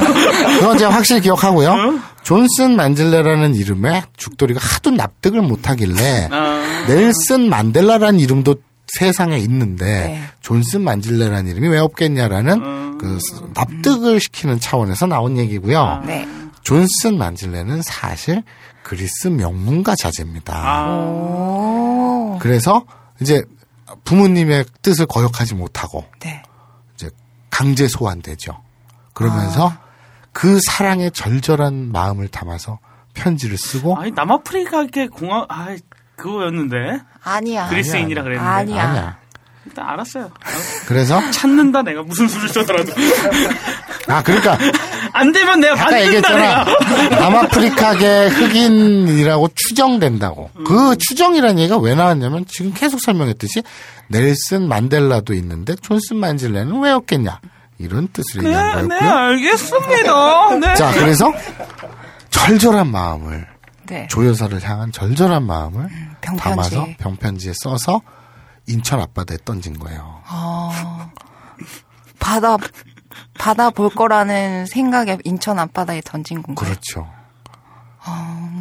[0.60, 1.98] 그건 제가 확실히 기억하고요.
[2.22, 6.84] 존슨 만질레라는 이름에 죽돌이가 하도 납득을 못하길래 아.
[6.86, 8.56] 넬슨 만델라라는 이름도
[8.88, 10.22] 세상에 있는데 네.
[10.40, 13.18] 존슨 만질레라는 이름이 왜 없겠냐라는 그
[13.54, 16.02] 납득을 시키는 차원에서 나온 얘기고요.
[16.06, 16.26] 네.
[16.62, 18.42] 존슨 만질레는 사실
[18.82, 20.54] 그리스 명문가 자제입니다.
[20.54, 20.96] 아.
[20.96, 22.38] 오.
[22.40, 22.84] 그래서
[23.20, 23.42] 이제
[24.04, 26.42] 부모님의 뜻을 거역하지 못하고 네.
[26.94, 27.10] 이제
[27.50, 28.60] 강제 소환되죠.
[29.14, 29.72] 그러면서
[30.32, 32.78] 그 사랑의 절절한 마음을 담아서
[33.14, 35.74] 편지를 쓰고 아니, 남아프리카계 공항, 아
[36.16, 37.00] 그거였는데.
[37.22, 37.68] 아니야.
[37.68, 38.48] 그리스인이라 그랬는데.
[38.48, 38.82] 아니야.
[38.82, 39.18] 아니야.
[39.68, 40.30] 일단 알았어요.
[40.86, 42.92] 그래서 찾는다, 내가 무슨 수를 써더라도.
[44.08, 44.58] 아 그러니까
[45.12, 46.64] 안 되면 내가 아까 얘기했잖아.
[46.64, 47.20] 내가.
[47.20, 50.50] 남아프리카계 흑인이라고 추정된다고.
[50.66, 53.62] 그 추정이라는 얘기가 왜 나왔냐면 지금 계속 설명했듯이
[54.08, 57.40] 넬슨 만델라도 있는데 존슨 만질레는 왜 없겠냐.
[57.80, 59.10] 이런 뜻을 얘기한 네, 네, 거였고요.
[59.10, 60.54] 알겠습니다.
[60.58, 60.74] 네.
[60.74, 61.32] 자, 그래서
[62.30, 63.46] 절절한 마음을
[63.86, 64.06] 네.
[64.10, 65.88] 조여사를 향한 절절한 마음을
[66.20, 66.42] 병편지.
[66.42, 68.00] 담아서 병편지에 써서
[68.68, 70.22] 인천 앞바다에 던진 거예요.
[70.30, 71.10] 어,
[72.18, 72.56] 바다
[73.34, 76.68] 바다 볼 거라는 생각에 인천 앞바다에 던진 건가요?
[76.68, 77.08] 그렇죠.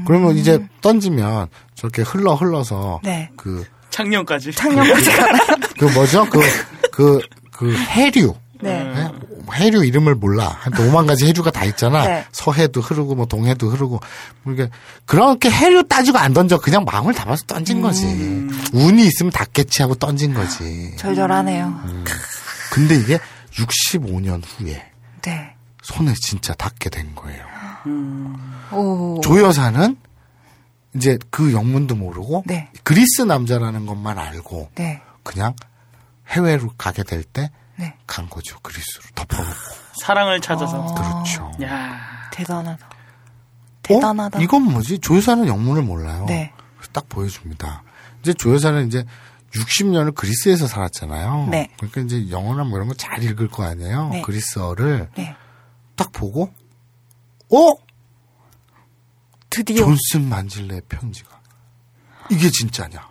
[0.06, 3.30] 그러면 이제 던지면 저렇게 흘러 흘러서 네.
[3.36, 4.52] 그 작년까지.
[4.52, 5.40] 창녕까지 가나?
[5.78, 6.26] 그 뭐죠?
[6.30, 6.40] 그,
[6.92, 7.20] 그,
[7.52, 8.36] 그 해류.
[8.62, 8.84] 네.
[8.84, 9.12] 네?
[9.54, 10.58] 해류 이름을 몰라.
[10.60, 12.04] 한또 오만 가지 해류가 다 있잖아.
[12.08, 12.26] 네.
[12.32, 14.00] 서해도 흐르고 뭐 동해도 흐르고.
[14.44, 14.70] 뭐 이게
[15.06, 16.60] 그렇게 해류 따지고 안 던져.
[16.60, 18.06] 그냥 마음을 담아서 던진 거지.
[18.74, 20.96] 운이 있으면 닿겠지 하고 던진 거지.
[20.98, 21.82] 절절하네요.
[22.72, 23.20] 근데 이게
[23.56, 24.92] 65년 후에
[25.24, 25.54] 네.
[25.82, 27.46] 손에 진짜 닿게 된 거예요.
[28.72, 29.22] 오.
[29.24, 29.96] 조 여사는
[30.96, 32.70] 이제 그 영문도 모르고 네.
[32.84, 35.02] 그리스 남자라는 것만 알고 네.
[35.24, 35.54] 그냥
[36.30, 37.52] 해외로 가게 될 때
[38.08, 38.30] 간 네.
[38.30, 38.58] 거죠.
[38.62, 39.56] 그리스로 덮어놓고.
[40.02, 40.80] 사랑을 찾아서.
[40.80, 40.94] 어.
[40.96, 41.52] 그렇죠.
[41.64, 42.00] 야.
[42.32, 42.90] 대단하다.
[43.84, 44.40] 대단하다.
[44.40, 44.42] 어?
[44.42, 45.00] 이건 뭐지?
[45.00, 46.26] 조여사는 영문을 몰라요.
[46.26, 46.52] 네.
[46.78, 47.84] 그래서 딱 보여줍니다.
[48.22, 49.06] 이제 조여사는 이제
[49.54, 51.48] 60년을 그리스에서 살았잖아요.
[51.52, 51.72] 네.
[51.78, 54.10] 그러니까 이제 영어나 뭐 이런 거 잘 읽을 거 아니에요.
[54.10, 54.22] 네.
[54.22, 55.36] 그리스어를 네.
[55.96, 56.52] 딱 보고,
[57.52, 57.74] 어?
[59.50, 61.40] 드디어 존슨 만질레의 편지가.
[62.30, 63.08] 이게 진짜냐?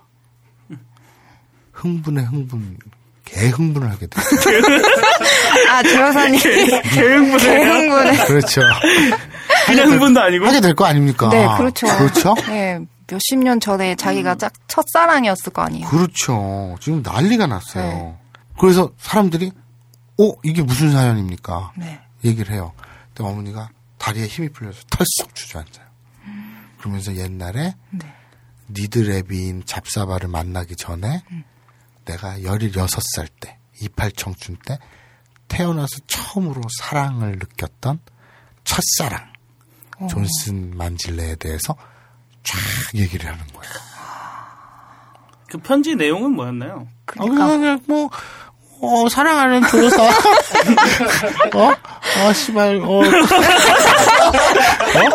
[1.72, 2.76] 흥분에 흥분,
[3.36, 4.20] 개 흥분을 하게 돼.
[5.70, 6.40] 아, 조 여사님.
[6.40, 7.38] 개흥분을.
[7.38, 8.26] 개흥분을.
[8.26, 8.62] 그렇죠.
[9.66, 10.46] 그냥 흥분도 아니고.
[10.46, 11.28] 하게 될 거 아닙니까?
[11.30, 11.86] 네, 그렇죠.
[11.98, 12.34] 그렇죠?
[12.46, 12.78] 네,
[13.10, 15.88] 몇십 년 전에 자기가 짝 첫사랑이었을 거 아니에요.
[15.88, 16.76] 그렇죠.
[16.80, 17.84] 지금 난리가 났어요.
[17.84, 18.14] 네.
[18.58, 19.50] 그래서 사람들이,
[20.20, 21.72] 어, 이게 무슨 사연입니까?
[21.76, 22.00] 네.
[22.24, 22.72] 얘기를 해요.
[23.14, 23.68] 근데 어머니가
[23.98, 25.86] 다리에 힘이 풀려서 털썩 주저앉아요.
[26.78, 28.06] 그러면서 옛날에 네.
[28.70, 31.44] 니드레비인 잡사바를 만나기 전에 음.
[32.06, 34.78] 내가 16살 때, 28 청춘 때
[35.48, 38.00] 태어나서 처음으로 사랑을 느꼈던
[38.64, 39.32] 첫사랑,
[39.98, 40.06] 어.
[40.08, 41.76] 존슨 만질레에 대해서
[42.42, 42.58] 쫙
[42.94, 43.74] 얘기를 하는 거예요.
[45.48, 46.88] 그 편지 내용은 뭐였나요?
[47.04, 47.46] 그러니까.
[47.46, 48.10] 그냥 뭐,
[48.80, 50.02] 어, 사랑하는 조사.
[51.54, 51.72] 어?
[52.18, 53.02] 어, 씨발, 어.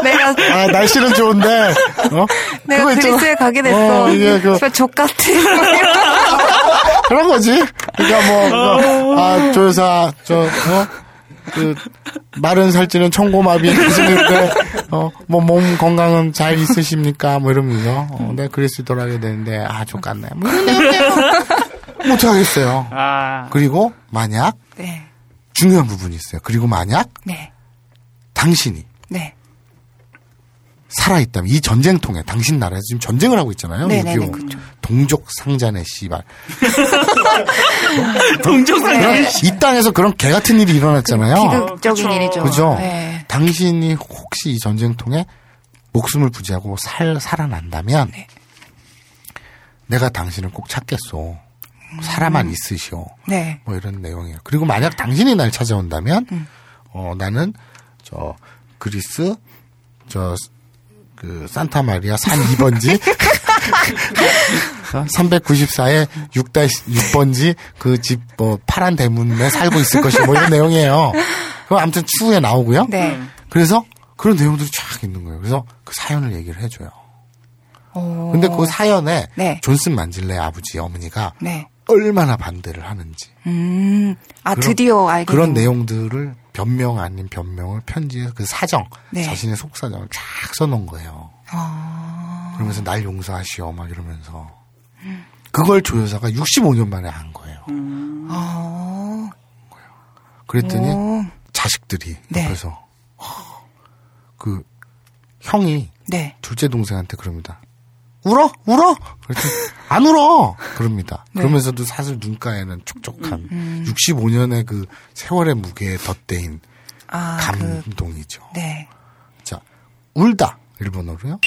[0.04, 1.74] 내가 아, 날씨는 좋은데,
[2.12, 2.26] 어?
[2.64, 2.86] 내가.
[2.96, 4.04] 그리스에 가게 됐어.
[4.04, 5.14] 어, 이게 그, 정말 족 같아.
[7.12, 7.51] 그런 거지.
[7.97, 8.49] 그러니까 뭐,
[9.03, 10.47] 뭐, 아, 조여사, 저, 어?
[11.51, 11.76] 그,
[12.38, 14.53] 마른 살찌는 청고마비 있으니까,
[14.91, 17.39] 어, 뭐, 몸 건강은 잘 있으십니까?
[17.39, 20.30] 뭐 이러면서, 어, 내가 그리스 돌아가게 되는데, 아, 족같네.
[20.38, 20.49] 뭐.
[22.07, 22.88] 못하겠어요.
[22.91, 23.47] 아.
[23.49, 25.03] 그리고 만약, 네.
[25.51, 26.39] 중요한 부분이 있어요.
[26.45, 27.51] 그리고 만약, 네.
[28.34, 28.86] 당신이 네.
[30.92, 33.88] 살아있다면, 이 전쟁통에, 당신 나라에서 지금 전쟁을 하고 있잖아요.
[33.88, 34.32] 네네네, 6.25.
[34.32, 34.60] 그렇죠.
[34.82, 36.24] 동족 상잔의 씨발.
[38.44, 39.00] 동정상.
[39.00, 41.36] 그런, 이 땅에서 그런 개 같은 일이 일어났잖아요.
[41.36, 42.16] 비극적인 그쵸.
[42.16, 42.44] 일이죠.
[42.44, 42.76] 그죠?
[42.78, 43.24] 네.
[43.28, 45.26] 당신이 혹시 이 전쟁통에
[45.94, 48.28] 목숨을 부지하고 살, 살아난다면, 네.
[49.88, 51.38] 내가 당신을 꼭 찾겠소.
[52.02, 53.06] 살아만 있으시오.
[53.28, 53.60] 네.
[53.66, 54.38] 뭐 이런 내용이에요.
[54.46, 56.48] 그리고 만약 당신이 날 찾아온다면, 음.
[56.94, 57.54] 어, 나는,
[58.02, 58.36] 저,
[58.78, 59.36] 그리스,
[60.08, 60.36] 저,
[61.22, 62.99] 그, 산타 마리아 산 2번지,
[64.91, 71.11] 394에 6-6번지, 그 집, 뭐, 파란 대문에 살고 있을 것이 뭐 이런 내용이에요.
[71.67, 72.88] 그 아무튼 추후에 나오고요.
[72.89, 73.19] 네.
[73.49, 73.86] 그래서
[74.17, 75.38] 그런 내용들이 쫙 있는 거예요.
[75.39, 76.89] 그래서 그 사연을 얘기를 해줘요.
[77.93, 78.32] 오.
[78.32, 79.59] 근데 그 사연에 네.
[79.61, 81.67] 존슨 만질레 아버지, 어머니가 네.
[81.88, 83.28] 얼마나 반대를 하는지.
[83.47, 84.15] 음.
[84.43, 85.53] 아, 그런- 드디어 알게 그런.
[85.53, 89.24] 내용들을 변명 아닌 변명을 편지에 그 사정, 네.
[89.24, 91.32] 자신의 속사정을 쫙 써놓은 거예요.
[91.49, 92.52] 아.
[92.56, 94.49] 그러면서 날 용서하시오, 막 이러면서.
[95.52, 97.66] 그걸 조여사가 65년 만에 한 거예요.
[98.30, 99.30] 아.
[100.47, 101.26] 그랬더니 오.
[101.54, 102.45] 자식들이 네.
[102.45, 102.70] 옆에서
[103.18, 103.68] 허,
[104.38, 104.64] 그
[105.39, 106.36] 형이 네.
[106.41, 107.62] 둘째 동생한테 그럽니다.
[108.24, 108.51] 울어?
[108.65, 108.95] 울어?
[109.89, 110.55] 안 울어!
[110.76, 111.26] 그럽니다.
[111.34, 111.41] 네.
[111.41, 113.86] 그러면서도 사실 눈가에는 촉촉한 음.
[113.88, 116.59] 65년의 그 세월의 무게에 덧대인
[117.07, 118.41] 아, 그, 감동이죠.
[118.53, 118.88] 네.
[119.43, 119.59] 자,
[120.13, 120.57] 울다.
[120.80, 121.39] 일본어로요.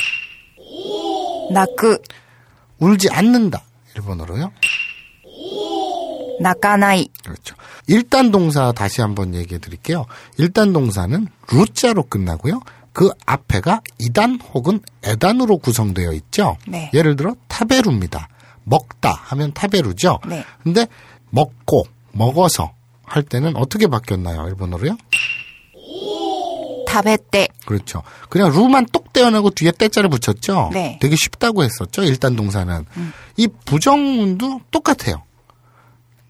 [1.52, 1.98] 나그,
[2.78, 3.62] 울지 않는다.
[3.94, 4.52] 일본어로요.
[6.40, 7.08] 나까나이.
[7.22, 7.54] 그렇죠.
[7.86, 10.06] 일단 동사 다시 한번 얘기해 드릴게요.
[10.38, 12.60] 일단 동사는 루자로 끝나고요.
[12.94, 16.56] 그 앞에가 이단 혹은 에단으로 구성되어 있죠.
[16.66, 16.90] 네.
[16.94, 18.28] 예를 들어 타베루입니다.
[18.62, 20.20] 먹다 하면 타베루죠.
[20.28, 20.44] 네.
[20.62, 20.86] 근데
[21.30, 21.82] 먹고
[22.12, 22.72] 먹어서
[23.02, 24.46] 할 때는 어떻게 바뀌었나요?
[24.48, 24.96] 일본어로요?
[27.32, 27.48] 때.
[27.66, 28.04] 그렇죠.
[28.28, 30.70] 그냥 루만 똑 떼어내고 뒤에 때자를 붙였죠.
[30.72, 30.96] 네.
[31.02, 32.04] 되게 쉽다고 했었죠.
[32.04, 32.86] 일단 동사는
[33.36, 35.24] 이 부정문도 똑같아요.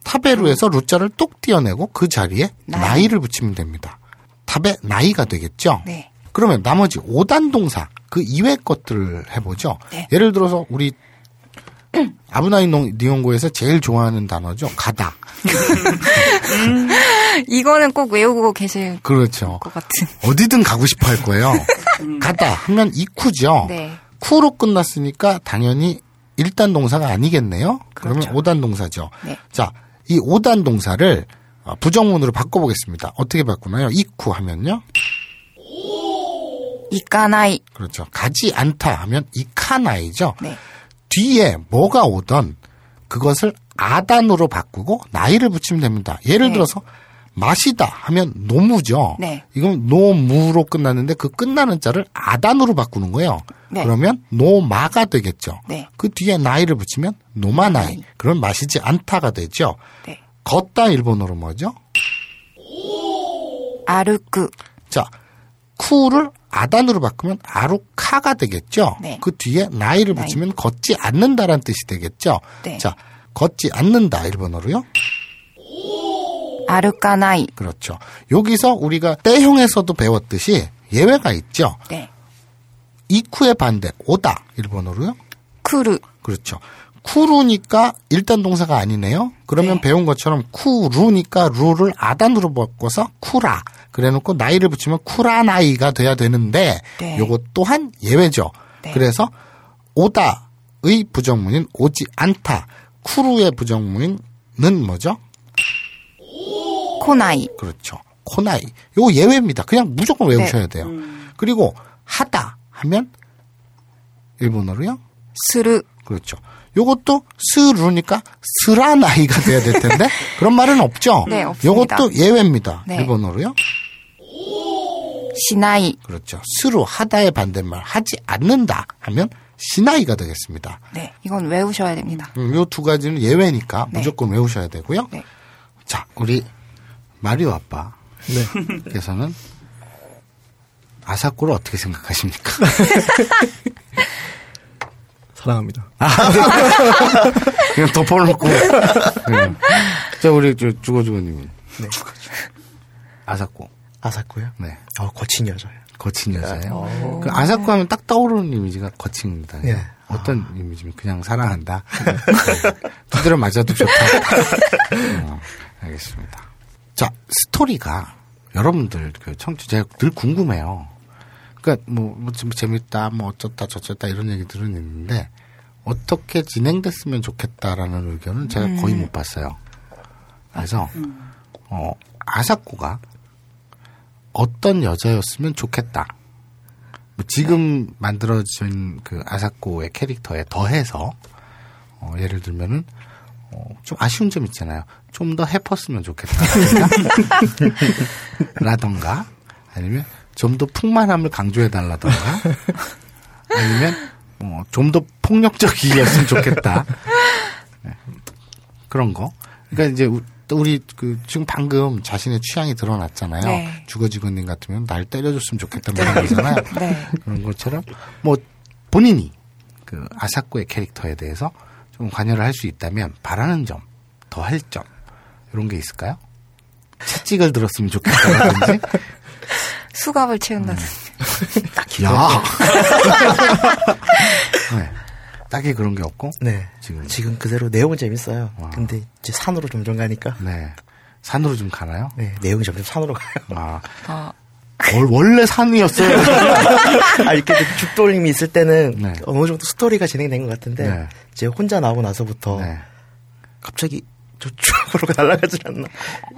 [0.05, 3.07] 타베루에서 루자를 똑 떼어내고 그 자리에 나이.
[3.09, 3.99] 를 붙이면 됩니다.
[4.47, 5.83] 탑의 나이가 되겠죠.
[5.85, 6.11] 네.
[6.35, 9.79] 그러면 나머지 5단 동사 그 이외 것들을 해보죠.
[9.91, 10.07] 네.
[10.13, 10.93] 예를 들어서 우리
[12.31, 14.69] 아브나이 농- 니온고에서 제일 좋아하는 단어죠.
[14.77, 15.15] 가다.
[17.49, 19.59] 이거는 꼭 외우고 계실 그렇죠.
[19.61, 20.07] 것 같은.
[20.25, 21.53] 어디든 가고 싶어 할 거예요.
[22.21, 23.67] 가다 하면 이쿠죠.
[23.69, 23.93] 네.
[24.19, 26.01] 쿠로 끝났으니까 당연히
[26.37, 27.79] 1단 동사가 아니겠네요.
[27.95, 28.39] 그러면 그렇죠.
[28.41, 29.11] 5단 동사죠.
[29.25, 29.39] 네.
[29.53, 29.71] 자,
[30.09, 31.25] 이 5단 동사를
[31.65, 33.13] 어, 부정문으로 바꿔보겠습니다.
[33.17, 33.89] 어떻게 바꾸나요?
[33.91, 34.83] 이쿠 하면요.
[36.95, 37.61] 이까나이.
[37.73, 38.07] 그렇죠.
[38.11, 40.35] 가지 않다 하면 이카나이죠.
[40.43, 40.57] 네.
[41.09, 42.57] 뒤에 뭐가 오던
[43.09, 46.19] 그것을 아단으로 바꾸고 나이를 붙이면 됩니다.
[46.27, 46.53] 예를 네.
[46.55, 46.83] 들어서
[47.35, 49.17] 마시다 하면 노무죠.
[49.19, 49.45] 네.
[49.55, 53.41] 이건 노무로 끝났는데 그 끝나는 자를 아단으로 바꾸는 거예요.
[53.71, 53.83] 네.
[53.83, 55.61] 그러면 노마가 되겠죠.
[55.69, 55.89] 네.
[55.97, 58.03] 그 뒤에 나이를 붙이면 노마나이.
[58.17, 59.77] 그럼 마시지 않다가 되죠.
[60.07, 60.21] 네.
[60.45, 61.75] 걷다 일본어로 뭐죠?
[63.87, 64.49] 아르크.
[64.89, 65.05] 자,
[65.77, 68.97] 쿠를 아단으로 바꾸면 아루카가 되겠죠.
[69.01, 69.19] 네.
[69.21, 70.25] 그 뒤에 나이를 나이.
[70.25, 72.41] 붙이면 걷지 않는다라는 뜻이 되겠죠.
[72.63, 72.79] 네.
[72.79, 72.95] 자,
[73.35, 74.85] 걷지 않는다 일본어로요.
[76.69, 77.47] 아르까나이.
[77.55, 77.99] 그렇죠.
[78.31, 81.77] 여기서 우리가 때형에서도 배웠듯이 예외가 있죠.
[81.91, 82.09] 네.
[83.09, 85.17] 이쿠의 반대 오다 일본어로요.
[85.63, 85.99] 쿠르.
[86.23, 86.59] 그렇죠.
[87.03, 89.33] 쿠루니까 일단 동사가 아니네요.
[89.47, 89.81] 그러면 네.
[89.83, 93.63] 배운 것처럼 쿠루니까 루를 아단으로 바꿔서 쿠라.
[93.95, 97.17] 그래놓고 나이를 붙이면 쿠라나이가 돼야 되는데 네.
[97.17, 98.51] 요것 또한 예외죠.
[98.83, 98.91] 네.
[98.93, 99.31] 그래서
[99.95, 102.67] 오다의 부정문인 오지 않다.
[103.05, 104.19] 쿠루의 부정문은
[104.85, 105.17] 뭐죠?
[107.03, 107.47] 코나이.
[107.57, 108.01] 그렇죠.
[108.25, 108.63] 코나이.
[108.99, 109.63] 요거 예외입니다.
[109.63, 110.67] 그냥 무조건 외우셔야 네.
[110.67, 110.91] 돼요.
[111.37, 111.73] 그리고
[112.03, 113.13] 하다 하면
[114.41, 114.99] 일본어로요?
[115.53, 115.83] 스르.
[116.05, 116.37] 그렇죠.
[116.77, 120.09] 요것도 스루니까 스라나이가 돼야 될 텐데
[120.41, 121.27] 그런 말은 없죠.
[121.29, 121.97] 네, 없습니다.
[121.97, 122.83] 요것도 예외입니다.
[122.89, 122.97] 네.
[122.97, 123.55] 일본어로요.
[125.37, 125.97] 시나이.
[126.05, 126.41] 그렇죠.
[126.61, 130.81] 스루 하다의 반대말 하지 않는다 하면 시나이가 되겠습니다.
[130.93, 131.13] 네.
[131.23, 132.33] 이건 외우셔야 됩니다.
[132.37, 133.99] 요두 가지는 예외니까 네.
[133.99, 135.09] 무조건 외우셔야 되고요.
[135.11, 135.25] 네.
[135.85, 136.45] 자, 우리
[137.21, 137.55] 마리오 네.
[138.85, 139.35] 아빠께서는
[141.05, 142.53] 아사코를 어떻게 생각하십니까?
[145.35, 145.91] 사랑합니다.
[147.75, 148.49] 그냥 덮어놓고.
[148.49, 149.55] 네.
[150.23, 151.89] 자, 우리 저 주거주거님이 네.
[153.27, 153.69] 아사코.
[154.05, 154.51] 아사쿠요?
[154.59, 154.77] 네.
[155.01, 155.81] 어, 거친 여자예요.
[155.99, 157.21] 거친 여자예요.
[157.23, 159.65] 그 아사코 하면 딱 떠오르는 이미지가 거친입니다.
[159.65, 159.81] 예.
[160.09, 161.83] 어떤 이미지면 그냥 사랑한다.
[162.05, 162.17] 네.
[163.11, 163.93] 두드려 맞아도 좋다.
[165.25, 165.41] 어,
[165.81, 166.43] 알겠습니다.
[166.95, 168.15] 자, 스토리가
[168.55, 170.87] 여러분들 그 청취 제가 늘 궁금해요.
[171.61, 175.31] 그러니까 뭐, 뭐좀 재밌다, 뭐 어쩌다 저쩌다 이런 얘기들은 있는데
[175.85, 179.57] 어떻게 진행됐으면 좋겠다라는 의견은 제가 거의 못 봤어요.
[180.53, 180.89] 그래서
[181.71, 181.93] 어,
[182.27, 183.01] 아사코가
[184.35, 186.07] 어떤 여자였으면 좋겠다.
[187.17, 191.13] 뭐 지금 만들어진 그 아사코의 캐릭터에 더해서
[192.01, 192.85] 어, 예를 들면은
[193.53, 194.85] 어, 좀 아쉬운 점 있잖아요.
[195.13, 196.35] 좀 더 해펐으면 좋겠다.
[198.61, 199.27] 라던가
[199.75, 200.05] 아니면
[200.35, 202.17] 좀 더 풍만함을 강조해 달라던가
[203.51, 204.11] 아니면
[204.41, 206.85] 뭐 좀 더 폭력적이었으면 좋겠다.
[207.83, 207.93] 네.
[208.89, 209.33] 그런 거.
[209.71, 213.43] 그러니까 이제 우- 또 우리 그 지금 방금 자신의 취향이 드러났잖아요.
[213.45, 213.85] 네.
[213.87, 216.55] 주거지건님 같으면 날 때려줬으면 좋겠다는 말이잖아요.
[216.79, 217.09] 네.
[217.25, 217.83] 그런 것처럼
[218.23, 218.37] 뭐
[218.91, 219.33] 본인이
[219.85, 221.51] 그 아사코의 캐릭터에 대해서
[221.97, 223.81] 좀 관여를 할 수 있다면 바라는 점,
[224.31, 224.83] 더 할 점
[225.53, 226.19] 이런 게 있을까요?
[227.07, 228.81] 채찍을 들었으면 좋겠다라든지
[229.95, 230.83] 수갑을 채운다는.
[232.03, 232.43] 야
[234.77, 234.91] 네.
[235.55, 236.67] 딱히 그런 게 없고 네.
[236.81, 238.51] 지금 지금 그대로 내용은 재밌어요.
[238.59, 238.71] 와.
[238.71, 240.69] 근데 이제 산으로 점점 가니까 네
[241.23, 242.09] 산으로 좀 가나요?
[242.17, 243.45] 네, 내용이 점점 산으로 가요.
[243.55, 244.33] 아 어,
[244.97, 246.09] 월- 원래 산이었어요.
[247.29, 249.13] 아, 이렇게 죽돌림이 있을 때는 네.
[249.27, 251.09] 어느 정도 스토리가 진행된 것 같은데 네.
[251.35, 252.77] 제가 혼자 나오고 나서부터 네.
[253.61, 254.03] 갑자기
[254.41, 255.87] 저쪽으로 날아가질 않나.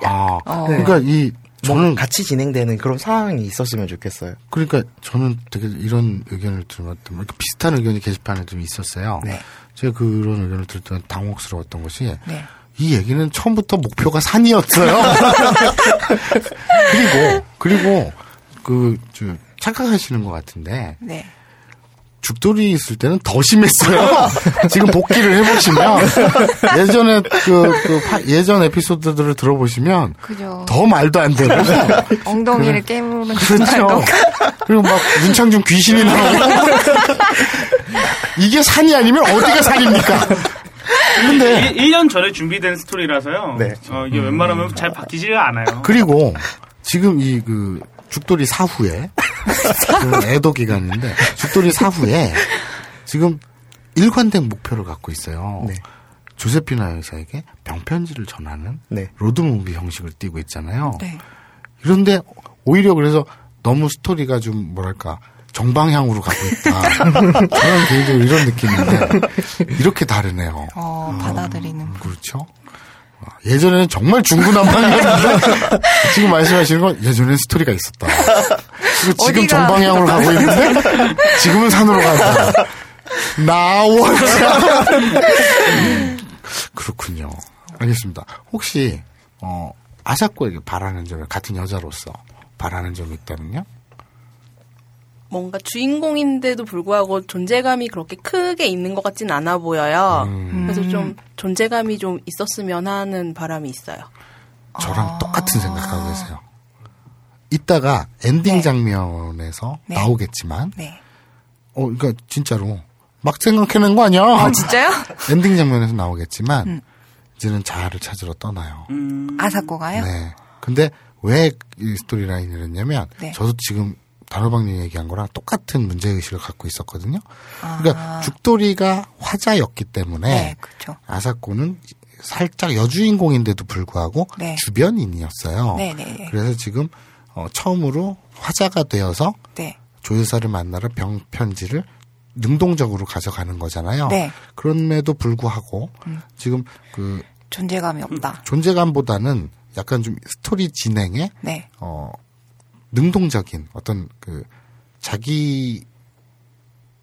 [0.04, 0.66] 아 어.
[0.66, 4.34] 그러니까 이 저는 같이 진행되는 그런 상황이 있었으면 좋겠어요.
[4.50, 9.20] 그러니까 저는 되게 이런 의견을 들었던 이렇게 비슷한 의견이 게시판에 좀 있었어요.
[9.24, 9.38] 네.
[9.74, 12.44] 제가 그런 의견을 들을 때 당혹스러웠던 것이 네.
[12.78, 14.96] 이 얘기는 처음부터 목표가 산이었어요.
[16.92, 18.12] 그리고 그리고
[18.62, 21.24] 그 저, 착각하시는 것 같은데 네.
[22.26, 24.28] 죽돌이 있을 때는 더 심했어요.
[24.70, 25.98] 지금 복귀를 해보시면
[26.78, 30.64] 예전에 그, 그 파- 예전 에피소드들을 들어보시면 그죠.
[30.68, 31.54] 더 말도 안 되고
[32.24, 34.02] 엉덩이를 깨무는 그렇죠.
[34.66, 36.38] 그리고 막 윤창중 귀신이 나오고
[38.38, 40.26] 이게 산이 아니면 어디가 산입니까?
[41.20, 43.56] 근데 1, 년 전에 준비된 스토리라서요.
[43.58, 43.72] 네.
[43.90, 45.82] 어, 이게 웬만하면 잘 바뀌지가 않아요.
[45.82, 46.34] 그리고
[46.82, 49.10] 지금 이 그 죽돌이 사후에
[50.00, 52.32] 그 애도 기간인데 죽돌이 사후에
[53.04, 53.38] 지금
[53.94, 55.64] 일관된 목표를 갖고 있어요.
[55.66, 55.74] 네.
[56.36, 59.10] 조세피나 여사에게 병편지를 전하는 네.
[59.16, 60.92] 로드무비 형식을 띠고 있잖아요.
[61.00, 61.18] 네.
[61.82, 62.20] 그런데
[62.64, 63.24] 오히려 그래서
[63.62, 65.18] 너무 스토리가 좀 뭐랄까
[65.52, 67.08] 정방향으로 가고 있다.
[67.48, 69.20] 저는 개인적으로 이런 느낌인데
[69.80, 70.68] 이렇게 다르네요.
[70.74, 71.94] 어, 받아들이는.
[71.94, 72.46] 그렇죠.
[73.20, 75.80] 와, 예전에는 정말 중구난방이었는데
[76.14, 78.06] 지금 말씀하시는 건 예전엔 스토리가 있었다.
[79.02, 82.52] 그리고 지금 어디가- 정방향으로 가고 있는데 지금은 산으로 간다.
[83.46, 84.10] 나와.
[86.74, 87.30] 그렇군요.
[87.78, 88.24] 알겠습니다.
[88.52, 89.02] 혹시
[89.40, 89.70] 어,
[90.04, 92.12] 아사코에게 바라는 점이 같은 여자로서
[92.58, 93.64] 바라는 점이 있다면요?
[95.28, 100.24] 뭔가 주인공인데도 불구하고 존재감이 그렇게 크게 있는 것 같진 않아 보여요.
[100.26, 100.66] 음.
[100.66, 103.98] 그래서 좀 존재감이 좀 있었으면 하는 바람이 있어요.
[104.80, 106.38] 저랑 똑같은 생각하고 계세요.
[107.50, 108.60] 이따가 엔딩 네.
[108.60, 109.94] 장면에서 네.
[109.96, 111.00] 나오겠지만, 네.
[111.74, 112.78] 어, 그러니까 진짜로
[113.22, 114.22] 막 생각해낸 거 아니야?
[114.22, 114.90] 아, 진짜요?
[115.30, 116.80] 엔딩 장면에서 나오겠지만 음.
[117.36, 118.86] 이제는 자아를 찾으러 떠나요.
[119.38, 120.04] 아사코가요?
[120.04, 120.34] 네.
[120.60, 120.90] 근데
[121.22, 123.32] 왜 이 스토리라인을 했냐면 네.
[123.32, 123.94] 저도 지금
[124.30, 127.18] 단호박님 얘기한 거랑 똑같은 문제 의식을 갖고 있었거든요.
[127.62, 127.78] 아.
[127.78, 130.96] 그러니까 죽돌이가 화자였기 때문에 네, 그렇죠.
[131.06, 131.80] 아사코는
[132.20, 134.56] 살짝 여주인공인데도 불구하고 네.
[134.58, 135.76] 주변인이었어요.
[135.76, 136.28] 네, 네, 네.
[136.30, 136.88] 그래서 지금
[137.34, 139.78] 어, 처음으로 화자가 되어서 네.
[140.02, 141.84] 조여사를 만나러 병편지를
[142.34, 144.08] 능동적으로 가져가는 거잖아요.
[144.08, 144.26] 네.
[144.26, 144.30] 음.
[144.54, 145.90] 그럼에도 불구하고
[146.36, 148.42] 지금 그 존재감이 없다.
[148.44, 151.68] 존재감보다는 약간 좀 스토리 진행에 네.
[151.80, 152.10] 어
[152.92, 154.42] 능동적인 어떤 그
[155.00, 155.84] 자기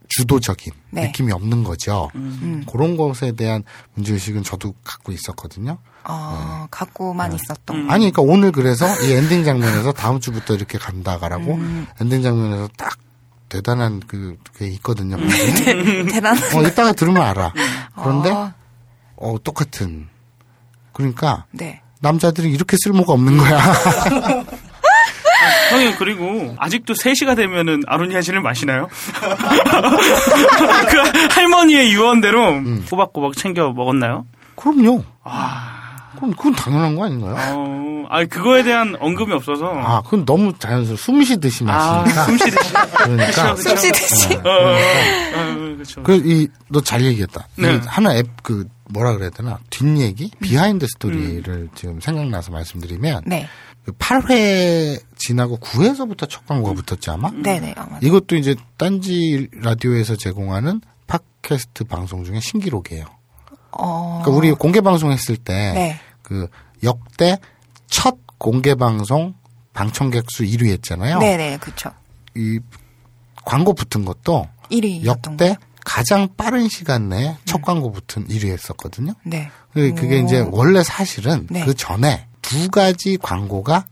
[0.09, 1.07] 주도적인 네.
[1.07, 2.09] 느낌이 없는 거죠.
[2.15, 2.63] 음.
[2.69, 3.63] 그런 것에 대한
[3.95, 5.77] 문제의식은 저도 갖고 있었거든요.
[6.03, 7.89] 어, 갖고만 있었던.
[7.89, 11.87] 아니, 그러니까 오늘 그래서 이 엔딩 장면에서 다음 주부터 이렇게 간다가라고 음.
[12.01, 12.97] 엔딩 장면에서 딱
[13.49, 15.15] 대단한 그, 게 있거든요.
[15.15, 15.29] 음.
[16.09, 16.37] 대단한.
[16.55, 17.53] 어, 이따가 들으면 알아.
[17.95, 18.53] 그런데, 어,
[19.15, 20.09] 어, 똑같은.
[20.91, 21.81] 그러니까, 네.
[22.01, 23.61] 남자들이 이렇게 쓸모가 없는 거야.
[25.71, 28.87] 형님 그리고 아직도 3시가 되면은 아로니아 진을 마시나요?
[30.89, 30.97] 그
[31.33, 32.85] 할머니의 유언대로 음.
[32.89, 34.25] 꼬박꼬박 챙겨 먹었나요?
[34.55, 35.03] 그럼요.
[36.15, 37.35] 그럼 그건 당연한 거 아닌가요?
[37.37, 39.65] 어, 아 그거에 대한 언급이 없어서.
[39.75, 40.97] 아, 그건 너무 자연스러워.
[40.97, 42.23] 숨 쉬듯이 아, 마시니까.
[42.25, 42.73] 숨 쉬듯이.
[42.73, 43.25] 그러니까.
[43.25, 43.69] 그쵸, 그쵸.
[43.69, 44.33] 숨쉬듯이.
[44.35, 44.75] 어, 어,
[45.35, 46.03] 어, 그렇죠.
[46.03, 47.47] 그, 이, 너 잘 얘기했다.
[47.55, 47.75] 네.
[47.75, 49.57] 이 하나 앱, 그, 뭐라 그래야 되나.
[49.69, 50.31] 뒷얘기?
[50.39, 53.23] 비하인드 스토리를 지금 생각나서 말씀드리면.
[53.25, 53.47] 네.
[53.85, 57.29] 그 8회 지나고 9회에서부터 첫 광고가 붙었지 아마?
[57.31, 57.73] 네네.
[57.77, 57.99] 아마.
[58.01, 63.05] 이것도 이제 딴지 라디오에서 제공하는 팟캐스트 방송 중에 신기록이에요.
[63.71, 64.21] 어.
[64.23, 65.99] 그러니까 우리 공개 방송했을 때 네.
[66.21, 66.47] 그
[66.83, 67.37] 역대
[67.87, 69.33] 첫 공개 방송
[69.73, 71.19] 방청객 수 1위 했잖아요.
[71.19, 71.57] 네네.
[71.57, 71.89] 그쵸.
[72.35, 72.59] 이
[73.43, 75.03] 광고 붙은 것도 1위.
[75.05, 79.13] 역대 가장 빠른 시간 내에 첫 광고 붙은 1위 했었거든요.
[79.25, 79.49] 네.
[79.73, 80.25] 그- 그게 오.
[80.25, 81.65] 이제 원래 사실은 네.
[81.65, 83.85] 그 전에 두 가지 광고가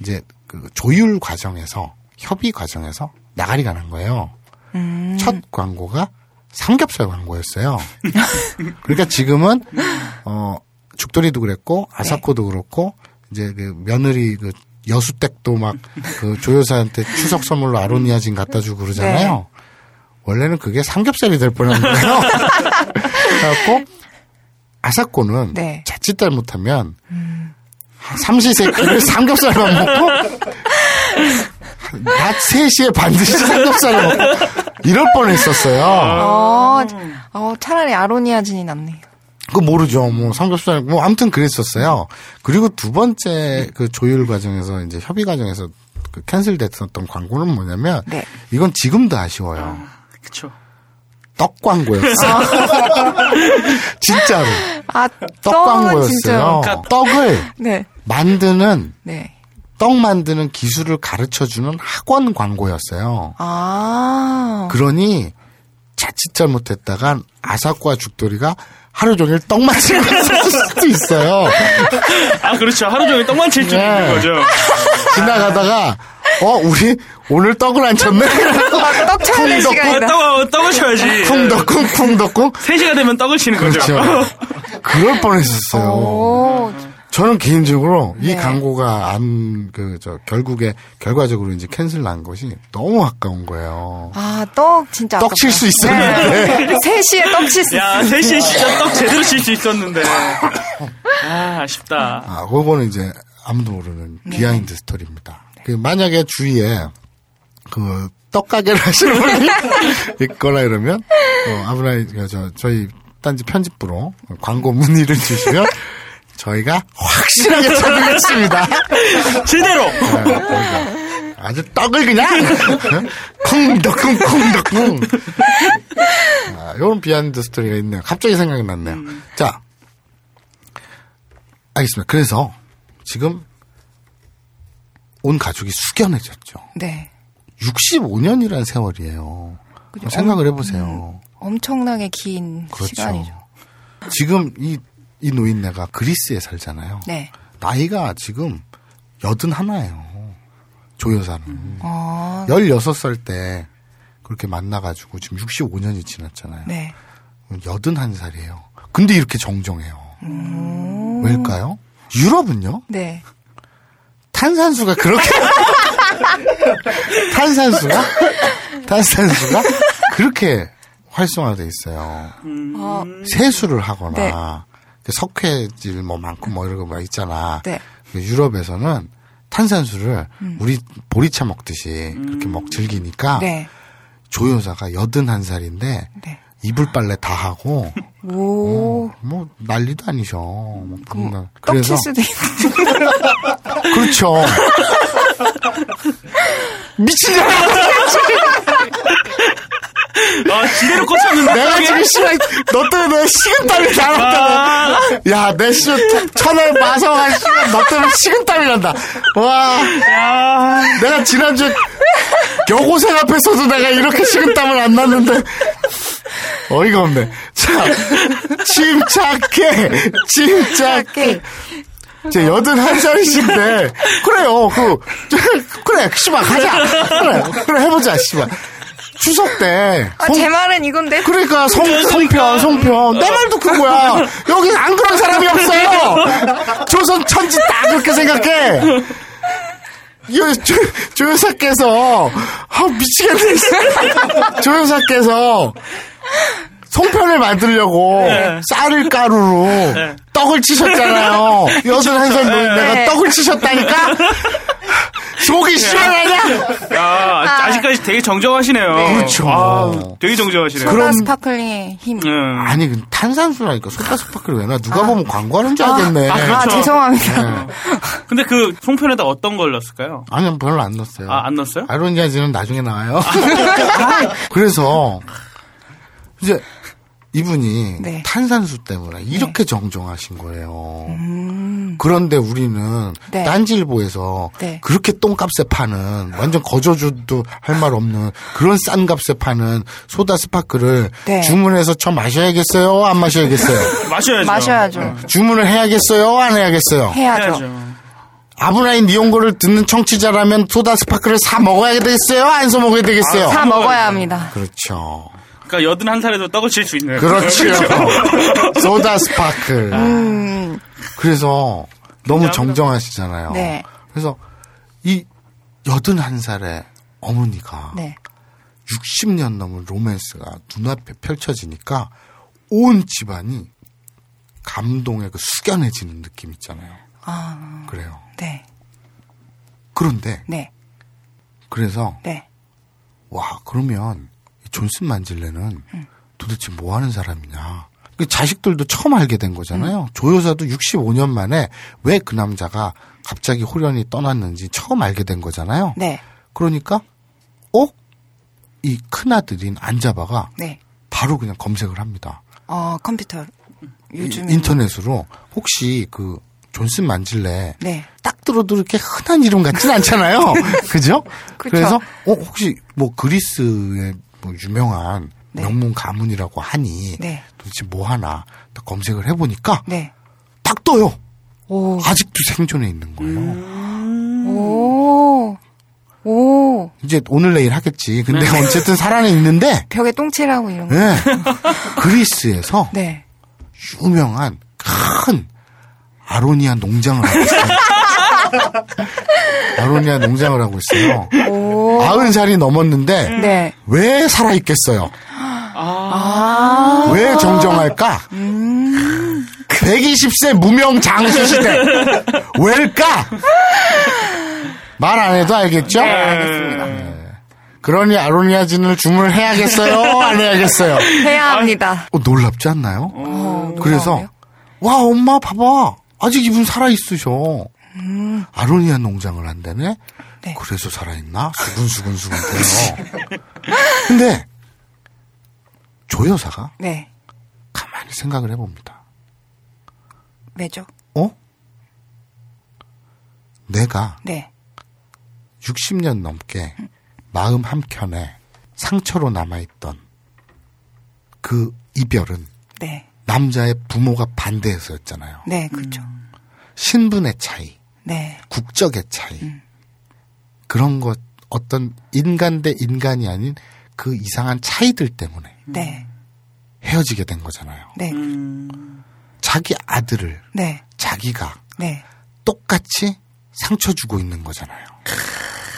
[0.00, 4.30] 이제 그 조율 과정에서 협의 과정에서 나가리가 난 거예요.
[4.74, 5.18] 음.
[5.20, 6.08] 첫 광고가
[6.50, 7.76] 삼겹살 광고였어요.
[8.82, 9.62] 그러니까 지금은
[10.24, 10.56] 어
[10.96, 12.48] 죽돌이도 그랬고 아사코도 네.
[12.48, 12.94] 그렇고
[13.30, 14.52] 이제 그 며느리 그
[14.88, 15.76] 여수댁도 막
[16.18, 19.34] 그 조여사한테 추석 선물로 아로니아진 갖다 주고 그러잖아요.
[19.34, 19.46] 네.
[20.24, 22.20] 원래는 그게 삼겹살이 될 뻔한 거예요.
[23.40, 23.84] 그래갖고
[24.82, 25.84] 아사코는 네.
[25.86, 26.96] 자칫 잘못하면
[28.16, 30.08] 삼시세끼를 삼겹살만 먹고
[32.04, 34.38] 낮 3시에 반드시 삼겹살을 먹고
[34.84, 35.84] 이럴 뻔했었어요.
[35.84, 36.84] 어,
[37.32, 38.96] 어, 차라리 아로니아진이 낫네요.
[39.48, 40.08] 그거 모르죠.
[40.10, 42.06] 뭐 삼겹살 뭐 아무튼 그랬었어요.
[42.42, 45.68] 그리고 두 번째 그 조율 과정에서 이제 협의 과정에서
[46.10, 48.24] 그 캔슬됐었던 광고는 뭐냐면 네.
[48.50, 49.78] 이건 지금도 아쉬워요.
[50.22, 50.50] 그쵸.
[51.38, 52.12] 떡 광고였어요.
[54.00, 54.46] 진짜로
[54.88, 55.08] 아,
[55.40, 56.38] 떡 떡은 진짜.
[56.38, 56.82] 광고였어요.
[56.90, 57.86] 떡을 네.
[58.08, 59.34] 만드는 네.
[59.78, 63.34] 떡 만드는 기술을 가르쳐 주는 학원 광고였어요.
[63.38, 64.68] 아.
[64.70, 65.32] 그러니
[65.96, 68.56] 자칫 잘못했다간 아사코와 죽돌이가
[68.92, 71.48] 하루 종일 떡만 있을 수도 있어요.
[72.42, 72.86] 아, 그렇죠.
[72.86, 73.84] 하루 종일 떡만 칠줄 네.
[73.84, 74.32] 있는 거죠.
[75.14, 75.96] 지나가다가
[76.42, 76.96] 어, 우리
[77.28, 78.26] 오늘 떡을 안 쳤네?
[79.06, 79.60] 떡 쳐야.
[79.60, 80.06] 시간이다.
[80.06, 81.24] 떡을, 떡을 쳐야지.
[81.24, 82.52] 쿵덕쿵, 쿵덕쿵.
[82.52, 83.80] 3시가 되면 떡을 치는 거죠.
[83.80, 84.24] 그렇죠.
[84.82, 85.90] 그럴 뻔했었어요.
[85.90, 86.72] 오,
[87.18, 88.36] 저는 개인적으로 이 네.
[88.36, 94.12] 광고가 안, 그, 저, 결국에, 결과적으로 이제 캔슬 난 것이 너무 아까운 거예요.
[94.14, 95.18] 아, 떡 진짜.
[95.18, 96.66] 떡 칠 수 있었는데.
[96.66, 96.74] 네.
[96.76, 98.14] 3시에 떡 칠 수 야, 있어.
[98.16, 100.00] 3시에 진짜 떡 제대로 칠 수 있었는데.
[101.24, 102.22] 아, 아쉽다.
[102.24, 103.12] 아, 그거는 이제
[103.44, 105.42] 아무도 모르는 비하인드 스토리입니다.
[105.64, 106.86] 그 만약에 주위에
[107.68, 109.48] 그 떡가게를 하시는 분이
[110.30, 111.00] 있거나 이러면
[111.48, 112.86] 어, 아부나이 저 저희
[113.22, 115.66] 딴지 편집부로 광고 문의를 주시면
[116.38, 118.66] 저희가 확실하게 찾아겠습니다.
[119.44, 119.84] 제대로!
[119.90, 122.26] 네, 아주 떡을 그냥
[123.44, 125.00] 쿵덕쿵 쿵덕쿵
[126.56, 128.00] 아, 이런 비하인드 스토리가 있네요.
[128.04, 128.96] 갑자기 생각이 났네요.
[129.36, 129.60] 자,
[131.74, 132.04] 알겠습니다.
[132.10, 132.54] 그래서
[133.04, 133.44] 지금
[135.22, 136.60] 온 가족이 숙연해졌죠.
[136.76, 137.10] 네.
[137.60, 139.58] 65년이라는 세월이에요.
[139.90, 140.08] 그죠?
[140.10, 141.20] 생각을 해보세요.
[141.40, 142.94] 엄청나게 긴 그렇죠.
[142.94, 143.32] 시간이죠.
[144.10, 144.78] 지금 이,
[145.20, 147.00] 이 노인네가 그리스에 살잖아요.
[147.06, 147.30] 네.
[147.60, 148.62] 나이가 지금
[149.24, 150.06] 여든 하나예요.
[150.96, 151.78] 조 여사는.
[151.80, 153.66] 아, 16살 때
[154.22, 156.64] 그렇게 만나가지고 지금 65년이 지났잖아요.
[156.66, 156.92] 네.
[157.66, 158.62] 여든 한 살이에요.
[158.92, 159.98] 근데 이렇게 정정해요.
[161.22, 161.78] 왜일까요?
[162.16, 162.82] 유럽은요?
[162.88, 163.22] 네.
[164.32, 165.28] 탄산수가 그렇게
[167.34, 168.02] 탄산수가
[168.86, 169.62] 탄산수가
[170.14, 170.68] 그렇게
[171.10, 172.32] 활성화돼 있어요.
[172.76, 174.30] 어, 세수를 하거나 네.
[174.30, 174.67] 그
[175.12, 177.60] 석회질 뭐 많고 뭐 이런 거 막 있잖아.
[177.64, 177.80] 네.
[178.12, 179.08] 그 유럽에서는
[179.50, 180.26] 탄산수를
[180.58, 180.78] 우리
[181.10, 183.66] 보리차 먹듯이 그렇게 먹 즐기니까 네.
[184.28, 186.38] 조 여사가 여든 한 살인데 네.
[186.62, 187.92] 이불 빨래 다 하고
[188.24, 190.36] 오, 뭐 난리도 아니셔.
[190.38, 192.82] 뭐 그런 떡 그래서 칠 수도.
[193.94, 194.34] 그렇죠.
[196.96, 197.46] 미친년
[200.50, 200.54] 아!
[200.58, 201.54] 아, 지대로 꽂혔는데.
[201.54, 202.38] 내가 지금 씨발
[202.72, 205.32] 너 때문에 내 식은땀이 나거든.
[205.32, 205.84] 야, 내 씨,
[206.34, 208.94] 천을 마성한 씨발 너 때문에 식은땀이 난다.
[209.36, 209.80] 와,
[210.10, 211.72] 야, 내가 지난주에
[212.70, 215.42] 여고생 앞에서도 내가 이렇게 식은땀을 안 났는데
[216.70, 217.30] 어이가 없네.
[217.54, 217.72] 자,
[218.64, 219.90] 침착해,
[220.28, 221.40] 침착해.
[222.32, 223.92] 제 여든 한 살이신데
[224.24, 224.68] 그래요.
[224.68, 224.98] 그
[225.84, 227.08] 그래, 씨발 가자.
[227.08, 228.48] 그래, 그래 해보자, 씨발.
[229.20, 231.20] 추석 때 아, 송- 제 말은 이건데.
[231.22, 233.18] 그러니까 성, 성편, 성편.
[233.18, 234.22] 내 말도 그거야.
[234.48, 236.24] 여기 안 그런 사람이 없어요.
[236.88, 238.80] 조선 천지 다 그렇게 생각해.
[240.36, 240.74] 요, 조,
[241.14, 242.30] 조여사께서,
[242.68, 243.54] 아, 미치겠네.
[244.62, 245.72] 조 여사께서,
[246.90, 248.28] 송편을 만들려고
[248.70, 249.68] 쌀을 가루로
[250.32, 251.66] 떡을 치셨잖아요.
[251.86, 253.04] 여든 한살 노인네가 네.
[253.06, 253.96] 떡을 치셨다니까?
[255.46, 256.36] 속이 시원하냐?
[256.94, 258.94] 야, 아직까지 되게 정정하시네요.
[259.16, 259.48] 그렇죠.
[259.48, 260.90] 아, 되게 정정하시네요.
[260.90, 262.18] 그럼- 소다 스파클링의 힘.
[262.24, 262.58] 음.
[262.66, 264.78] 아니, 그 탄산수라니까 소다 스파크를 왜 나?
[264.78, 266.28] 누가 보면 광고하는 줄 알겠네.
[266.28, 266.70] 아, 아, 그렇죠.
[266.70, 267.42] 죄송합니다.
[267.42, 267.66] 네.
[268.28, 270.24] 근데 그 송편에다 어떤 걸 넣었을까요?
[270.30, 271.30] 아니, 별로 안 넣었어요.
[271.30, 271.84] 아, 안 넣었어요?
[271.88, 273.20] 아로니아진은 나중에 나와요.
[274.50, 275.20] 그래서,
[276.40, 276.60] 이제,
[277.34, 278.22] 이분이 네.
[278.24, 281.06] 탄산수 때문에 이렇게 정정하신 거예요.
[281.98, 283.44] 그런데 우리는 네.
[283.44, 284.78] 딴지일보에서 네.
[284.82, 291.10] 그렇게 똥값에 파는 완전 거저 줘도 할 말 없는 그런 싼 값에 파는 소다 스파크를
[291.26, 291.42] 네.
[291.42, 293.04] 주문해서 쳐 마셔야겠어요?
[293.04, 293.78] 안 마셔야겠어요?
[294.10, 294.46] 마셔야죠.
[294.46, 295.16] 마셔야죠.
[295.26, 296.38] 주문을 해야겠어요?
[296.38, 297.12] 안 해야겠어요?
[297.14, 297.42] 해야죠.
[297.64, 297.88] 해야죠.
[298.60, 302.44] 아부나이 니홍고를 듣는 청취자라면 소다 스파크를 사 먹어야 되겠어요?
[302.46, 303.48] 안 사 먹어야 되겠어요?
[303.50, 304.50] 사 먹어야 합니다.
[304.52, 305.28] 그렇죠.
[305.68, 307.20] 그러니까 여든 한 살에도 떡을 칠 수 있네요.
[307.20, 307.64] 그렇죠.
[308.80, 309.90] 소다 스파크.
[309.92, 310.78] 음,
[311.18, 311.86] 그래서
[312.26, 312.52] 너무 인정합니다.
[312.52, 313.52] 정정하시잖아요.
[313.52, 313.82] 네.
[314.10, 314.36] 그래서
[315.04, 315.24] 이
[315.86, 316.84] 여든 한 살의
[317.20, 318.14] 어머니가 네.
[319.22, 322.10] 60년 넘은 로맨스가 눈앞에 펼쳐지니까
[322.70, 323.70] 온 집안이
[324.64, 326.94] 감동에 그 숙연해지는 느낌 있잖아요.
[327.22, 328.18] 아, 그래요.
[328.38, 328.64] 네.
[329.94, 330.70] 그런데 네.
[331.68, 332.46] 그래서 네.
[333.30, 334.37] 와 그러면 이
[334.70, 335.82] 존슨 만질레는
[336.38, 337.88] 도대체 뭐 하는 사람이냐.
[338.16, 340.08] 그 자식들도 처음 알게 된 거잖아요.
[340.14, 341.68] 조여사도 65년 만에
[342.02, 342.92] 왜 그 남자가
[343.24, 345.94] 갑자기 호련히 떠났는지 처음 알게 된 거잖아요.
[345.96, 346.20] 네.
[346.52, 347.00] 그러니까
[347.72, 347.86] 어?
[348.82, 350.80] 이 큰아들인 안자바가 네.
[351.10, 352.42] 바로 그냥 검색을 합니다.
[352.66, 353.44] 어, 컴퓨터.
[354.14, 354.48] 요즘.
[354.48, 356.38] 이- 인터넷으로 혹시 그
[356.72, 358.04] 존슨 만질레 네.
[358.22, 360.54] 딱 들어도 이렇게 흔한 이름 같진 않잖아요.
[360.90, 361.22] 그죠?
[361.56, 361.70] 그쵸.
[361.70, 361.96] 그래서
[362.26, 365.62] 어 혹시 뭐 그리스의 뭐 유명한 네.
[365.62, 367.42] 명문 가문이라고 하니 네.
[367.56, 368.44] 도대체 뭐 하나
[368.74, 370.12] 딱 검색을 해보니까 네.
[370.62, 371.18] 딱 떠요.
[371.68, 372.00] 오.
[372.02, 373.38] 아직도 생존해 있는 거예요.
[373.38, 374.46] 음.
[374.48, 375.56] 오.
[376.24, 378.22] 오, 이제 오늘 내일 하겠지.
[378.22, 380.94] 근데 어쨌든 살아는 있는데 벽에 똥칠하고 이런 거.
[380.94, 381.16] 네.
[382.00, 383.24] 그리스에서 네.
[384.02, 385.48] 유명한 큰
[386.26, 387.62] 아로니아 농장을 하고 있어요.
[389.78, 391.28] 아로니아 농장을 하고 있어요.
[391.48, 392.02] 오.
[392.02, 393.72] 아흔 살이 넘었는데 네.
[393.86, 395.10] 왜 살아 있겠어요?
[395.30, 397.10] 아.
[397.12, 398.20] 왜 정정할까?
[399.68, 401.78] 120세 무명 장수 시대
[402.58, 403.26] 왜일까?
[405.00, 406.00] 말 안 해도 알겠죠?
[406.00, 406.86] 네, 알겠습니다.
[407.80, 410.00] 그러니 아로니아 진을 주문해야겠어요?
[410.20, 410.96] 안 해야겠어요?
[411.24, 412.06] 해야 합니다.
[412.10, 413.12] 어, 놀랍지 않나요?
[413.14, 414.28] 어, 그래서 놀라워요?
[414.80, 417.64] 와 엄마 봐봐 아직 이분 살아 있으셔.
[417.98, 418.44] 음.
[418.52, 419.96] 아로니아 농장을 한다네.
[420.42, 420.54] 네.
[420.58, 421.52] 그래서 살아있나?
[421.54, 423.40] 수근수근수근 돼요.
[424.08, 424.46] 근데
[426.06, 427.10] 조 여사가 네.
[427.72, 429.02] 가만히 생각을 해봅니다.
[430.54, 430.86] 왜죠?
[431.14, 431.30] 어?
[433.66, 434.50] 내가 네.
[435.60, 436.74] 60년 넘게
[437.32, 438.36] 마음 한켠에
[438.74, 439.98] 상처로 남아있던
[441.40, 442.46] 그 이별은
[442.80, 443.08] 네.
[443.26, 445.42] 남자의 부모가 반대해서였잖아요.
[445.46, 446.02] 네, 그렇죠.
[446.76, 447.77] 신분의 차이,
[448.08, 448.38] 네.
[448.48, 449.38] 국적의 차이,
[450.66, 451.18] 그런 것,
[451.50, 453.54] 어떤 인간 대 인간이 아닌
[453.96, 456.06] 그 이상한 차이들 때문에 네.
[456.84, 457.86] 헤어지게 된 거잖아요.
[457.96, 458.12] 네.
[459.40, 460.82] 자기 아들을 네.
[460.96, 462.04] 자기가 네.
[462.44, 463.16] 똑같이
[463.52, 464.86] 상처 주고 있는 거잖아요.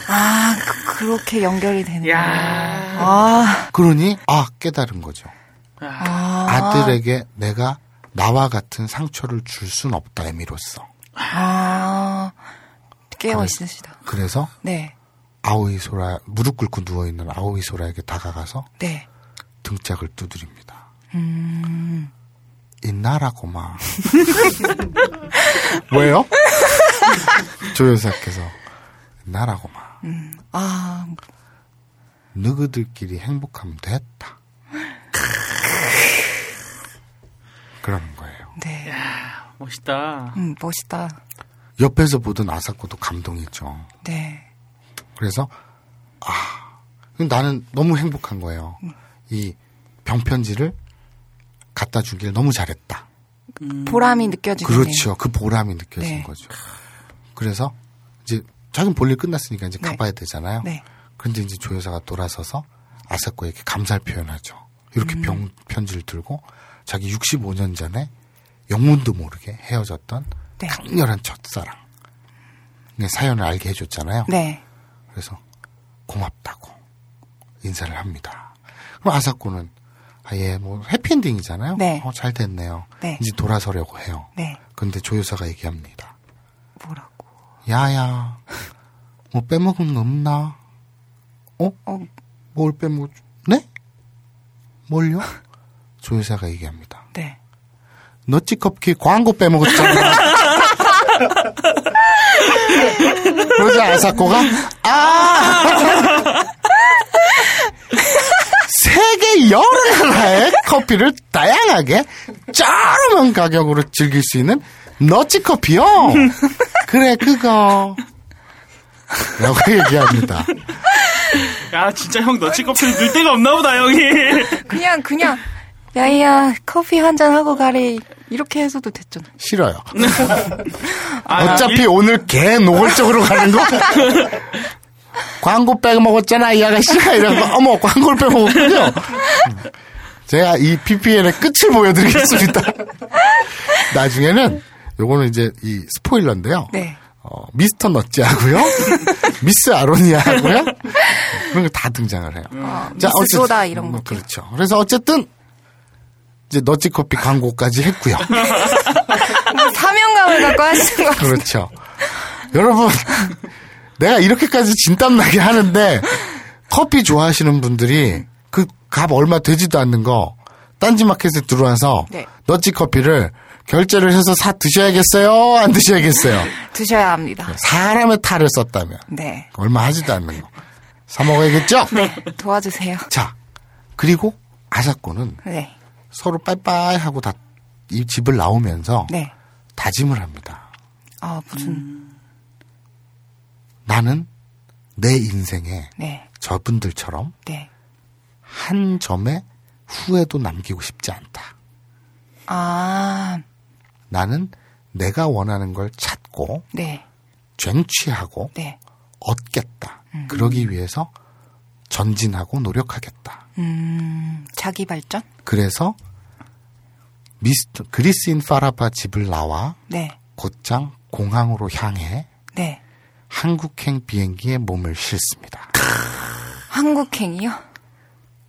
[0.07, 2.19] 아, 그- 그렇게 연결이 되는 야.
[2.99, 3.69] 아.
[3.71, 5.29] 그러니, 아, 깨달은 거죠.
[5.79, 6.45] 아.
[6.49, 7.77] 아들에게 내가
[8.11, 10.85] 나와 같은 상처를 줄 순 없다, 애미로서.
[11.33, 12.31] 아.
[13.19, 13.45] 깨어 그래.
[13.45, 13.95] 있으시다.
[14.05, 14.95] 그래서 네.
[15.43, 19.07] 아오이 소라, 무릎 꿇고 누워있는 아오이 소라에게 다가가서 네.
[19.63, 20.87] 등짝을 두드립니다.
[21.13, 22.09] 음.
[22.83, 23.77] 있나라고마.
[25.95, 26.25] 왜요?
[27.75, 28.41] 조여사께서
[29.27, 29.79] 있나라고마.
[30.51, 31.05] 아,
[32.33, 34.39] 너희들끼리 행복하면 됐다.
[37.83, 38.47] 그러는 거예요.
[38.63, 38.91] 네.
[39.61, 40.33] 멋있다.
[40.37, 41.09] 음, 멋있다.
[41.79, 43.85] 옆에서 보던 아사코도 감동이죠.
[44.03, 44.43] 네.
[45.17, 45.47] 그래서
[46.19, 46.79] 아
[47.17, 48.77] 나는 너무 행복한 거예요.
[49.29, 49.55] 이
[50.03, 50.73] 병편지를
[51.73, 53.07] 갖다 주길 너무 잘했다.
[53.85, 54.67] 보람이 느껴지네요.
[54.77, 55.15] 그렇죠.
[55.15, 56.23] 그 보람이 느껴진 네.
[56.23, 56.49] 거죠.
[57.33, 57.73] 그래서
[58.23, 59.89] 이제 자기는 볼일 끝났으니까 이제 네.
[59.89, 60.61] 가봐야 되잖아요.
[60.63, 60.83] 네.
[61.17, 62.63] 그런데 이제 조여사가 돌아서서
[63.07, 64.55] 아사코에게 감사를 표현하죠.
[64.95, 65.21] 이렇게 음.
[65.21, 66.41] 병 편지를 들고
[66.85, 68.09] 자기 65년 전에
[68.71, 70.25] 영문도 모르게 헤어졌던
[70.59, 70.67] 네.
[70.67, 71.75] 강렬한 첫사랑
[72.99, 74.25] 의 사연을 알게 해줬잖아요.
[74.29, 74.63] 네.
[75.11, 75.37] 그래서
[76.05, 76.69] 고맙다고
[77.63, 78.53] 인사를 합니다.
[78.99, 79.69] 그럼 아사코는
[80.23, 81.77] 아예 뭐 해피엔딩이잖아요.
[81.77, 82.01] 네.
[82.03, 82.85] 어, 잘 됐네요.
[83.01, 83.17] 네.
[83.21, 84.27] 이제 돌아서려고 해요.
[84.35, 84.57] 네.
[84.75, 86.15] 근데 조여사가 얘기합니다.
[86.85, 87.27] 뭐라고?
[87.69, 88.39] 야야,
[89.33, 90.57] 뭐 빼먹은 거 없나?
[91.59, 91.71] 어?
[91.85, 91.99] 어,
[92.53, 93.11] 뭘 빼먹?
[93.47, 93.67] 네?
[94.89, 95.19] 뭘요?
[96.01, 96.90] 조여사가 얘기합니다.
[98.31, 98.37] 네.
[98.37, 100.31] 너찌커피 광고 빼먹었잖아.
[103.57, 104.41] 그러자 아사코가
[104.83, 105.63] 아
[108.83, 109.63] 세계 여러
[110.09, 112.03] 나라의 커피를 다양하게
[112.53, 114.61] 저렴한 가격으로 즐길 수 있는
[114.99, 115.85] 너찌커피요.
[116.87, 117.95] 그래 그거.
[119.39, 120.45] 라고 얘기합니다.
[121.73, 123.97] 야, 진짜 형 너치 커피를 넣을 데가 없나 보다, 형이.
[124.67, 125.37] 그냥, 그냥,
[125.95, 127.97] 야이야, 커피 한 잔 하고 가래.
[128.31, 129.25] 이렇게 해서도 됐잖아.
[129.37, 129.77] 싫어요.
[131.25, 133.59] 아, 어차피 일- 오늘 개 노골적으로 가는 거?
[135.41, 137.13] 광고 빼먹었잖아, 이 아가씨가.
[137.15, 138.85] 이러고, 어머, 광고를 빼먹었군요.
[138.85, 138.91] 음.
[140.27, 142.61] 제가 이 PPL의 끝을 보여드리겠습니다.
[143.95, 144.61] 나중에는,
[144.99, 146.67] 요거는 이제 이 스포일러인데요.
[146.71, 146.95] 네.
[147.23, 148.57] 어, 미스터 넛지 하고요.
[149.43, 150.65] 미스 아로니아 하고요.
[151.51, 152.43] 그런 거 다 등장을 해요.
[152.53, 154.01] 어, 자, 미스 어쨌든, 소다 이런 음, 거.
[154.03, 154.47] 그렇죠.
[154.55, 155.25] 그래서 어쨌든,
[156.51, 158.17] 이제 너찌 커피 광고까지 했고요.
[159.55, 161.15] 뭐 사명감을 갖고 하시는 거.
[161.17, 161.69] 그렇죠.
[162.53, 162.89] 여러분,
[163.99, 166.01] 내가 이렇게까지 진땀나게 하는데,
[166.69, 170.35] 커피 좋아하시는 분들이 그 값 얼마 되지도 않는 거,
[170.79, 172.25] 딴지마켓에 들어와서, 네.
[172.45, 173.31] 너찌 커피를
[173.67, 175.59] 결제를 해서 사 드셔야겠어요?
[175.59, 176.43] 안 드셔야겠어요?
[176.73, 177.47] 드셔야 합니다.
[177.55, 179.47] 사람의 탈을 썼다면, 네.
[179.55, 180.49] 얼마 하지도 않는 거.
[181.07, 181.87] 사 먹어야겠죠?
[181.93, 182.13] 네.
[182.35, 182.97] 도와주세요.
[183.09, 183.33] 자,
[183.95, 184.33] 그리고
[184.69, 185.73] 아사코는 네.
[186.11, 187.33] 서로 빠이빠이 하고 다
[187.91, 189.31] 이 집을 나오면서 네.
[189.75, 190.71] 다짐을 합니다.
[191.19, 192.09] 아, 무슨,
[193.85, 194.27] 나는
[194.95, 196.27] 내 인생에 네.
[196.39, 197.69] 저분들처럼 네.
[198.41, 199.43] 한 점의
[199.87, 201.55] 후회도 남기고 싶지 않다.
[202.47, 203.39] 아,
[204.09, 204.49] 나는
[204.93, 207.05] 내가 원하는 걸 찾고 네.
[207.57, 208.79] 쟁취하고 네.
[209.19, 210.03] 얻겠다.
[210.27, 211.11] 그러기 위해서
[211.89, 213.47] 전진하고 노력하겠다.
[213.57, 215.21] 음, 자기 발전?
[215.43, 215.95] 그래서
[217.39, 220.17] 미스터 그리스인 파라바 집을 나와 네.
[220.35, 222.81] 곧장 공항으로 향해 네.
[223.27, 225.67] 한국행 비행기에 몸을 싣습니다.
[226.69, 227.51] 한국행이요?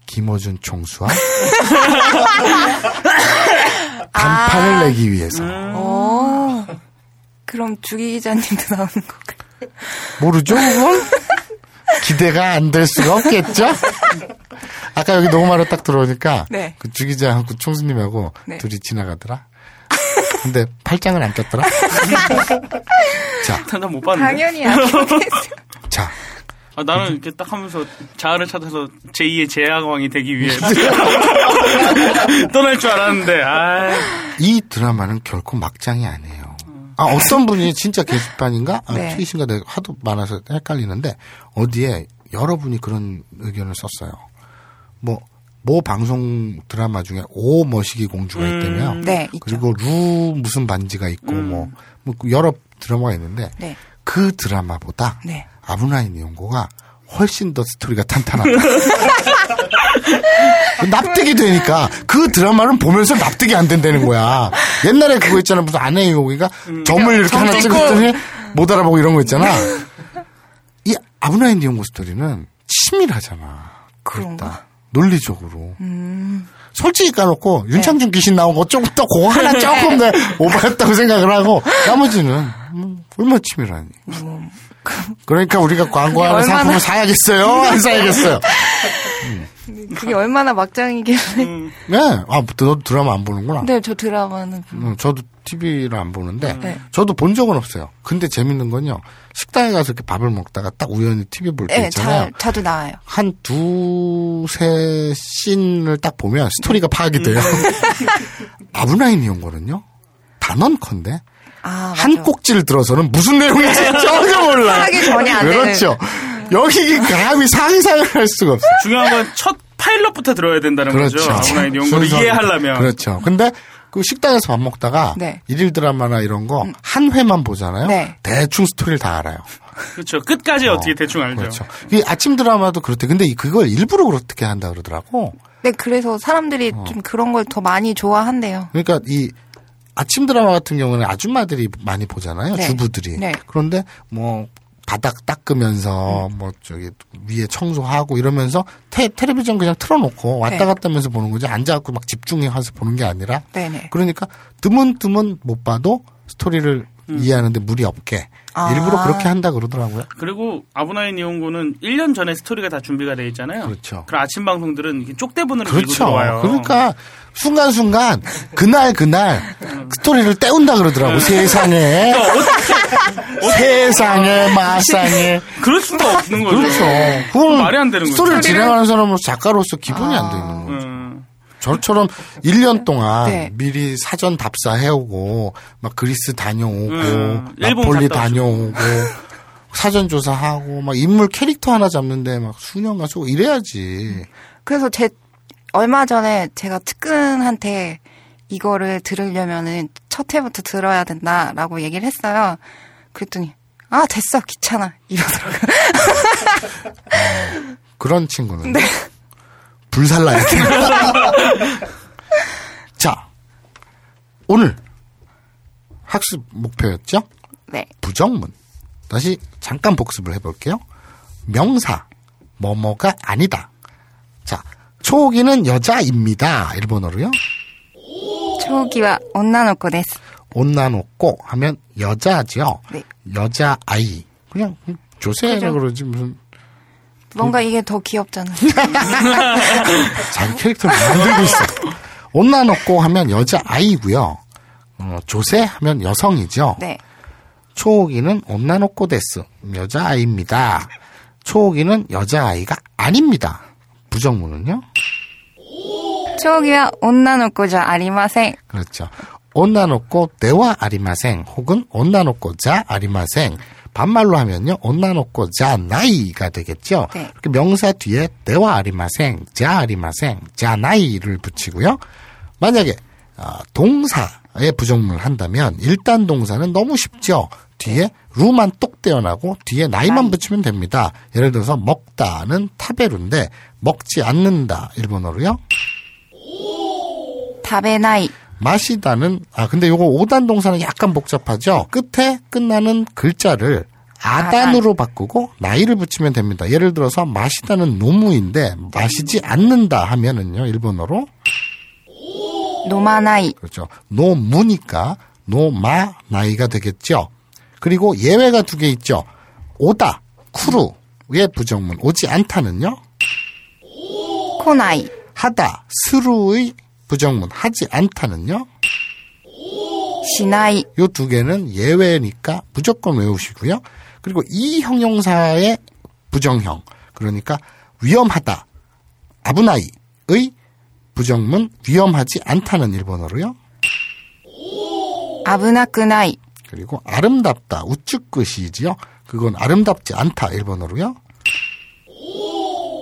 [0.07, 1.09] 김호준 총수와
[4.13, 5.43] 간판을 내기 위해서
[5.75, 6.65] 오.
[7.47, 9.35] 그럼 주기 기자님도 나오는 거가
[10.21, 10.55] 모르죠
[12.05, 13.67] 기대가 안 될 수가 없겠죠.
[14.95, 16.75] 아까 여기 녹음하러 딱 들어오니까 네.
[16.79, 18.59] 그 주기자하고 총수님하고 네.
[18.59, 19.47] 둘이 지나가더라.
[20.43, 21.65] 근데 팔짱을 안 꼈더라.
[23.47, 24.27] 자, 난못 봤는데.
[24.27, 25.07] 당연히 알겠어요.
[25.89, 26.11] 자,
[26.75, 27.85] 아, 나는 이렇게 딱 하면서
[28.17, 30.51] 자아를 찾아서 제2의 제야왕이 되기 위해
[32.53, 36.57] 떠날 줄 알았는데, 아이 드라마는 결코 막장이 아니에요.
[36.97, 38.83] 아, 어떤 분이 진짜 게시판인가?
[38.87, 39.15] 아, 네.
[39.15, 41.17] 트윗인가 내가 하도 많아서 헷갈리는데,
[41.55, 44.13] 어디에 여러분이 그런 의견을 썼어요.
[45.03, 45.21] 뭐,
[45.61, 48.59] 모 방송 드라마 중에 오 머시기 공주가 음.
[48.59, 48.95] 있다며.
[49.05, 49.29] 네.
[49.41, 51.69] 그리고 루 무슨 반지가 있고, 뭐,
[52.05, 53.77] 뭐, 여러 드라마가 있는데, 네.
[54.05, 55.47] 그 드라마보다 네.
[55.65, 56.69] 아브나인 이용고가
[57.19, 58.51] 훨씬 더 스토리가 탄탄하다.
[60.91, 64.51] 납득이 되니까 그 드라마를 보면서 납득이 안 된다는 거야.
[64.87, 65.63] 옛날에 그거 있잖아.
[65.63, 66.51] 무슨 아내 이용이가
[66.85, 68.13] 점을 이렇게 하나 찍었더니
[68.55, 69.47] 못 알아보고 이런 거 있잖아.
[70.85, 73.71] 이 아브나인 이용고 스토리는 치밀하잖아.
[74.03, 74.67] 그렇다.
[74.93, 75.75] 논리적으로.
[75.81, 76.47] 음.
[76.73, 81.63] 솔직히 까놓고 윤창준 귀신 나온 거 조금 더 그거 하나 조금 더 오버했다고 생각을 하고
[81.87, 83.89] 나머지는 음, 얼마나 치밀하니.
[85.27, 87.47] 그러니까 우리가 광고하는 얼마나- 상품을 사야겠어요?
[87.71, 88.41] 안 사야겠어요?
[89.95, 91.19] 그게 얼마나 막장이길래.
[91.89, 91.99] 네.
[92.29, 93.63] 아, 너 드라마 안 보는구나.
[93.65, 94.65] 네, 저 드라마는.
[94.73, 96.79] 음, 저도 TV를 안 보는데, 네.
[96.91, 97.91] 저도 본 적은 없어요.
[98.03, 99.01] 근데 재밌는 건요,
[99.35, 102.25] 식당에 가서 이렇게 밥을 먹다가 딱 우연히 TV 볼때 네, 있잖아요.
[102.33, 102.93] 자, 자주 나와요.
[103.05, 107.39] 한 두세 씬을 딱 보면 스토리가 파악이 돼요.
[108.73, 109.83] 아브나인 이 온 거는요,
[110.41, 111.21] 단언컨대,
[111.63, 112.23] 아, 한.
[112.23, 113.75] 꼭지를 들어서는 무슨 내용인지
[114.05, 114.67] 전혀 몰라요.
[114.79, 115.63] 파악이 전혀 안 되는.
[115.65, 115.97] 그렇죠.
[116.51, 118.71] 여기 감히 상상을 할 수가 없어요.
[118.83, 121.17] 중요한 건 첫 파일럿부터 들어야 된다는 그렇죠.
[121.19, 121.33] 거죠.
[121.33, 122.79] 아브나인 연구를 순서- 이해하려면.
[122.79, 123.21] 그렇죠.
[123.25, 123.51] 근데
[123.91, 125.41] 그 식당에서 밥 먹다가 네.
[125.49, 127.89] 일일 드라마나 이런 거 한 회만 보잖아요.
[127.89, 128.15] 네.
[128.23, 129.39] 대충 스토리를 다 알아요.
[129.95, 130.21] 그렇죠.
[130.21, 131.37] 끝까지 어, 떻게 대충 알죠.
[131.37, 131.65] 그렇죠.
[131.91, 133.07] 이 아침 드라마도 그렇대.
[133.09, 135.33] 근데 이- 그걸 일부러 그렇게 한다 그러더라고.
[135.63, 136.85] 네, 그래서 사람들이 어.
[136.87, 138.69] 좀 그런 걸 더 많이 좋아한대요.
[138.73, 139.31] 그러니까 이
[139.95, 142.57] 아침 드라마 같은 경우는 아줌마들이 많이 보잖아요.
[142.57, 142.67] 네.
[142.67, 143.19] 주부들이.
[143.19, 143.33] 네.
[143.47, 144.49] 그런데 뭐
[144.87, 146.39] 바닥 닦으면서 음.
[146.39, 146.91] 뭐 저기
[147.29, 150.65] 위에 청소하고 이러면서 테, 텔레비전 그냥 틀어놓고 왔다 네.
[150.65, 153.89] 갔다 하면서 보는 거지 앉아갖고 막 집중해서 보는 게 아니라 네네.
[153.91, 154.27] 그러니까
[154.61, 158.73] 드문드문 못 봐도 스토리를 이해하는데 무리 없게 아.
[158.73, 160.05] 일부러 그렇게 한다 그러더라고요.
[160.19, 163.67] 그리고 아브나인 이용고는 1년 전에 스토리가 다 준비가 돼 있잖아요.
[163.67, 164.05] 그렇죠.
[164.07, 165.95] 그럼 아침 방송들은 쪽대본으로 그렇죠.
[165.95, 166.41] 들어와요.
[166.43, 166.95] 그러니까
[167.35, 168.23] 순간순간
[168.55, 169.43] 그날 그날
[169.95, 172.13] 스토리를 때운다 그러더라고 세상에
[173.57, 176.57] 세상에 마상에 그럴 수가 없는 거죠.
[176.57, 176.85] 그렇죠.
[177.33, 178.13] 그건 말이 안 되는 거죠.
[178.13, 180.87] 스토리를 스토리를- 진행하는 사람은 작가로서 기본이 안 되는 거죠.
[180.87, 181.25] 음,
[181.61, 182.09] 저처럼
[182.45, 183.51] 1년 동안 네.
[183.55, 188.75] 미리 사전 답사 해오고 막 그리스 다녀오고 음, 일본 나폴리 다녀오고
[189.73, 194.25] 사전 조사하고 막 인물 캐릭터 하나 잡는데 막 수년간 쓰고 이래야지.
[194.65, 195.09] 그래서 제
[195.73, 198.01] 얼마 전에 제가 측근한테
[198.49, 202.57] 이거를 들으려면은 첫 회부터 들어야 된다라고 얘기를 했어요.
[203.13, 203.55] 그랬더니
[203.89, 205.61] 아 됐어 귀찮아 이러더라고요.
[207.99, 208.81] 그런 친구는 네.
[209.91, 210.57] 불살라야 돼.
[212.97, 213.29] 자,
[214.47, 214.77] 오늘
[216.05, 217.23] 학습 목표였죠?
[217.67, 217.87] 네.
[218.01, 218.53] 부정문.
[219.09, 220.79] 다시 잠깐 복습을 해볼게요.
[221.47, 222.07] 명사,
[222.59, 223.72] 뭐뭐가 아니다.
[225.03, 226.73] 자, 초기는 여자입니다.
[226.77, 227.31] 일본어로요.
[228.67, 230.19] 초기와 온나노코 데스.
[230.55, 232.81] 온나놓고 하면 여자죠.
[232.93, 233.03] 네.
[233.35, 234.25] 여자 아이.
[234.51, 234.77] 그냥
[235.19, 235.71] 조세라.
[235.73, 236.37] 그러지 무슨
[237.35, 238.55] 뭔가 이게 더 귀엽잖아요.
[240.35, 241.57] 자기 캐릭터를 만들고 있어.
[242.33, 244.39] 온나놓고 하면 여자 아이고요.
[244.99, 246.77] 어, 조세 하면 여성이죠.
[246.81, 246.99] 네.
[247.75, 249.43] 초기는 온나놓고 데스.
[249.75, 250.87] 여자 아이입니다.
[251.45, 253.63] 초기는 여자 아이가 아닙니다.
[254.11, 254.83] 부정문은요?
[256.41, 258.55] 초기와 온나노코자 아리마생.
[258.67, 259.09] 그렇죠.
[259.55, 263.57] 온나놓고 대와 아리마생 혹은 온나놓고 자 아리마생
[263.95, 267.09] 반말로 하면요 온나놓고 자 나이가 되겠죠.
[267.15, 267.31] 네.
[267.33, 271.99] 이렇게 명사 뒤에 대와 아리마생 자 아리마생 자 나이를 붙이고요.
[272.59, 272.95] 만약에
[273.37, 274.29] 어, 동사
[274.77, 277.49] 부정문을 한다면 일단 동사는 너무 쉽죠.
[277.79, 281.13] 뒤에 루만 똑 떼어나고 뒤에 나이만 붙이면 됩니다.
[281.35, 283.49] 예를 들어서 먹다는 타베루인데
[283.81, 285.59] 먹지 않는다 일본어로요.
[287.63, 288.29] 다베나이.
[288.59, 291.89] 마시다는 아 근데 요거 오단 동사는 약간 복잡하죠.
[291.91, 293.85] 끝에 끝나는 글자를
[294.23, 296.71] 아단으로 바꾸고 나이를 붙이면 됩니다.
[296.71, 301.27] 예를 들어서 마시다는 노무인데 마시지 않는다 하면은요 일본어로
[302.89, 303.53] 노마나이.
[303.53, 303.89] 그렇죠.
[304.09, 307.29] 노무니까 노마 나이가 되겠죠.
[307.81, 309.25] 그리고 예외가 두 개 있죠.
[309.79, 310.21] 오다
[310.53, 312.97] 쿠루의 부정문 오지 않다는요.
[314.61, 315.09] 코나이.
[315.35, 316.73] 하다 스루의
[317.13, 318.67] 부정문 하지 않다는요.
[320.35, 320.83] 시나이.
[320.99, 323.81] 요 두 개는 예외니까 무조건 외우시고요.
[324.23, 325.77] 그리고 이 형용사의
[326.31, 326.81] 부정형
[327.13, 327.59] 그러니까
[328.01, 328.65] 위험하다
[329.45, 330.53] 아부나이의
[331.15, 333.55] 부정문 위험하지 않다는 일본어로요.
[335.45, 336.39] 아브나크나이.
[336.71, 338.97] 그리고 아름답다 우측 끝이지요.
[339.27, 341.15] 그건 아름답지 않다 일본어로요.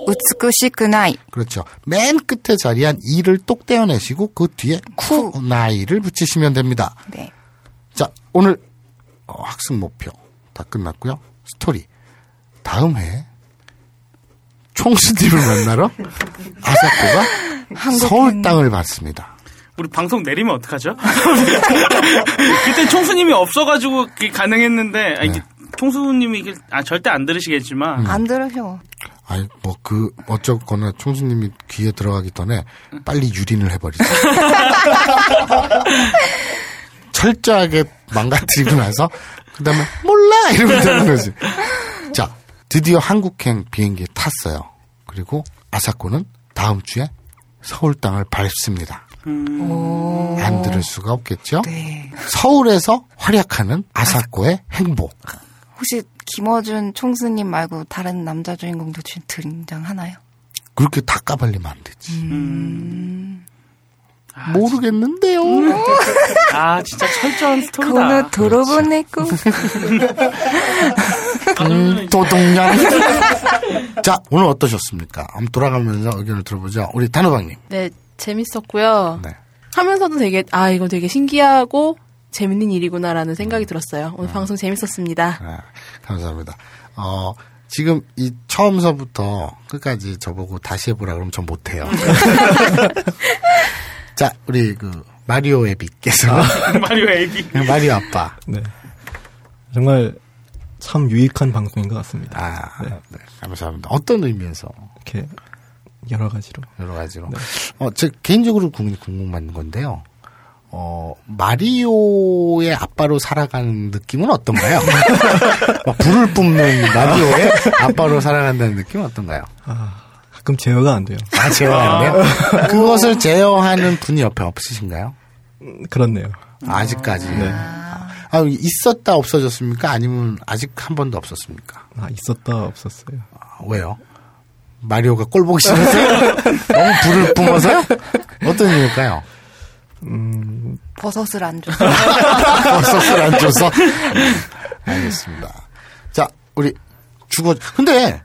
[0.07, 1.17] 우츠쿠시크나이.
[1.31, 1.63] 그렇죠.
[1.85, 6.95] 맨 끝에 자리한 이를 똑 떼어내시고 그 뒤에 쿠 나이를 붙이시면 됩니다.
[7.11, 7.29] 네.
[7.93, 8.57] 자 오늘
[9.27, 10.11] 어, 학습 목표
[10.53, 11.19] 다 끝났고요.
[11.45, 11.85] 스토리
[12.63, 13.25] 다음 해
[14.73, 15.89] 총수님을 만나러
[16.63, 19.37] 아사코가 서울 땅을 받습니다.
[19.77, 20.95] 우리 방송 내리면 어떡하죠?
[22.65, 25.41] 그때 총수님이 없어가지고 가능했는데 아, 이게
[25.77, 28.79] 총수님이 아 절대 안 들으시겠지만 안 들으셔.
[29.27, 32.63] 아니 뭐 그 어쩌거나 총수님이 귀에 들어가기 전에
[33.03, 34.03] 빨리 유린을 해버리죠.
[37.11, 37.83] 철저하게
[38.13, 39.09] 망가뜨리고 나서
[39.55, 41.33] 그다음에 몰라 이러면 되는 거지.
[42.13, 42.33] 자
[42.69, 44.69] 드디어 한국행 비행기에 탔어요.
[45.05, 47.09] 그리고 아사코는 다음 주에
[47.61, 49.07] 서울 땅을 밟습니다.
[49.25, 51.61] 안 들을 수가 없겠죠.
[51.65, 52.11] 네.
[52.27, 55.15] 서울에서 활약하는 아사코의 행복.
[55.77, 56.01] 혹시
[56.35, 60.15] 김어준 총수님 말고 다른 남자 주인공도 지- 등장하나요?
[60.75, 62.13] 그렇게 다 까발리면 안 되지.
[62.21, 63.45] 음.
[64.53, 65.41] 모르겠는데요.
[66.55, 67.93] 아 진짜 철저한 스토리다.
[67.93, 69.23] 그거는 들어보네 고
[71.69, 72.73] 음, 도동냥.
[74.03, 75.27] 자, 오늘 어떠셨습니까?
[75.33, 76.89] 한번 돌아가면서 의견을 들어보죠.
[76.93, 77.55] 우리 단호박님.
[77.69, 79.19] 네, 재밌었고요.
[79.23, 79.35] 네.
[79.75, 81.97] 하면서도 되게 아 이거 되게 신기하고
[82.31, 84.13] 재밌는 일이구나라는 생각이 들었어요.
[84.17, 85.39] 오늘 방송 재밌었습니다.
[85.41, 85.59] 아,
[86.03, 86.55] 감사합니다.
[86.95, 87.33] 어,
[87.67, 91.89] 지금 이 처음서부터 끝까지 저보고 다시 해보라 그러면 전 못해요.
[94.15, 96.27] 자, 우리 그 마리오 애비께서
[96.81, 97.47] 마리오 애기.
[97.67, 98.35] 마리오 아빠.
[98.47, 98.61] 네.
[99.73, 100.13] 정말
[100.79, 102.37] 참 유익한 방송인 것 같습니다.
[102.39, 102.99] 아, 네.
[103.39, 103.89] 감사합니다.
[103.91, 105.27] 어떤 의미에서 이렇게
[106.09, 106.63] 여러 가지로.
[106.79, 107.29] 여러 가지로.
[107.79, 110.03] 어, 제 개인적으로 궁- 궁금한 건데요.
[110.73, 114.79] 어, 마리오의 아빠로 살아가는 느낌은 어떤가요?
[115.85, 119.43] 막 불을 뿜는 마리오의 아빠로 살아간다는 느낌은 어떤가요?
[120.31, 121.17] 가끔 제어가 안 돼요.
[121.37, 122.67] 아, 제어하는데요?
[122.67, 125.13] 그것을 제어하는 분이 옆에 없으신가요?
[125.61, 126.27] 음, 그렇네요.
[126.65, 127.27] 아직까지.
[127.29, 127.49] 네.
[127.51, 129.91] 아, 있었다 없어졌습니까?
[129.91, 131.83] 아니면 아직 한 번도 없었습니까?
[131.99, 133.19] 아, 있었다 없었어요.
[133.37, 133.97] 아, 왜요?
[134.79, 136.35] 마리오가 꼴 보기 싫어서요?
[136.73, 137.83] 너무 불을 뿜어서요?
[138.45, 139.21] 어떤 이유일까요?
[140.03, 141.71] 음, 버섯을 안 줘.
[141.71, 143.69] 버섯을 안 줘서.
[144.85, 145.67] 알겠습니다.
[146.11, 146.73] 자, 우리
[147.29, 148.21] 주거, 근데,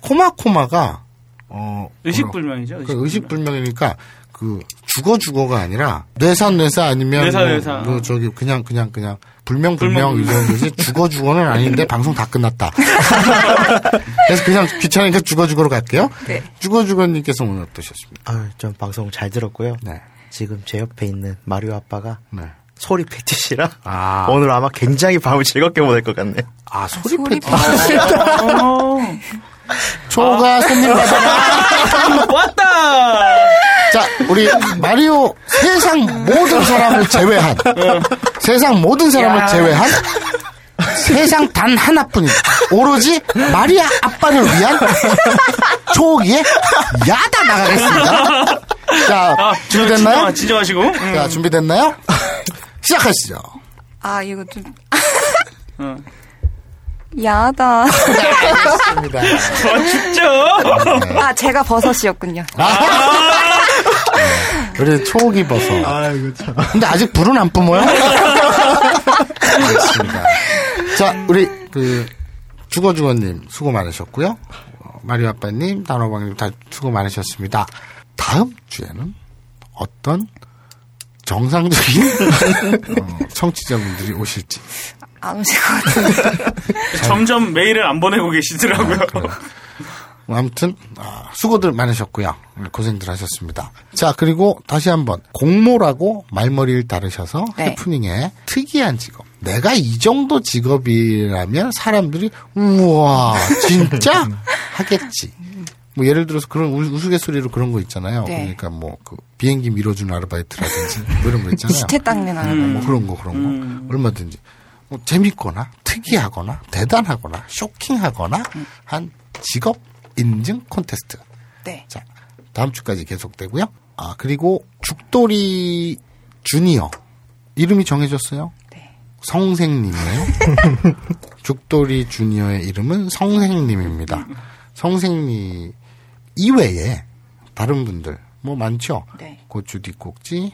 [0.00, 1.02] 코마코마가,
[1.48, 1.88] 어.
[2.04, 2.76] 의식불명이죠.
[2.76, 3.04] 그 의식불명.
[3.04, 3.96] 의식불명이니까,
[4.32, 7.72] 그, 죽어 죽어가 아니라, 뇌사 뇌사 아니면, 뇌사, 뭐, 뇌사.
[7.78, 12.26] 뭐 저기, 그냥, 그냥, 그냥, 불명 불명 불명, 이 정도지, 죽어 죽어는 아닌데, 방송 다
[12.26, 12.70] 끝났다.
[14.26, 16.10] 그래서 그냥 귀찮으니까 죽어 죽어로 갈게요.
[16.26, 16.42] 네.
[16.58, 18.32] 죽어 죽어님께서 오늘 어떠셨습니까?
[18.32, 19.76] 아, 전 방송 잘 들었고요.
[19.82, 20.00] 네.
[20.36, 22.42] 지금 제 옆에 있는 마리오 아빠가 네.
[22.78, 24.26] 소리 패티시라 아.
[24.28, 26.42] 오늘 아마 굉장히 밤을 즐겁게 보낼 것 같네.
[26.70, 28.98] 아, 소리 소리 패 어,
[30.10, 32.26] 초가 손님 받아.
[32.30, 32.62] 왔다.
[33.94, 34.46] 자, 우리
[34.78, 37.56] 마리오 세상 모든 사람을 제외한
[38.38, 39.46] 세상 모든 사람을 야.
[39.46, 39.90] 제외한
[40.98, 42.28] 세상 단 하나뿐인
[42.72, 43.18] 오로지
[43.50, 44.78] 마리아 아빠를 위한
[45.94, 46.42] 초기에
[47.08, 48.75] 야다 나가겠습니다.
[49.08, 50.16] 자, 아, 준비됐나요?
[50.16, 50.80] 진정- 진정하시고.
[50.82, 51.14] 음.
[51.14, 51.94] 자, 준비됐나요?
[52.82, 53.36] 시작하시죠.
[54.02, 54.62] 아 이거 좀
[55.78, 55.96] 어.
[57.22, 57.82] 야하다.
[57.82, 59.20] 알겠습니다.
[59.20, 60.22] 아, 춥죠?
[61.20, 62.44] 아 제가 버섯이었군요.
[64.78, 65.72] 우리 초기 버섯.
[65.84, 66.54] 아이고, 참.
[66.72, 67.80] 근데 아직 불은 안 뿜어요?
[69.40, 70.22] 알겠습니다.
[70.98, 72.06] 자, 우리 그
[72.68, 74.36] 주거주거님 수고 많으셨고요.
[74.80, 77.66] 어, 마리오 아빠님, 단호박님 다 수고 많으셨습니다.
[78.16, 79.14] 다음 주에는
[79.74, 80.26] 어떤
[81.24, 82.02] 정상적인
[83.02, 84.60] 어, 청취자분들이 오실지.
[85.20, 87.02] 안 오실 것 같은데.
[87.02, 88.98] 점점 메일을 안 보내고 계시더라고요.
[90.26, 92.34] 뭐 아무튼 아, 수고들 많으셨고요.
[92.72, 93.70] 고생들 하셨습니다.
[93.94, 97.66] 자 그리고 다시 한번 공모라고 말머리를 따르셔서 네.
[97.70, 99.24] 해프닝에 특이한 직업.
[99.40, 103.36] 내가 이 정도 직업이라면 사람들이 우와
[103.66, 104.28] 진짜
[104.74, 105.32] 하겠지.
[105.96, 108.24] 뭐 예를 들어서 그런 우- 우스갯소리로 그런 거 있잖아요.
[108.24, 108.36] 네.
[108.40, 111.76] 그러니까 뭐 그 비행기 밀어주는 아르바이트라든지 뭐 이런 거 있잖아요.
[111.76, 112.60] 시체 닦는 아르바이트.
[112.72, 114.38] 뭐 그런 거 그런 거 얼마든지
[114.88, 118.42] 뭐 재밌거나 특이하거나 대단하거나 쇼킹하거나
[118.84, 119.10] 한
[119.42, 119.78] 직업
[120.16, 121.18] 인증 콘테스트.
[121.64, 121.84] 네.
[121.88, 122.02] 자
[122.52, 123.64] 다음 주까지 계속되고요.
[123.96, 125.96] 아 그리고 죽돌이
[126.44, 126.90] 주니어
[127.56, 128.52] 이름이 정해졌어요.
[129.22, 130.26] 성생님이에요.
[131.42, 134.26] 죽돌이 주니어의 이름은 성생님입니다.
[134.74, 135.72] 성생님
[136.36, 137.02] 이외에
[137.54, 139.04] 다른 분들 뭐 많죠.
[139.18, 139.40] 네.
[139.48, 140.52] 고추 뒷꼭지,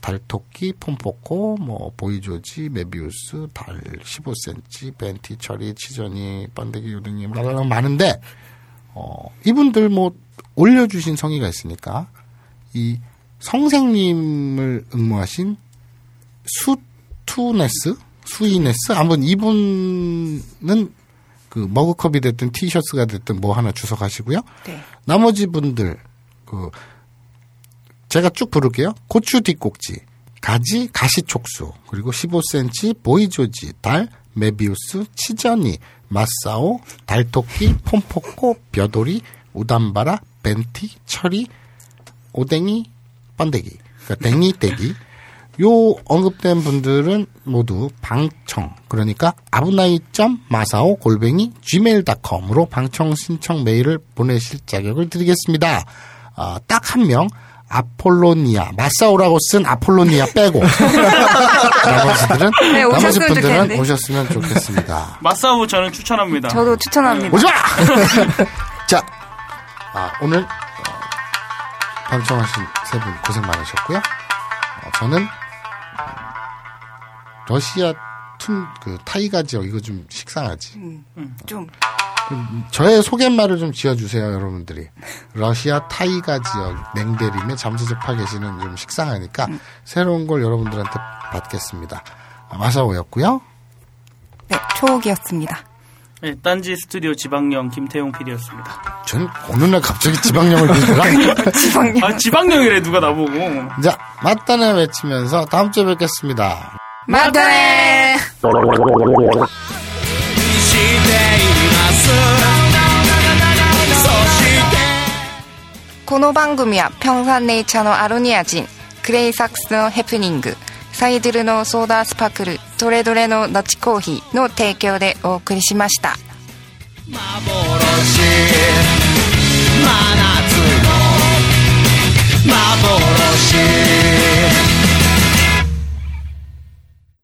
[0.00, 8.20] 달토끼, 폼포코, 뭐 보이조지, 메비우스, 달 15cm, 벤티, 처리, 치전이, 번데기, 요등이 라라라 많은데
[8.94, 10.14] 어 이분들 뭐
[10.54, 12.08] 올려주신 성의가 있으니까
[12.72, 12.98] 이
[13.40, 15.56] 성생님을 응모하신
[16.46, 20.92] 수투네스, 수이네스 아무튼 이분은
[21.56, 24.42] 그 머그컵이 됐든 티셔츠가 됐든 뭐 하나 주워가시고요.
[24.66, 24.78] 네.
[25.06, 25.96] 나머지 분들
[26.44, 26.70] 그
[28.10, 28.92] 제가 쭉 부를게요.
[29.08, 30.00] 고추 뒷꼭지,
[30.42, 35.78] 가지 가시촉수, 그리고 15cm 보이조지, 달, 메비우스, 치전이,
[36.08, 39.22] 마사오, 달토끼, 폼포코, 벼돌이,
[39.54, 41.46] 우담바라, 벤티, 철이,
[42.34, 42.84] 오뎅이,
[43.38, 43.70] 번데기,
[44.04, 44.94] 그러니까 댕이 떼기.
[45.62, 55.08] 요 언급된 분들은 모두 방청 그러니까 아브나이.점 마사오 골뱅이 gmail.com으로 방청 신청 메일을 보내실 자격을
[55.10, 55.84] 드리겠습니다.
[56.36, 57.28] 아, 딱한 명
[57.68, 60.60] 아폴로니아 마사오라고 쓴 아폴로니아 빼고
[61.84, 63.78] 나머지들은 네, 나머지 오셨으면 분들은 좋겠는데.
[63.80, 65.18] 오셨으면 좋겠습니다.
[65.20, 66.48] 마사오 저는 추천합니다.
[66.48, 67.34] 저도 추천합니다.
[67.34, 67.50] 오지 마!
[68.86, 69.02] 자,
[69.94, 70.46] 아, 오늘 어,
[72.08, 73.98] 방청하신 세 분 고생 많으셨고요.
[73.98, 75.28] 어, 저는 음,
[77.48, 77.92] 러시아
[78.38, 80.80] 툰, 그, 타이가 지역, 이거 좀 식상하지.
[81.46, 81.66] 좀
[82.70, 84.88] 저의 소개말을 좀 지어주세요, 여러분들이.
[85.34, 89.46] 러시아 타이가 지역 냉대림에 잠수접하 계시는 좀 식상하니까
[89.84, 90.90] 새로운 걸 여러분들한테
[91.32, 92.02] 받겠습니다.
[92.48, 93.40] 아, 마사오였고요.
[94.48, 95.60] 네, 초옥이었습니다.
[96.22, 99.02] 네, 딴지 스튜디오 지방령 김태용 PD였습니다.
[99.06, 101.50] 전 어느 날 갑자기 지방령을 빌더라.
[101.52, 102.04] 지방령.
[102.04, 103.80] 아, 지방령이래, 누가 나보고.
[103.82, 106.78] 자, 맞다네 외치면서 다음 주에 뵙겠습니다.
[107.06, 108.16] またね
[116.04, 118.64] この番組はピョンファンネイチャーのアロニア人
[119.04, 120.54] クレイサックスのヘプニング
[120.92, 126.16] サイドルのソーダスパクルトレドレのナチコーヒーの提供でお送りしました。
[127.06, 127.20] 幻真
[129.84, 134.35] 夏の幻。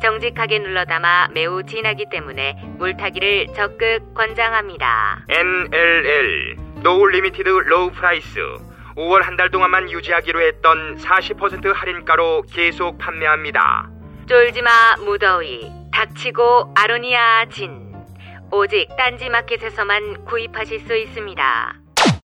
[0.00, 5.24] 정직하게 눌러담아 매우 진하기 때문에 물타기를 적극 권장합니다.
[5.28, 8.40] NLL No Limited Low Price
[8.96, 13.88] 5월 한 달 동안만 유지하기로 했던 40% 할인가로 계속 판매합니다.
[14.26, 17.90] 쫄지마 무더위 닥치고 아로니아 진
[18.52, 21.74] 오직 딴지마켓에서만 구입하실 수 있습니다.